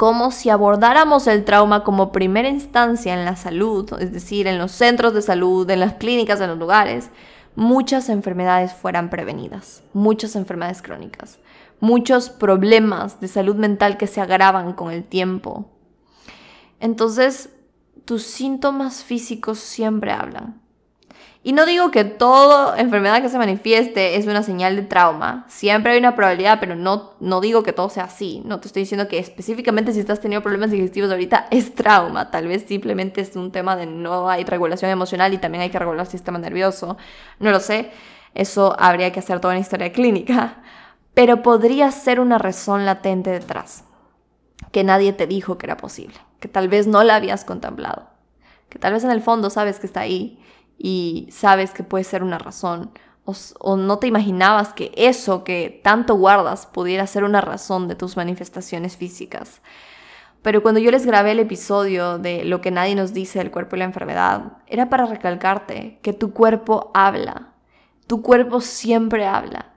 cómo 0.00 0.30
si 0.30 0.48
abordáramos 0.48 1.26
el 1.26 1.44
trauma 1.44 1.84
como 1.84 2.10
primera 2.10 2.48
instancia 2.48 3.12
en 3.12 3.26
la 3.26 3.36
salud, 3.36 3.86
es 4.00 4.14
decir, 4.14 4.46
en 4.46 4.56
los 4.56 4.72
centros 4.72 5.12
de 5.12 5.20
salud, 5.20 5.68
en 5.68 5.78
las 5.78 5.92
clínicas, 5.92 6.40
en 6.40 6.48
los 6.48 6.58
lugares, 6.58 7.10
muchas 7.54 8.08
enfermedades 8.08 8.72
fueran 8.72 9.10
prevenidas, 9.10 9.82
muchas 9.92 10.36
enfermedades 10.36 10.80
crónicas, 10.80 11.38
muchos 11.80 12.30
problemas 12.30 13.20
de 13.20 13.28
salud 13.28 13.56
mental 13.56 13.98
que 13.98 14.06
se 14.06 14.22
agravan 14.22 14.72
con 14.72 14.90
el 14.90 15.04
tiempo. 15.04 15.68
Entonces, 16.80 17.50
tus 18.06 18.22
síntomas 18.22 19.04
físicos 19.04 19.58
siempre 19.58 20.12
hablan. 20.12 20.59
Y 21.42 21.54
no 21.54 21.64
digo 21.64 21.90
que 21.90 22.04
toda 22.04 22.78
enfermedad 22.78 23.22
que 23.22 23.30
se 23.30 23.38
manifieste 23.38 24.16
es 24.16 24.26
una 24.26 24.42
señal 24.42 24.76
de 24.76 24.82
trauma. 24.82 25.46
Siempre 25.48 25.92
hay 25.92 25.98
una 25.98 26.14
probabilidad, 26.14 26.60
pero 26.60 26.76
no, 26.76 27.14
no 27.18 27.40
digo 27.40 27.62
que 27.62 27.72
todo 27.72 27.88
sea 27.88 28.04
así. 28.04 28.42
No 28.44 28.60
te 28.60 28.68
estoy 28.68 28.82
diciendo 28.82 29.08
que 29.08 29.18
específicamente 29.18 29.92
si 29.92 30.00
estás 30.00 30.20
teniendo 30.20 30.42
problemas 30.42 30.70
digestivos 30.70 31.10
ahorita 31.10 31.48
es 31.50 31.74
trauma. 31.74 32.30
Tal 32.30 32.46
vez 32.46 32.66
simplemente 32.68 33.22
es 33.22 33.36
un 33.36 33.52
tema 33.52 33.74
de 33.74 33.86
no 33.86 34.28
hay 34.28 34.44
regulación 34.44 34.90
emocional 34.90 35.32
y 35.32 35.38
también 35.38 35.62
hay 35.62 35.70
que 35.70 35.78
regular 35.78 36.04
el 36.04 36.10
sistema 36.10 36.38
nervioso. 36.38 36.98
No 37.38 37.50
lo 37.50 37.60
sé. 37.60 37.90
Eso 38.34 38.76
habría 38.78 39.10
que 39.10 39.20
hacer 39.20 39.40
toda 39.40 39.54
una 39.54 39.60
historia 39.60 39.92
clínica. 39.92 40.62
Pero 41.14 41.42
podría 41.42 41.90
ser 41.90 42.20
una 42.20 42.36
razón 42.36 42.84
latente 42.84 43.30
detrás. 43.30 43.84
Que 44.72 44.84
nadie 44.84 45.14
te 45.14 45.26
dijo 45.26 45.56
que 45.56 45.66
era 45.66 45.78
posible 45.78 46.20
que 46.40 46.48
tal 46.48 46.68
vez 46.68 46.86
no 46.86 47.04
la 47.04 47.16
habías 47.16 47.44
contemplado, 47.44 48.08
que 48.68 48.78
tal 48.78 48.94
vez 48.94 49.04
en 49.04 49.10
el 49.10 49.20
fondo 49.20 49.50
sabes 49.50 49.78
que 49.78 49.86
está 49.86 50.00
ahí 50.00 50.42
y 50.82 51.28
sabes 51.30 51.72
que 51.72 51.84
puede 51.84 52.04
ser 52.04 52.22
una 52.22 52.38
razón 52.38 52.90
o, 53.60 53.76
no 53.76 53.98
te 53.98 54.06
imaginabas 54.06 54.72
que 54.72 54.92
eso 54.96 55.44
que 55.44 55.80
tanto 55.84 56.14
guardas 56.14 56.66
pudiera 56.66 57.06
ser 57.06 57.24
una 57.24 57.40
razón 57.40 57.88
de 57.88 57.94
tus 57.94 58.16
manifestaciones 58.16 58.96
físicas. 58.96 59.60
Pero 60.42 60.62
cuando 60.62 60.80
yo 60.80 60.90
les 60.90 61.04
grabé 61.04 61.32
el 61.32 61.38
episodio 61.38 62.18
de 62.18 62.44
lo 62.44 62.60
que 62.60 62.70
nadie 62.70 62.94
nos 62.94 63.12
dice 63.12 63.38
del 63.38 63.50
cuerpo 63.50 63.76
y 63.76 63.80
la 63.80 63.84
enfermedad, 63.84 64.58
era 64.66 64.88
para 64.88 65.06
recalcarte 65.06 65.98
que 66.02 66.14
tu 66.14 66.32
cuerpo 66.32 66.90
habla. 66.94 67.52
Tu 68.06 68.22
cuerpo 68.22 68.60
siempre 68.60 69.26
habla. 69.26 69.74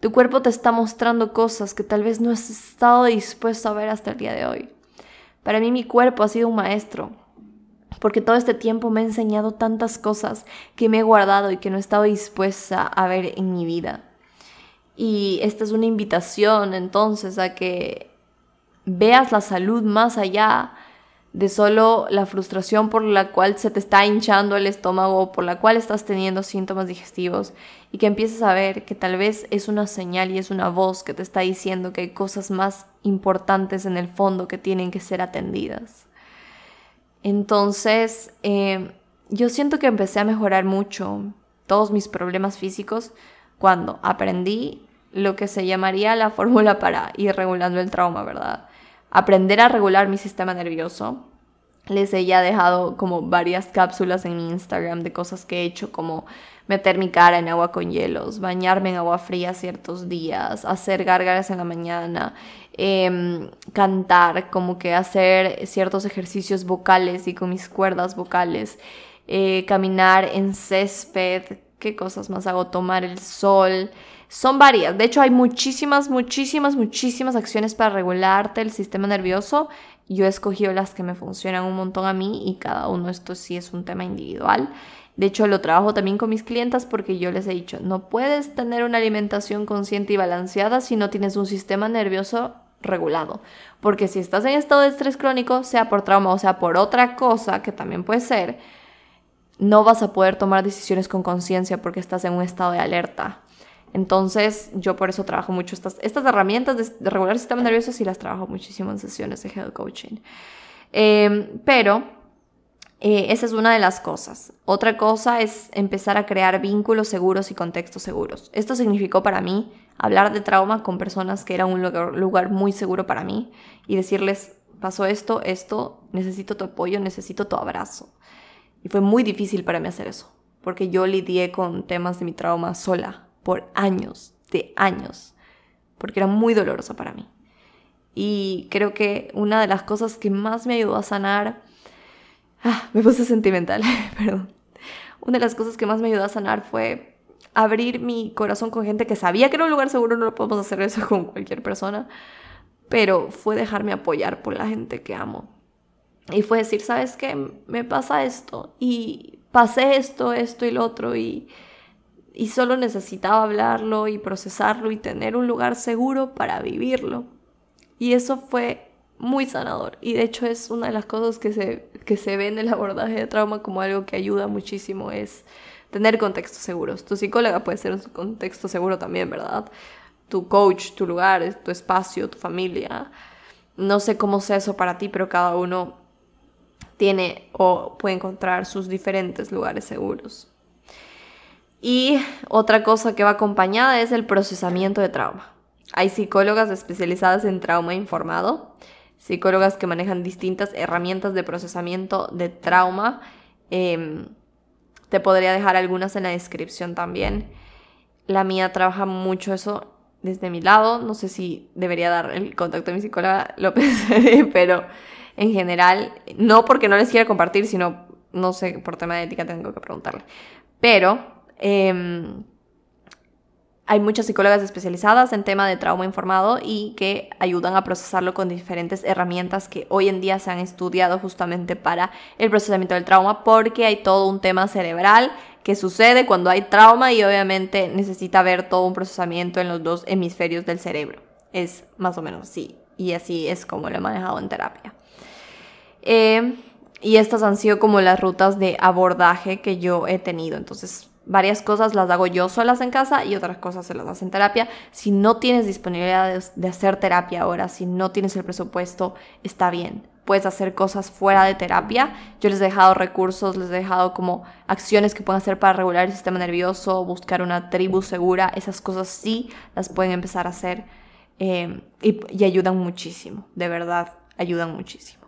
Tu 0.00 0.12
cuerpo 0.12 0.40
te 0.40 0.48
está 0.48 0.72
mostrando 0.72 1.32
cosas 1.32 1.74
que 1.74 1.84
tal 1.84 2.02
vez 2.02 2.20
no 2.20 2.30
has 2.30 2.48
estado 2.48 3.04
dispuesto 3.04 3.68
a 3.68 3.74
ver 3.74 3.90
hasta 3.90 4.12
el 4.12 4.16
día 4.16 4.32
de 4.32 4.46
hoy. 4.46 4.68
Para 5.42 5.60
mí 5.60 5.70
mi 5.70 5.84
cuerpo 5.84 6.22
ha 6.22 6.28
sido 6.28 6.48
un 6.48 6.56
maestro, 6.56 7.12
porque 8.00 8.20
todo 8.20 8.36
este 8.36 8.54
tiempo 8.54 8.90
me 8.90 9.00
ha 9.00 9.04
enseñado 9.04 9.52
tantas 9.52 9.98
cosas 9.98 10.46
que 10.74 10.88
me 10.88 10.98
he 10.98 11.02
guardado 11.02 11.50
y 11.50 11.56
que 11.56 11.70
no 11.70 11.76
he 11.76 11.80
estado 11.80 12.04
dispuesta 12.04 12.82
a 12.82 13.06
ver 13.08 13.34
en 13.36 13.54
mi 13.54 13.64
vida. 13.64 14.04
Y 14.96 15.40
esta 15.42 15.64
es 15.64 15.72
una 15.72 15.86
invitación 15.86 16.74
entonces 16.74 17.38
a 17.38 17.54
que 17.54 18.10
veas 18.86 19.32
la 19.32 19.40
salud 19.40 19.82
más 19.82 20.16
allá 20.16 20.72
de 21.36 21.50
solo 21.50 22.06
la 22.08 22.24
frustración 22.24 22.88
por 22.88 23.02
la 23.02 23.30
cual 23.30 23.58
se 23.58 23.70
te 23.70 23.78
está 23.78 24.06
hinchando 24.06 24.56
el 24.56 24.66
estómago, 24.66 25.32
por 25.32 25.44
la 25.44 25.60
cual 25.60 25.76
estás 25.76 26.06
teniendo 26.06 26.42
síntomas 26.42 26.86
digestivos 26.86 27.52
y 27.92 27.98
que 27.98 28.06
empieces 28.06 28.40
a 28.42 28.54
ver 28.54 28.86
que 28.86 28.94
tal 28.94 29.18
vez 29.18 29.46
es 29.50 29.68
una 29.68 29.86
señal 29.86 30.30
y 30.30 30.38
es 30.38 30.50
una 30.50 30.70
voz 30.70 31.02
que 31.02 31.12
te 31.12 31.22
está 31.22 31.40
diciendo 31.40 31.92
que 31.92 32.00
hay 32.00 32.10
cosas 32.10 32.50
más 32.50 32.86
importantes 33.02 33.84
en 33.84 33.98
el 33.98 34.08
fondo 34.08 34.48
que 34.48 34.56
tienen 34.56 34.90
que 34.90 35.00
ser 35.00 35.20
atendidas. 35.20 36.05
Entonces, 37.28 38.32
eh, 38.44 38.92
yo 39.30 39.48
siento 39.48 39.80
que 39.80 39.88
empecé 39.88 40.20
a 40.20 40.24
mejorar 40.24 40.64
mucho 40.64 41.24
todos 41.66 41.90
mis 41.90 42.06
problemas 42.06 42.56
físicos 42.56 43.10
cuando 43.58 43.98
aprendí 44.04 44.86
lo 45.10 45.34
que 45.34 45.48
se 45.48 45.66
llamaría 45.66 46.14
la 46.14 46.30
fórmula 46.30 46.78
para 46.78 47.12
ir 47.16 47.34
regulando 47.34 47.80
el 47.80 47.90
trauma, 47.90 48.22
¿verdad? 48.22 48.68
aprender 49.10 49.60
a 49.60 49.68
regular 49.68 50.06
mi 50.06 50.18
sistema 50.18 50.54
nervioso. 50.54 51.24
Les 51.88 52.12
he 52.12 52.24
ya 52.24 52.40
dejado 52.42 52.96
como 52.96 53.22
varias 53.22 53.66
cápsulas 53.66 54.24
en 54.24 54.36
mi 54.36 54.48
Instagram 54.50 55.02
de 55.02 55.12
cosas 55.12 55.44
que 55.44 55.62
he 55.62 55.64
hecho 55.64 55.92
como 55.92 56.26
meter 56.66 56.98
mi 56.98 57.10
cara 57.10 57.38
en 57.38 57.48
agua 57.48 57.70
con 57.70 57.90
hielos, 57.92 58.40
bañarme 58.40 58.90
en 58.90 58.96
agua 58.96 59.18
fría 59.18 59.54
ciertos 59.54 60.08
días, 60.08 60.64
hacer 60.64 61.04
gárgaras 61.04 61.50
en 61.50 61.58
la 61.58 61.64
mañana, 61.64 62.34
em, 62.72 63.50
cantar, 63.72 64.50
como 64.50 64.78
que 64.78 64.94
hacer 64.94 65.64
ciertos 65.66 66.04
ejercicios 66.04 66.64
vocales 66.64 67.28
y 67.28 67.34
con 67.34 67.50
mis 67.50 67.68
cuerdas 67.68 68.16
vocales, 68.16 68.78
eh, 69.28 69.64
caminar 69.66 70.24
en 70.24 70.54
césped, 70.54 71.58
¿Qué 71.78 71.94
cosas 71.94 72.30
más 72.30 72.46
hago? 72.46 72.68
Tomar 72.68 73.04
el 73.04 73.18
sol. 73.18 73.90
Son 74.28 74.58
varias. 74.58 74.96
De 74.96 75.04
hecho, 75.04 75.20
hay 75.20 75.30
muchísimas, 75.30 76.08
muchísimas, 76.08 76.74
muchísimas 76.74 77.36
acciones 77.36 77.74
para 77.74 77.90
regularte 77.90 78.62
el 78.62 78.70
sistema 78.70 79.06
nervioso. 79.06 79.68
Yo 80.08 80.24
he 80.24 80.28
escogido 80.28 80.72
las 80.72 80.94
que 80.94 81.02
me 81.02 81.14
funcionan 81.14 81.64
un 81.64 81.74
montón 81.74 82.06
a 82.06 82.12
mí 82.12 82.48
y 82.48 82.56
cada 82.56 82.88
uno 82.88 83.08
esto 83.08 83.34
sí 83.34 83.56
es 83.56 83.72
un 83.72 83.84
tema 83.84 84.04
individual. 84.04 84.70
De 85.16 85.26
hecho, 85.26 85.46
lo 85.46 85.60
trabajo 85.60 85.94
también 85.94 86.18
con 86.18 86.30
mis 86.30 86.42
clientas 86.42 86.86
porque 86.86 87.18
yo 87.18 87.32
les 87.32 87.46
he 87.46 87.54
dicho, 87.54 87.78
no 87.80 88.08
puedes 88.08 88.54
tener 88.54 88.84
una 88.84 88.98
alimentación 88.98 89.66
consciente 89.66 90.12
y 90.12 90.16
balanceada 90.16 90.80
si 90.80 90.94
no 90.94 91.10
tienes 91.10 91.36
un 91.36 91.46
sistema 91.46 91.88
nervioso 91.88 92.54
regulado. 92.82 93.40
Porque 93.80 94.08
si 94.08 94.18
estás 94.18 94.44
en 94.44 94.52
estado 94.52 94.82
de 94.82 94.88
estrés 94.88 95.16
crónico, 95.16 95.64
sea 95.64 95.88
por 95.88 96.02
trauma 96.02 96.32
o 96.32 96.38
sea 96.38 96.58
por 96.58 96.76
otra 96.76 97.16
cosa, 97.16 97.62
que 97.62 97.72
también 97.72 98.04
puede 98.04 98.20
ser, 98.20 98.58
no 99.58 99.84
vas 99.84 100.02
a 100.02 100.12
poder 100.12 100.36
tomar 100.36 100.62
decisiones 100.62 101.08
con 101.08 101.22
conciencia 101.22 101.80
porque 101.80 102.00
estás 102.00 102.24
en 102.24 102.34
un 102.34 102.42
estado 102.42 102.72
de 102.72 102.78
alerta. 102.78 103.40
Entonces, 103.92 104.70
yo 104.74 104.96
por 104.96 105.08
eso 105.10 105.24
trabajo 105.24 105.52
mucho 105.52 105.74
estas, 105.74 105.96
estas 106.02 106.24
herramientas 106.24 106.76
de, 106.76 107.10
regular 107.10 107.32
el 107.32 107.38
sistema 107.38 107.62
nervioso 107.62 107.90
y 107.98 108.04
las 108.04 108.18
trabajo 108.18 108.46
muchísimo 108.46 108.90
en 108.90 108.98
sesiones 108.98 109.42
de 109.42 109.48
health 109.48 109.72
coaching. 109.72 110.16
Em, 110.92 111.58
pero 111.64 112.02
eh, 113.00 113.26
esa 113.30 113.46
es 113.46 113.52
una 113.52 113.72
de 113.72 113.78
las 113.78 114.00
cosas. 114.00 114.52
Otra 114.64 114.96
cosa 114.96 115.40
es 115.40 115.68
empezar 115.72 116.16
a 116.16 116.26
crear 116.26 116.60
vínculos 116.60 117.08
seguros 117.08 117.50
y 117.50 117.54
contextos 117.54 118.02
seguros. 118.02 118.50
Esto 118.52 118.74
significó 118.74 119.22
para 119.22 119.40
mí 119.40 119.72
hablar 119.98 120.32
de 120.32 120.40
trauma 120.40 120.82
con 120.82 120.98
personas 120.98 121.44
que 121.44 121.54
eran 121.54 121.70
un 121.70 121.82
lugar, 121.82 122.50
muy 122.50 122.72
seguro 122.72 123.06
para 123.06 123.24
mí 123.24 123.52
y 123.86 123.96
decirles, 123.96 124.56
pasó 124.80 125.04
esto, 125.04 125.42
esto, 125.42 126.02
necesito 126.12 126.56
tu 126.56 126.64
apoyo, 126.64 127.00
necesito 127.00 127.46
tu 127.46 127.56
abrazo. 127.56 128.12
Y 128.82 128.88
fue 128.88 129.00
muy 129.00 129.22
difícil 129.22 129.64
para 129.64 129.80
mí 129.80 129.88
hacer 129.88 130.06
eso, 130.06 130.30
porque 130.62 130.88
yo 130.90 131.06
lidié 131.06 131.50
con 131.50 131.86
temas 131.86 132.18
de 132.18 132.24
mi 132.24 132.32
trauma 132.32 132.74
sola 132.74 133.25
por 133.46 133.70
años, 133.74 134.34
de 134.50 134.72
años, 134.74 135.32
porque 135.98 136.18
era 136.18 136.26
muy 136.26 136.52
dolorosa 136.52 136.96
para 136.96 137.12
mí. 137.12 137.28
Y 138.12 138.66
creo 138.72 138.92
que 138.92 139.30
una 139.34 139.60
de 139.60 139.68
las 139.68 139.84
cosas 139.84 140.16
que 140.16 140.30
más 140.30 140.66
me 140.66 140.74
ayudó 140.74 140.96
a 140.96 141.04
sanar, 141.04 141.62
ah, 142.64 142.88
me 142.92 143.02
puse 143.02 143.24
sentimental, 143.24 143.82
perdón. 144.18 144.52
Una 145.20 145.38
de 145.38 145.44
las 145.44 145.54
cosas 145.54 145.76
que 145.76 145.86
más 145.86 146.00
me 146.00 146.08
ayudó 146.08 146.24
a 146.24 146.28
sanar 146.28 146.64
fue 146.64 147.18
abrir 147.54 148.00
mi 148.00 148.32
corazón 148.34 148.70
con 148.70 148.84
gente 148.84 149.06
que 149.06 149.14
sabía 149.14 149.48
que 149.48 149.54
era 149.54 149.66
un 149.66 149.70
lugar 149.70 149.90
seguro, 149.90 150.16
no 150.16 150.24
lo 150.24 150.34
podemos 150.34 150.58
hacer 150.58 150.82
eso 150.82 151.06
con 151.06 151.26
cualquier 151.26 151.62
persona, 151.62 152.08
pero 152.88 153.30
fue 153.30 153.54
dejarme 153.54 153.92
apoyar 153.92 154.42
por 154.42 154.58
la 154.58 154.66
gente 154.66 155.02
que 155.02 155.14
amo. 155.14 155.48
Y 156.32 156.42
fue 156.42 156.58
decir, 156.58 156.80
¿sabes 156.80 157.16
qué? 157.16 157.36
Me 157.68 157.84
pasa 157.84 158.24
esto 158.24 158.74
y 158.80 159.38
pasé 159.52 159.98
esto, 159.98 160.32
esto 160.32 160.66
y 160.66 160.72
lo 160.72 160.84
otro 160.84 161.14
y, 161.14 161.46
y 162.36 162.48
solo 162.48 162.76
necesitaba 162.76 163.42
hablarlo 163.42 164.08
y 164.08 164.18
procesarlo 164.18 164.90
y 164.90 164.98
tener 164.98 165.36
un 165.36 165.46
lugar 165.46 165.74
seguro 165.74 166.34
para 166.34 166.60
vivirlo. 166.60 167.24
Y 167.98 168.12
eso 168.12 168.36
fue 168.36 168.90
muy 169.18 169.46
sanador 169.46 169.96
y 170.02 170.12
de 170.12 170.22
hecho 170.22 170.44
es 170.44 170.70
una 170.70 170.88
de 170.88 170.92
las 170.92 171.06
cosas 171.06 171.38
que 171.38 171.54
se, 171.54 171.88
que 172.04 172.18
se 172.18 172.36
ve 172.36 172.48
en 172.48 172.58
el 172.58 172.68
abordaje 172.68 173.14
de 173.14 173.26
trauma 173.26 173.62
como 173.62 173.80
algo 173.80 174.04
que 174.04 174.16
ayuda 174.16 174.48
muchísimo, 174.48 175.10
es 175.10 175.46
tener 175.90 176.18
contextos 176.18 176.58
seguros. 176.58 177.06
Tu 177.06 177.16
psicóloga 177.16 177.64
puede 177.64 177.78
ser 177.78 177.92
un 177.92 178.00
contexto 178.00 178.68
seguro 178.68 178.98
también, 178.98 179.30
¿verdad? 179.30 179.70
Tu 180.28 180.46
coach, 180.46 180.92
tu 180.92 181.06
lugar, 181.06 181.62
tu 181.64 181.70
espacio, 181.70 182.28
tu 182.28 182.36
familia. 182.36 183.10
No 183.78 183.98
sé 183.98 184.18
cómo 184.18 184.42
sea 184.42 184.56
eso 184.56 184.76
para 184.76 184.98
ti, 184.98 185.08
pero 185.08 185.30
cada 185.30 185.56
uno 185.56 185.96
tiene 186.98 187.48
o 187.52 187.96
puede 187.96 188.16
encontrar 188.16 188.66
sus 188.66 188.88
diferentes 188.88 189.50
lugares 189.50 189.86
seguros. 189.86 190.52
Y 191.88 192.18
otra 192.48 192.82
cosa 192.82 193.14
que 193.14 193.22
va 193.22 193.30
acompañada 193.30 194.00
es 194.00 194.10
el 194.10 194.26
procesamiento 194.26 195.00
de 195.00 195.08
trauma. 195.08 195.52
Hay 195.92 196.08
psicólogas 196.08 196.68
especializadas 196.68 197.44
en 197.44 197.60
trauma 197.60 197.94
informado, 197.94 198.74
psicólogas 199.18 199.76
que 199.76 199.86
manejan 199.86 200.24
distintas 200.24 200.70
herramientas 200.74 201.32
de 201.32 201.44
procesamiento 201.44 202.26
de 202.32 202.48
trauma. 202.48 203.20
Em, 203.70 204.26
te 205.10 205.20
podría 205.20 205.52
dejar 205.52 205.76
algunas 205.76 206.16
en 206.16 206.24
la 206.24 206.30
descripción 206.30 206.96
también. 206.96 207.46
La 208.26 208.42
mía 208.42 208.72
trabaja 208.72 209.06
mucho 209.06 209.54
eso 209.54 209.94
desde 210.22 210.50
mi 210.50 210.60
lado. 210.60 210.98
No 210.98 211.14
sé 211.14 211.28
si 211.28 211.70
debería 211.76 212.10
dar 212.10 212.32
el 212.32 212.56
contacto 212.56 212.90
de 212.90 212.96
mi 212.96 213.00
psicóloga, 213.00 213.54
lo 213.58 213.72
pensaré, 213.72 214.44
pero 214.46 214.84
en 215.36 215.52
general, 215.52 216.12
no 216.36 216.64
porque 216.64 216.88
no 216.88 216.96
les 216.96 217.10
quiera 217.10 217.28
compartir, 217.28 217.64
sino, 217.64 218.08
no 218.32 218.52
sé, 218.52 218.80
por 218.80 218.96
tema 218.96 219.14
de 219.14 219.22
ética 219.22 219.44
tengo 219.44 219.72
que 219.72 219.80
preguntarle. 219.80 220.24
Pero 220.80 221.35
em, 221.58 222.44
hay 223.88 224.00
muchas 224.00 224.26
psicólogas 224.26 224.62
especializadas 224.62 225.32
en 225.32 225.44
tema 225.44 225.68
de 225.68 225.76
trauma 225.76 226.04
informado 226.04 226.58
y 226.62 226.94
que 226.96 227.30
ayudan 227.38 227.76
a 227.76 227.84
procesarlo 227.84 228.34
con 228.34 228.48
diferentes 228.48 229.04
herramientas 229.04 229.68
que 229.68 229.86
hoy 229.90 230.08
en 230.08 230.20
día 230.20 230.40
se 230.40 230.50
han 230.50 230.58
estudiado 230.58 231.20
justamente 231.20 231.76
para 231.76 232.10
el 232.38 232.50
procesamiento 232.50 232.94
del 232.94 233.04
trauma 233.04 233.44
porque 233.44 233.86
hay 233.86 233.96
todo 233.96 234.28
un 234.28 234.40
tema 234.40 234.66
cerebral 234.66 235.30
que 235.62 235.76
sucede 235.76 236.26
cuando 236.26 236.50
hay 236.50 236.62
trauma 236.62 237.12
y 237.12 237.22
obviamente 237.22 237.88
necesita 237.88 238.42
ver 238.42 238.68
todo 238.68 238.86
un 238.86 238.92
procesamiento 238.92 239.60
en 239.60 239.68
los 239.68 239.82
dos 239.82 240.02
hemisferios 240.06 240.66
del 240.66 240.80
cerebro. 240.80 241.22
Es 241.52 241.84
más 241.96 242.18
o 242.18 242.22
menos 242.22 242.42
así 242.42 242.76
y 242.96 243.12
así 243.12 243.46
es 243.46 243.66
como 243.66 243.88
lo 243.88 243.96
he 243.96 244.00
manejado 244.00 244.38
en 244.40 244.48
terapia. 244.48 244.94
Eh, 246.02 246.56
y 247.00 247.16
estas 247.16 247.42
han 247.42 247.56
sido 247.56 247.78
como 247.78 248.00
las 248.00 248.20
rutas 248.20 248.58
de 248.58 248.76
abordaje 248.80 249.60
que 249.60 249.78
yo 249.78 250.08
he 250.08 250.18
tenido. 250.18 250.56
Entonces, 250.56 251.08
varias 251.26 251.60
cosas 251.60 251.94
las 251.94 252.08
hago 252.08 252.26
yo 252.26 252.48
solas 252.48 252.80
en 252.80 252.90
casa 252.90 253.24
y 253.24 253.34
otras 253.34 253.58
cosas 253.58 253.84
se 253.84 253.94
las 253.94 254.06
hacen 254.06 254.28
en 254.28 254.32
terapia. 254.32 254.68
Si 254.92 255.10
no 255.10 255.36
tienes 255.36 255.66
disponibilidad 255.66 256.42
de, 256.54 256.68
hacer 256.68 256.96
terapia 256.96 257.42
ahora, 257.42 257.68
si 257.68 257.84
no 257.84 258.12
tienes 258.12 258.36
el 258.36 258.44
presupuesto, 258.44 259.14
está 259.42 259.70
bien. 259.70 260.06
Puedes 260.24 260.46
hacer 260.46 260.74
cosas 260.74 261.10
fuera 261.10 261.44
de 261.44 261.54
terapia. 261.54 262.14
Yo 262.40 262.48
les 262.48 262.60
he 262.60 262.64
dejado 262.64 262.94
recursos, 262.94 263.56
les 263.56 263.68
he 263.70 263.74
dejado 263.74 264.14
como 264.14 264.44
acciones 264.66 265.14
que 265.14 265.22
pueden 265.22 265.38
hacer 265.38 265.58
para 265.58 265.72
regular 265.72 266.06
el 266.06 266.12
sistema 266.12 266.38
nervioso, 266.38 267.04
buscar 267.04 267.42
una 267.42 267.70
tribu 267.70 268.02
segura. 268.02 268.50
Esas 268.54 268.80
cosas 268.80 269.08
sí 269.08 269.50
las 269.74 269.88
pueden 269.88 270.12
empezar 270.12 270.46
a 270.46 270.50
hacer 270.50 270.84
eh, 271.38 271.80
y, 272.02 272.20
y 272.30 272.44
ayudan 272.44 272.76
muchísimo, 272.76 273.46
de 273.54 273.68
verdad, 273.68 274.14
ayudan 274.36 274.74
muchísimo. 274.74 275.26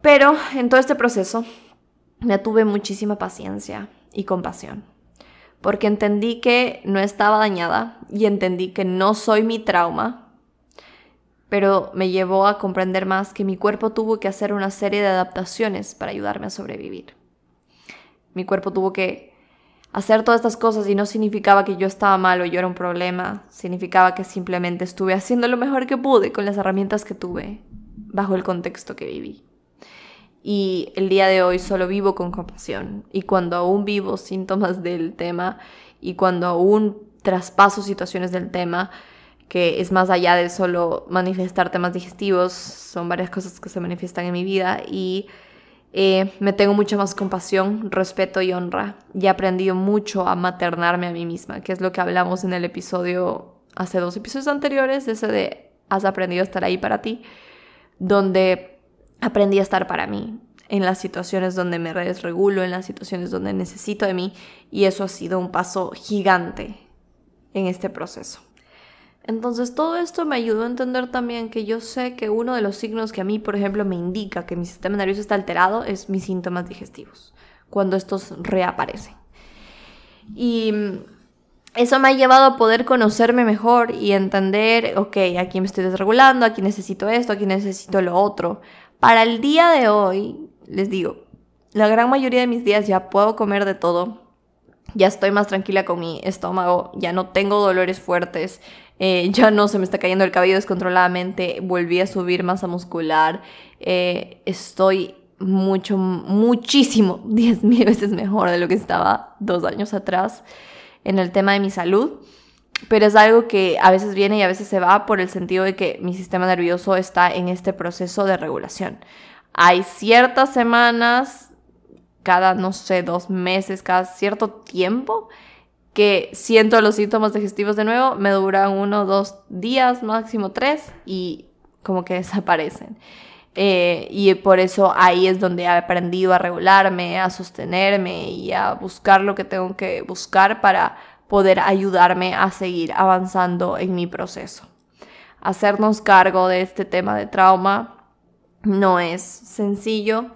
Pero 0.00 0.34
en 0.54 0.70
todo 0.70 0.80
este 0.80 0.94
proceso 0.94 1.44
me 2.20 2.38
tuve 2.38 2.64
muchísima 2.64 3.16
paciencia 3.16 3.88
y 4.12 4.24
compasión. 4.24 4.84
Porque 5.60 5.86
entendí 5.86 6.40
que 6.40 6.80
no 6.84 6.98
estaba 6.98 7.38
dañada 7.38 7.98
y 8.08 8.24
entendí 8.24 8.72
que 8.72 8.84
no 8.84 9.14
soy 9.14 9.42
mi 9.42 9.58
trauma, 9.58 10.28
pero 11.48 11.90
me 11.94 12.10
llevó 12.10 12.46
a 12.46 12.58
comprender 12.58 13.06
más 13.06 13.34
que 13.34 13.44
mi 13.44 13.56
cuerpo 13.56 13.90
tuvo 13.90 14.20
que 14.20 14.28
hacer 14.28 14.52
una 14.52 14.70
serie 14.70 15.02
de 15.02 15.08
adaptaciones 15.08 15.94
para 15.94 16.12
ayudarme 16.12 16.46
a 16.46 16.50
sobrevivir. 16.50 17.14
Mi 18.34 18.44
cuerpo 18.44 18.72
tuvo 18.72 18.92
que 18.92 19.34
hacer 19.92 20.22
todas 20.22 20.38
estas 20.38 20.56
cosas 20.56 20.88
y 20.88 20.94
no 20.94 21.04
significaba 21.04 21.64
que 21.64 21.76
yo 21.76 21.88
estaba 21.88 22.16
mal 22.16 22.40
o 22.40 22.44
yo 22.46 22.60
era 22.60 22.68
un 22.68 22.74
problema, 22.74 23.42
significaba 23.48 24.14
que 24.14 24.24
simplemente 24.24 24.84
estuve 24.84 25.12
haciendo 25.12 25.48
lo 25.48 25.56
mejor 25.56 25.86
que 25.86 25.98
pude 25.98 26.32
con 26.32 26.44
las 26.44 26.56
herramientas 26.56 27.04
que 27.04 27.14
tuve 27.14 27.60
bajo 27.96 28.36
el 28.36 28.44
contexto 28.44 28.94
que 28.94 29.06
viví 29.06 29.49
y 30.42 30.92
el 30.96 31.08
día 31.08 31.26
de 31.26 31.42
hoy 31.42 31.58
solo 31.58 31.86
vivo 31.86 32.14
con 32.14 32.30
compasión. 32.30 33.04
Y 33.12 33.22
cuando 33.22 33.56
aún 33.56 33.84
vivo 33.84 34.16
síntomas 34.16 34.82
del 34.82 35.14
tema 35.14 35.58
y 36.00 36.14
cuando 36.14 36.46
aún 36.46 36.98
traspaso 37.22 37.82
situaciones 37.82 38.32
del 38.32 38.50
tema, 38.50 38.90
que 39.48 39.80
es 39.80 39.92
más 39.92 40.10
allá 40.10 40.36
de 40.36 40.48
solo 40.48 41.06
manifestar 41.10 41.70
temas 41.70 41.92
digestivos, 41.92 42.52
son 42.52 43.08
varias 43.08 43.30
cosas 43.30 43.60
que 43.60 43.68
se 43.68 43.80
manifiestan 43.80 44.24
en 44.24 44.32
mi 44.32 44.44
vida 44.44 44.80
y 44.86 45.26
eh, 45.92 46.32
me 46.38 46.52
tengo 46.52 46.72
mucha 46.72 46.96
más 46.96 47.14
compasión, 47.14 47.90
respeto 47.90 48.40
y 48.40 48.52
honra. 48.52 48.96
Y 49.12 49.26
he 49.26 49.28
aprendido 49.28 49.74
mucho 49.74 50.26
a 50.26 50.36
maternarme 50.36 51.08
a 51.08 51.12
mí 51.12 51.26
misma, 51.26 51.60
que 51.60 51.72
es 51.72 51.80
lo 51.80 51.92
que 51.92 52.00
hablamos 52.00 52.44
en 52.44 52.52
el 52.52 52.64
episodio, 52.64 53.56
hace 53.74 53.98
dos 53.98 54.16
episodios 54.16 54.48
anteriores, 54.48 55.08
ese 55.08 55.26
de 55.26 55.70
has 55.88 56.04
aprendido 56.04 56.42
a 56.42 56.44
estar 56.44 56.64
ahí 56.64 56.78
para 56.78 57.02
ti, 57.02 57.22
donde 57.98 58.79
aprendí 59.20 59.58
a 59.58 59.62
estar 59.62 59.86
para 59.86 60.06
mí 60.06 60.38
en 60.68 60.84
las 60.84 60.98
situaciones 60.98 61.54
donde 61.54 61.78
me 61.78 61.92
desregulo, 61.92 62.62
en 62.62 62.70
las 62.70 62.86
situaciones 62.86 63.30
donde 63.30 63.52
necesito 63.52 64.06
de 64.06 64.14
mí 64.14 64.32
y 64.70 64.84
eso 64.84 65.04
ha 65.04 65.08
sido 65.08 65.38
un 65.38 65.50
paso 65.50 65.90
gigante 65.90 66.78
en 67.54 67.66
este 67.66 67.90
proceso. 67.90 68.40
Entonces 69.24 69.74
todo 69.74 69.96
esto 69.96 70.24
me 70.24 70.36
ayudó 70.36 70.62
a 70.62 70.66
entender 70.66 71.10
también 71.10 71.50
que 71.50 71.64
yo 71.64 71.80
sé 71.80 72.14
que 72.14 72.30
uno 72.30 72.54
de 72.54 72.62
los 72.62 72.76
signos 72.76 73.12
que 73.12 73.20
a 73.20 73.24
mí, 73.24 73.38
por 73.38 73.56
ejemplo, 73.56 73.84
me 73.84 73.96
indica 73.96 74.46
que 74.46 74.56
mi 74.56 74.64
sistema 74.64 74.96
nervioso 74.96 75.20
está 75.20 75.34
alterado 75.34 75.84
es 75.84 76.08
mis 76.08 76.24
síntomas 76.24 76.68
digestivos, 76.68 77.34
cuando 77.68 77.96
estos 77.96 78.34
reaparecen. 78.40 79.14
Y 80.34 80.72
eso 81.74 82.00
me 82.00 82.08
ha 82.08 82.12
llevado 82.12 82.44
a 82.46 82.56
poder 82.56 82.84
conocerme 82.84 83.44
mejor 83.44 83.92
y 83.94 84.12
entender, 84.12 84.98
ok, 84.98 85.16
aquí 85.38 85.60
me 85.60 85.66
estoy 85.66 85.84
desregulando, 85.84 86.44
aquí 86.44 86.62
necesito 86.62 87.08
esto, 87.08 87.32
aquí 87.32 87.46
necesito 87.46 88.02
lo 88.02 88.16
otro, 88.16 88.60
para 89.00 89.22
el 89.22 89.40
día 89.40 89.70
de 89.70 89.88
hoy, 89.88 90.36
les 90.66 90.90
digo, 90.90 91.24
la 91.72 91.88
gran 91.88 92.10
mayoría 92.10 92.40
de 92.40 92.46
mis 92.46 92.64
días 92.64 92.86
ya 92.86 93.10
puedo 93.10 93.36
comer 93.36 93.64
de 93.64 93.74
todo. 93.74 94.18
ya 94.94 95.06
estoy 95.06 95.30
más 95.30 95.46
tranquila 95.46 95.84
con 95.84 96.00
mi 96.00 96.20
estómago, 96.24 96.90
ya 96.96 97.12
no 97.12 97.28
tengo 97.28 97.60
dolores 97.60 98.00
fuertes, 98.00 98.60
eh, 98.98 99.28
ya 99.30 99.50
no 99.52 99.68
se 99.68 99.78
me 99.78 99.84
está 99.84 99.98
cayendo 99.98 100.24
el 100.24 100.32
cabello 100.32 100.56
descontroladamente, 100.56 101.60
volví 101.62 102.00
a 102.00 102.06
subir 102.08 102.42
masa 102.42 102.66
muscular, 102.66 103.40
eh, 103.78 104.42
estoy 104.46 105.14
mucho, 105.38 105.96
muchísimo, 105.96 107.20
10 107.26 107.62
mil 107.64 107.84
veces 107.84 108.10
mejor 108.10 108.50
de 108.50 108.58
lo 108.58 108.68
que 108.68 108.74
estaba 108.74 109.36
dos 109.38 109.64
años 109.64 109.94
atrás 109.94 110.42
en 111.04 111.18
el 111.18 111.30
tema 111.32 111.52
de 111.52 111.60
mi 111.60 111.70
salud. 111.70 112.20
Pero 112.88 113.06
es 113.06 113.16
algo 113.16 113.46
que 113.46 113.78
a 113.80 113.90
veces 113.90 114.14
viene 114.14 114.38
y 114.38 114.42
a 114.42 114.46
veces 114.48 114.68
se 114.68 114.80
va 114.80 115.06
por 115.06 115.20
el 115.20 115.28
sentido 115.28 115.64
de 115.64 115.76
que 115.76 115.98
mi 116.00 116.14
sistema 116.14 116.46
nervioso 116.46 116.96
está 116.96 117.30
en 117.32 117.48
este 117.48 117.72
proceso 117.72 118.24
de 118.24 118.36
regulación. 118.36 118.98
Hay 119.52 119.82
ciertas 119.82 120.52
semanas, 120.52 121.50
cada, 122.22 122.54
no 122.54 122.72
sé, 122.72 123.02
dos 123.02 123.30
meses, 123.30 123.82
cada 123.82 124.04
cierto 124.04 124.48
tiempo, 124.48 125.28
que 125.92 126.30
siento 126.32 126.80
los 126.80 126.94
síntomas 126.94 127.32
digestivos 127.32 127.76
de 127.76 127.84
nuevo, 127.84 128.14
me 128.14 128.30
duran 128.30 128.72
uno, 128.72 129.04
dos 129.04 129.34
días, 129.48 130.02
máximo 130.02 130.52
tres, 130.52 130.92
y 131.04 131.46
como 131.82 132.04
que 132.04 132.14
desaparecen. 132.22 132.96
Eh, 133.56 134.06
y 134.10 134.32
por 134.34 134.60
eso 134.60 134.92
ahí 134.96 135.26
es 135.26 135.40
donde 135.40 135.64
he 135.64 135.68
aprendido 135.68 136.32
a 136.32 136.38
regularme, 136.38 137.18
a 137.18 137.30
sostenerme 137.30 138.30
y 138.30 138.52
a 138.52 138.74
buscar 138.74 139.22
lo 139.22 139.34
que 139.34 139.42
tengo 139.42 139.76
que 139.76 140.02
buscar 140.02 140.60
para 140.60 140.96
poder 141.30 141.60
ayudarme 141.60 142.34
a 142.34 142.50
seguir 142.50 142.92
avanzando 142.92 143.78
en 143.78 143.94
mi 143.94 144.06
proceso. 144.08 144.64
Hacernos 145.40 146.02
cargo 146.02 146.48
de 146.48 146.60
este 146.60 146.84
tema 146.84 147.16
de 147.16 147.26
trauma 147.26 148.04
no 148.64 148.98
es 148.98 149.22
sencillo, 149.22 150.26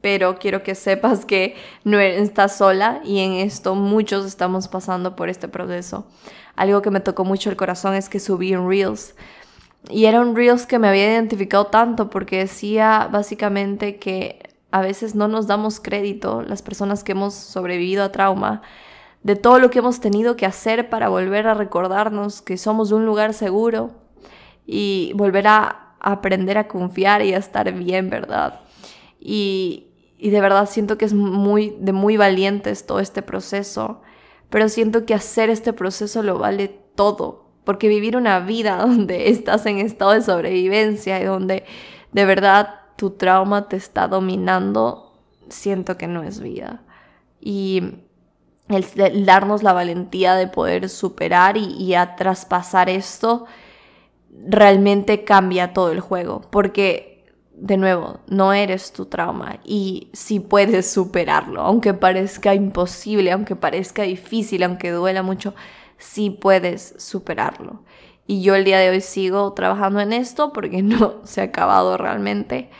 pero 0.00 0.38
quiero 0.38 0.62
que 0.62 0.74
sepas 0.74 1.26
que 1.26 1.54
no 1.84 2.00
estás 2.00 2.56
sola 2.56 3.00
y 3.04 3.20
en 3.20 3.34
esto 3.34 3.74
muchos 3.74 4.24
estamos 4.24 4.68
pasando 4.68 5.14
por 5.14 5.28
este 5.28 5.48
proceso. 5.48 6.08
Algo 6.56 6.80
que 6.80 6.90
me 6.90 7.00
tocó 7.00 7.24
mucho 7.24 7.50
el 7.50 7.56
corazón 7.56 7.94
es 7.94 8.08
que 8.08 8.18
subí 8.18 8.56
un 8.56 8.68
Reels 8.68 9.14
y 9.90 10.06
era 10.06 10.20
un 10.20 10.34
Reels 10.34 10.64
que 10.64 10.78
me 10.78 10.88
había 10.88 11.12
identificado 11.12 11.66
tanto 11.66 12.08
porque 12.08 12.38
decía 12.38 13.08
básicamente 13.12 13.98
que 13.98 14.48
a 14.70 14.80
veces 14.80 15.14
no 15.14 15.28
nos 15.28 15.46
damos 15.46 15.78
crédito, 15.78 16.42
las 16.42 16.62
personas 16.62 17.04
que 17.04 17.12
hemos 17.12 17.34
sobrevivido 17.34 18.02
a 18.02 18.12
trauma, 18.12 18.62
de 19.22 19.36
todo 19.36 19.58
lo 19.58 19.70
que 19.70 19.80
hemos 19.80 20.00
tenido 20.00 20.36
que 20.36 20.46
hacer 20.46 20.88
para 20.88 21.08
volver 21.08 21.46
a 21.46 21.54
recordarnos 21.54 22.42
que 22.42 22.56
somos 22.56 22.92
un 22.92 23.04
lugar 23.04 23.34
seguro 23.34 23.90
y 24.66 25.12
volver 25.14 25.48
a 25.48 25.94
aprender 26.00 26.58
a 26.58 26.68
confiar 26.68 27.22
y 27.22 27.34
a 27.34 27.38
estar 27.38 27.72
bien, 27.72 28.10
¿verdad? 28.10 28.60
Y, 29.20 29.88
y 30.18 30.30
de 30.30 30.40
verdad 30.40 30.68
siento 30.68 30.98
que 30.98 31.04
es 31.04 31.14
muy, 31.14 31.76
de 31.80 31.92
muy 31.92 32.16
valientes 32.16 32.86
todo 32.86 33.00
este 33.00 33.22
proceso, 33.22 34.02
pero 34.50 34.68
siento 34.68 35.06
que 35.06 35.14
hacer 35.14 35.50
este 35.50 35.72
proceso 35.72 36.22
lo 36.22 36.38
vale 36.38 36.68
todo, 36.94 37.46
porque 37.64 37.88
vivir 37.88 38.16
una 38.16 38.40
vida 38.40 38.76
donde 38.80 39.30
estás 39.30 39.66
en 39.66 39.78
estado 39.78 40.12
de 40.12 40.22
sobrevivencia 40.22 41.20
y 41.20 41.24
donde 41.24 41.64
de 42.12 42.24
verdad 42.24 42.80
tu 42.96 43.10
trauma 43.10 43.68
te 43.68 43.76
está 43.76 44.08
dominando, 44.08 45.12
siento 45.48 45.96
que 45.96 46.08
no 46.08 46.22
es 46.22 46.40
vida. 46.40 46.82
Y 47.40 47.82
el, 48.68 49.24
darnos 49.24 49.62
la 49.62 49.72
valentía 49.72 50.34
de 50.34 50.46
poder 50.46 50.88
superar 50.88 51.56
y, 51.56 51.94
a 51.94 52.16
traspasar 52.16 52.88
esto 52.88 53.46
realmente 54.30 55.24
cambia 55.24 55.72
todo 55.72 55.90
el 55.90 56.00
juego. 56.00 56.42
Porque, 56.50 57.26
de 57.54 57.76
nuevo, 57.76 58.20
no 58.28 58.52
eres 58.52 58.92
tu 58.92 59.06
trauma 59.06 59.58
y 59.64 60.10
si 60.12 60.40
puedes 60.40 60.90
superarlo, 60.90 61.62
aunque 61.62 61.94
parezca 61.94 62.54
imposible, 62.54 63.32
aunque 63.32 63.56
parezca 63.56 64.02
difícil, 64.02 64.62
aunque 64.62 64.90
duela 64.90 65.22
mucho, 65.22 65.54
sí 65.96 66.30
puedes 66.30 66.94
superarlo. 66.98 67.82
Y 68.26 68.42
yo 68.42 68.54
el 68.54 68.64
día 68.64 68.78
de 68.78 68.90
hoy 68.90 69.00
sigo 69.00 69.54
trabajando 69.54 70.00
en 70.00 70.12
esto 70.12 70.52
porque 70.52 70.82
no 70.82 71.16
se 71.24 71.40
ha 71.40 71.44
acabado 71.44 71.96
realmente. 71.96 72.70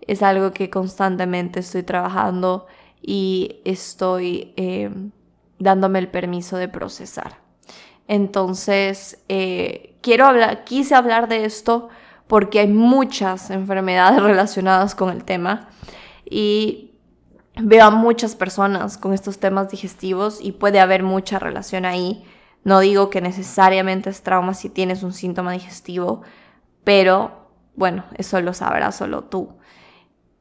Es 0.00 0.22
algo 0.22 0.52
que 0.52 0.70
constantemente 0.70 1.60
estoy 1.60 1.82
trabajando 1.82 2.66
y 3.00 3.60
estoy 3.64 4.54
eh, 4.56 4.90
dándome 5.58 5.98
el 5.98 6.08
permiso 6.08 6.56
de 6.56 6.68
procesar. 6.68 7.38
Entonces, 8.06 9.22
eh, 9.28 9.96
quiero 10.02 10.26
hablar, 10.26 10.64
quise 10.64 10.94
hablar 10.94 11.28
de 11.28 11.44
esto 11.44 11.88
porque 12.26 12.60
hay 12.60 12.68
muchas 12.68 13.50
enfermedades 13.50 14.22
relacionadas 14.22 14.94
con 14.94 15.10
el 15.10 15.24
tema 15.24 15.68
y 16.28 16.92
veo 17.56 17.84
a 17.84 17.90
muchas 17.90 18.34
personas 18.34 18.98
con 18.98 19.12
estos 19.12 19.38
temas 19.38 19.70
digestivos 19.70 20.40
y 20.40 20.52
puede 20.52 20.80
haber 20.80 21.02
mucha 21.02 21.38
relación 21.38 21.84
ahí. 21.84 22.24
No 22.64 22.80
digo 22.80 23.10
que 23.10 23.20
necesariamente 23.20 24.10
es 24.10 24.22
trauma 24.22 24.54
si 24.54 24.70
tienes 24.70 25.02
un 25.02 25.12
síntoma 25.12 25.52
digestivo, 25.52 26.22
pero 26.82 27.50
bueno, 27.76 28.04
eso 28.16 28.40
lo 28.40 28.54
sabrás 28.54 28.96
solo 28.96 29.24
tú. 29.24 29.56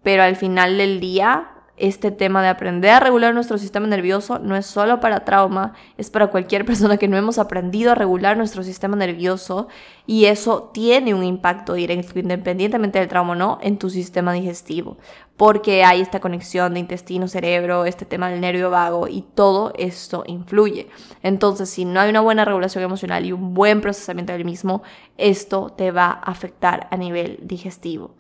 Pero 0.04 0.24
al 0.24 0.36
final 0.36 0.78
del 0.78 1.00
día, 1.00 1.53
este 1.76 2.12
tema 2.12 2.44
de 2.44 2.50
aprender 2.50 2.92
a 2.92 3.00
regular 3.00 3.34
nuestro 3.34 3.58
sistema 3.58 3.88
nervioso 3.88 4.38
no 4.38 4.56
es 4.56 4.66
solo 4.68 5.00
para 5.00 5.26
trauma, 5.26 5.74
es 5.98 6.12
para 6.12 6.28
cualquier 6.28 6.66
persona 6.68 6.98
que 6.98 7.08
no 7.08 7.18
hemos 7.18 7.40
aprendido 7.40 7.92
a 7.92 7.96
regular 7.96 8.38
nuestro 8.38 8.64
sistema 8.64 8.96
nervioso 8.96 9.68
y 10.06 10.26
eso 10.26 10.70
tiene 10.74 11.14
un 11.14 11.24
impacto 11.24 11.74
directo, 11.74 12.20
independientemente 12.20 13.00
del 13.00 13.08
trauma 13.08 13.34
o 13.34 13.36
no, 13.36 13.58
en 13.62 13.80
tu 13.80 13.90
sistema 13.90 14.34
digestivo, 14.34 14.98
porque 15.36 15.84
hay 15.84 16.02
esta 16.02 16.20
conexión 16.20 16.76
de 16.76 16.82
intestino-cerebro, 16.82 17.86
este 17.86 18.06
tema 18.06 18.30
del 18.30 18.42
nervio 18.42 18.70
vago 18.70 19.08
y 19.08 19.22
todo 19.34 19.74
esto 19.78 20.24
influye. 20.28 20.90
Entonces, 21.24 21.70
si 21.70 21.86
no 21.86 22.00
hay 22.00 22.10
una 22.10 22.22
buena 22.22 22.46
regulación 22.46 22.84
emocional 22.84 23.26
y 23.26 23.32
un 23.32 23.54
buen 23.54 23.82
procesamiento 23.82 24.34
del 24.34 24.46
mismo, 24.46 24.84
esto 25.18 25.74
te 25.76 25.92
va 25.92 26.06
a 26.08 26.32
afectar 26.32 26.88
a 26.92 26.98
nivel 26.98 27.40
digestivo 27.42 28.16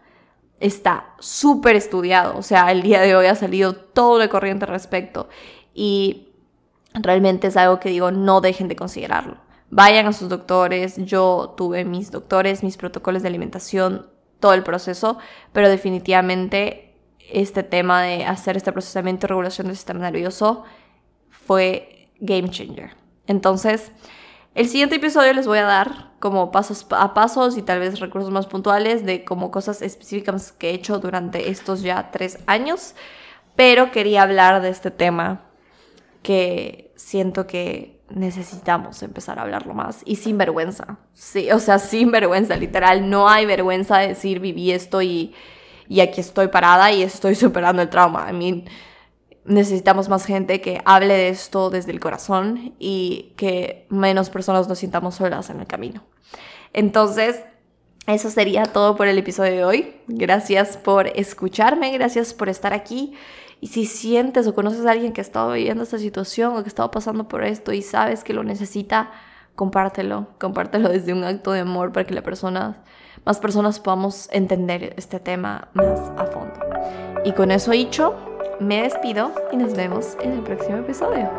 está 0.59 1.13
súper 1.19 1.75
estudiado, 1.75 2.37
o 2.37 2.41
sea, 2.41 2.71
el 2.71 2.81
día 2.81 3.01
de 3.01 3.15
hoy 3.15 3.25
ha 3.25 3.35
salido 3.35 3.73
todo 3.73 4.17
de 4.17 4.29
corriente 4.29 4.65
al 4.65 4.71
respecto 4.71 5.29
y 5.73 6.29
realmente 6.93 7.47
es 7.47 7.57
algo 7.57 7.79
que 7.79 7.89
digo, 7.89 8.11
no 8.11 8.41
dejen 8.41 8.67
de 8.67 8.75
considerarlo. 8.75 9.37
Vayan 9.69 10.05
a 10.05 10.13
sus 10.13 10.29
doctores, 10.29 10.97
yo 10.97 11.55
tuve 11.57 11.83
mis 11.83 12.11
doctores, 12.11 12.63
mis 12.63 12.77
protocolos 12.77 13.23
de 13.23 13.29
alimentación, 13.29 14.07
todo 14.39 14.53
el 14.53 14.63
proceso, 14.63 15.17
pero 15.51 15.69
definitivamente 15.69 16.95
este 17.31 17.63
tema 17.63 18.03
de 18.03 18.25
hacer 18.25 18.57
este 18.57 18.71
procesamiento 18.71 19.25
y 19.25 19.29
regulación 19.29 19.67
del 19.67 19.75
sistema 19.75 19.99
nervioso 20.01 20.63
fue 21.29 22.09
game 22.19 22.49
changer. 22.49 22.91
Entonces, 23.25 23.91
el 24.55 24.67
siguiente 24.67 24.97
episodio 24.97 25.33
les 25.33 25.47
voy 25.47 25.57
a 25.57 25.63
dar 25.63 26.11
como 26.19 26.51
pasos 26.51 26.85
a 26.91 27.13
pasos 27.13 27.57
y 27.57 27.61
tal 27.63 27.79
vez 27.79 27.99
recursos 27.99 28.31
más 28.31 28.45
puntuales 28.45 29.05
de 29.05 29.25
como 29.25 29.51
cosas 29.51 29.81
específicas 29.81 30.51
que 30.51 30.69
he 30.69 30.73
hecho 30.73 30.99
durante 30.99 31.49
estos 31.49 31.81
ya 31.81 32.11
tres 32.11 32.39
años. 32.45 32.95
Pero 33.55 33.91
quería 33.91 34.23
hablar 34.23 34.61
de 34.61 34.69
este 34.69 34.91
tema 34.91 35.41
que 36.21 36.91
siento 36.95 37.45
que 37.45 38.01
necesitamos 38.09 39.01
empezar 39.03 39.39
a 39.39 39.41
hablarlo 39.41 39.73
más 39.73 40.01
y 40.05 40.15
sin 40.17 40.37
vergüenza. 40.37 40.97
Sí, 41.13 41.51
o 41.51 41.59
sea, 41.59 41.79
sin 41.79 42.11
vergüenza, 42.11 42.55
literal. 42.55 43.09
No 43.09 43.27
hay 43.27 43.45
vergüenza 43.45 43.97
de 43.97 44.09
decir 44.09 44.39
viví 44.39 44.71
esto 44.71 45.01
y, 45.01 45.33
y 45.89 45.99
aquí 45.99 46.21
estoy 46.21 46.47
parada 46.47 46.91
y 46.91 47.03
estoy 47.03 47.35
superando 47.35 47.81
el 47.81 47.89
trauma. 47.89 48.27
I 48.29 48.33
mean, 48.33 48.65
necesitamos 49.45 50.09
más 50.09 50.25
gente 50.25 50.61
que 50.61 50.81
hable 50.85 51.13
de 51.13 51.29
esto 51.29 51.69
desde 51.69 51.91
el 51.91 51.99
corazón 51.99 52.73
y 52.79 53.33
que 53.35 53.85
menos 53.89 54.29
personas 54.29 54.67
nos 54.67 54.79
sintamos 54.79 55.15
solas 55.15 55.49
en 55.49 55.59
el 55.59 55.67
camino. 55.67 56.03
Entonces, 56.71 57.43
eso 58.07 58.29
sería 58.29 58.63
todo 58.63 58.95
por 58.95 59.07
el 59.07 59.17
episodio 59.17 59.51
de 59.51 59.65
hoy. 59.65 59.95
Gracias 60.07 60.77
por 60.77 61.07
escucharme, 61.07 61.91
gracias 61.91 62.33
por 62.33 62.49
estar 62.49 62.73
aquí. 62.73 63.13
Y 63.61 63.67
si 63.67 63.85
sientes 63.85 64.45
o 64.47 64.53
conoces 64.53 64.85
a 64.85 64.91
alguien 64.91 65.13
que 65.13 65.21
ha 65.21 65.23
estado 65.23 65.53
viviendo 65.53 65.83
esta 65.83 65.97
situación 65.97 66.53
o 66.53 66.55
que 66.57 66.65
ha 66.65 66.67
estado 66.67 66.91
pasando 66.91 67.29
por 67.29 67.45
esto 67.45 67.71
y 67.71 67.81
sabes 67.81 68.25
que 68.25 68.33
lo 68.33 68.43
necesita, 68.43 69.11
compártelo. 69.55 70.27
Compártelo 70.37 70.89
desde 70.89 71.13
un 71.13 71.23
acto 71.23 71.51
de 71.51 71.61
amor 71.61 71.93
para 71.93 72.05
que 72.05 72.13
la 72.13 72.23
persona, 72.23 72.83
más 73.25 73.39
personas 73.39 73.79
podamos 73.79 74.27
entender 74.31 74.93
este 74.97 75.19
tema 75.21 75.69
más 75.73 75.99
a 76.17 76.25
fondo. 76.25 76.59
Y 77.23 77.31
con 77.31 77.51
eso 77.51 77.71
dicho, 77.71 78.32
me 78.59 78.83
despido 78.83 79.31
y 79.51 79.57
nos 79.57 79.75
vemos 79.75 80.17
en 80.21 80.33
el 80.33 80.41
próximo 80.41 80.77
episodio. 80.77 81.29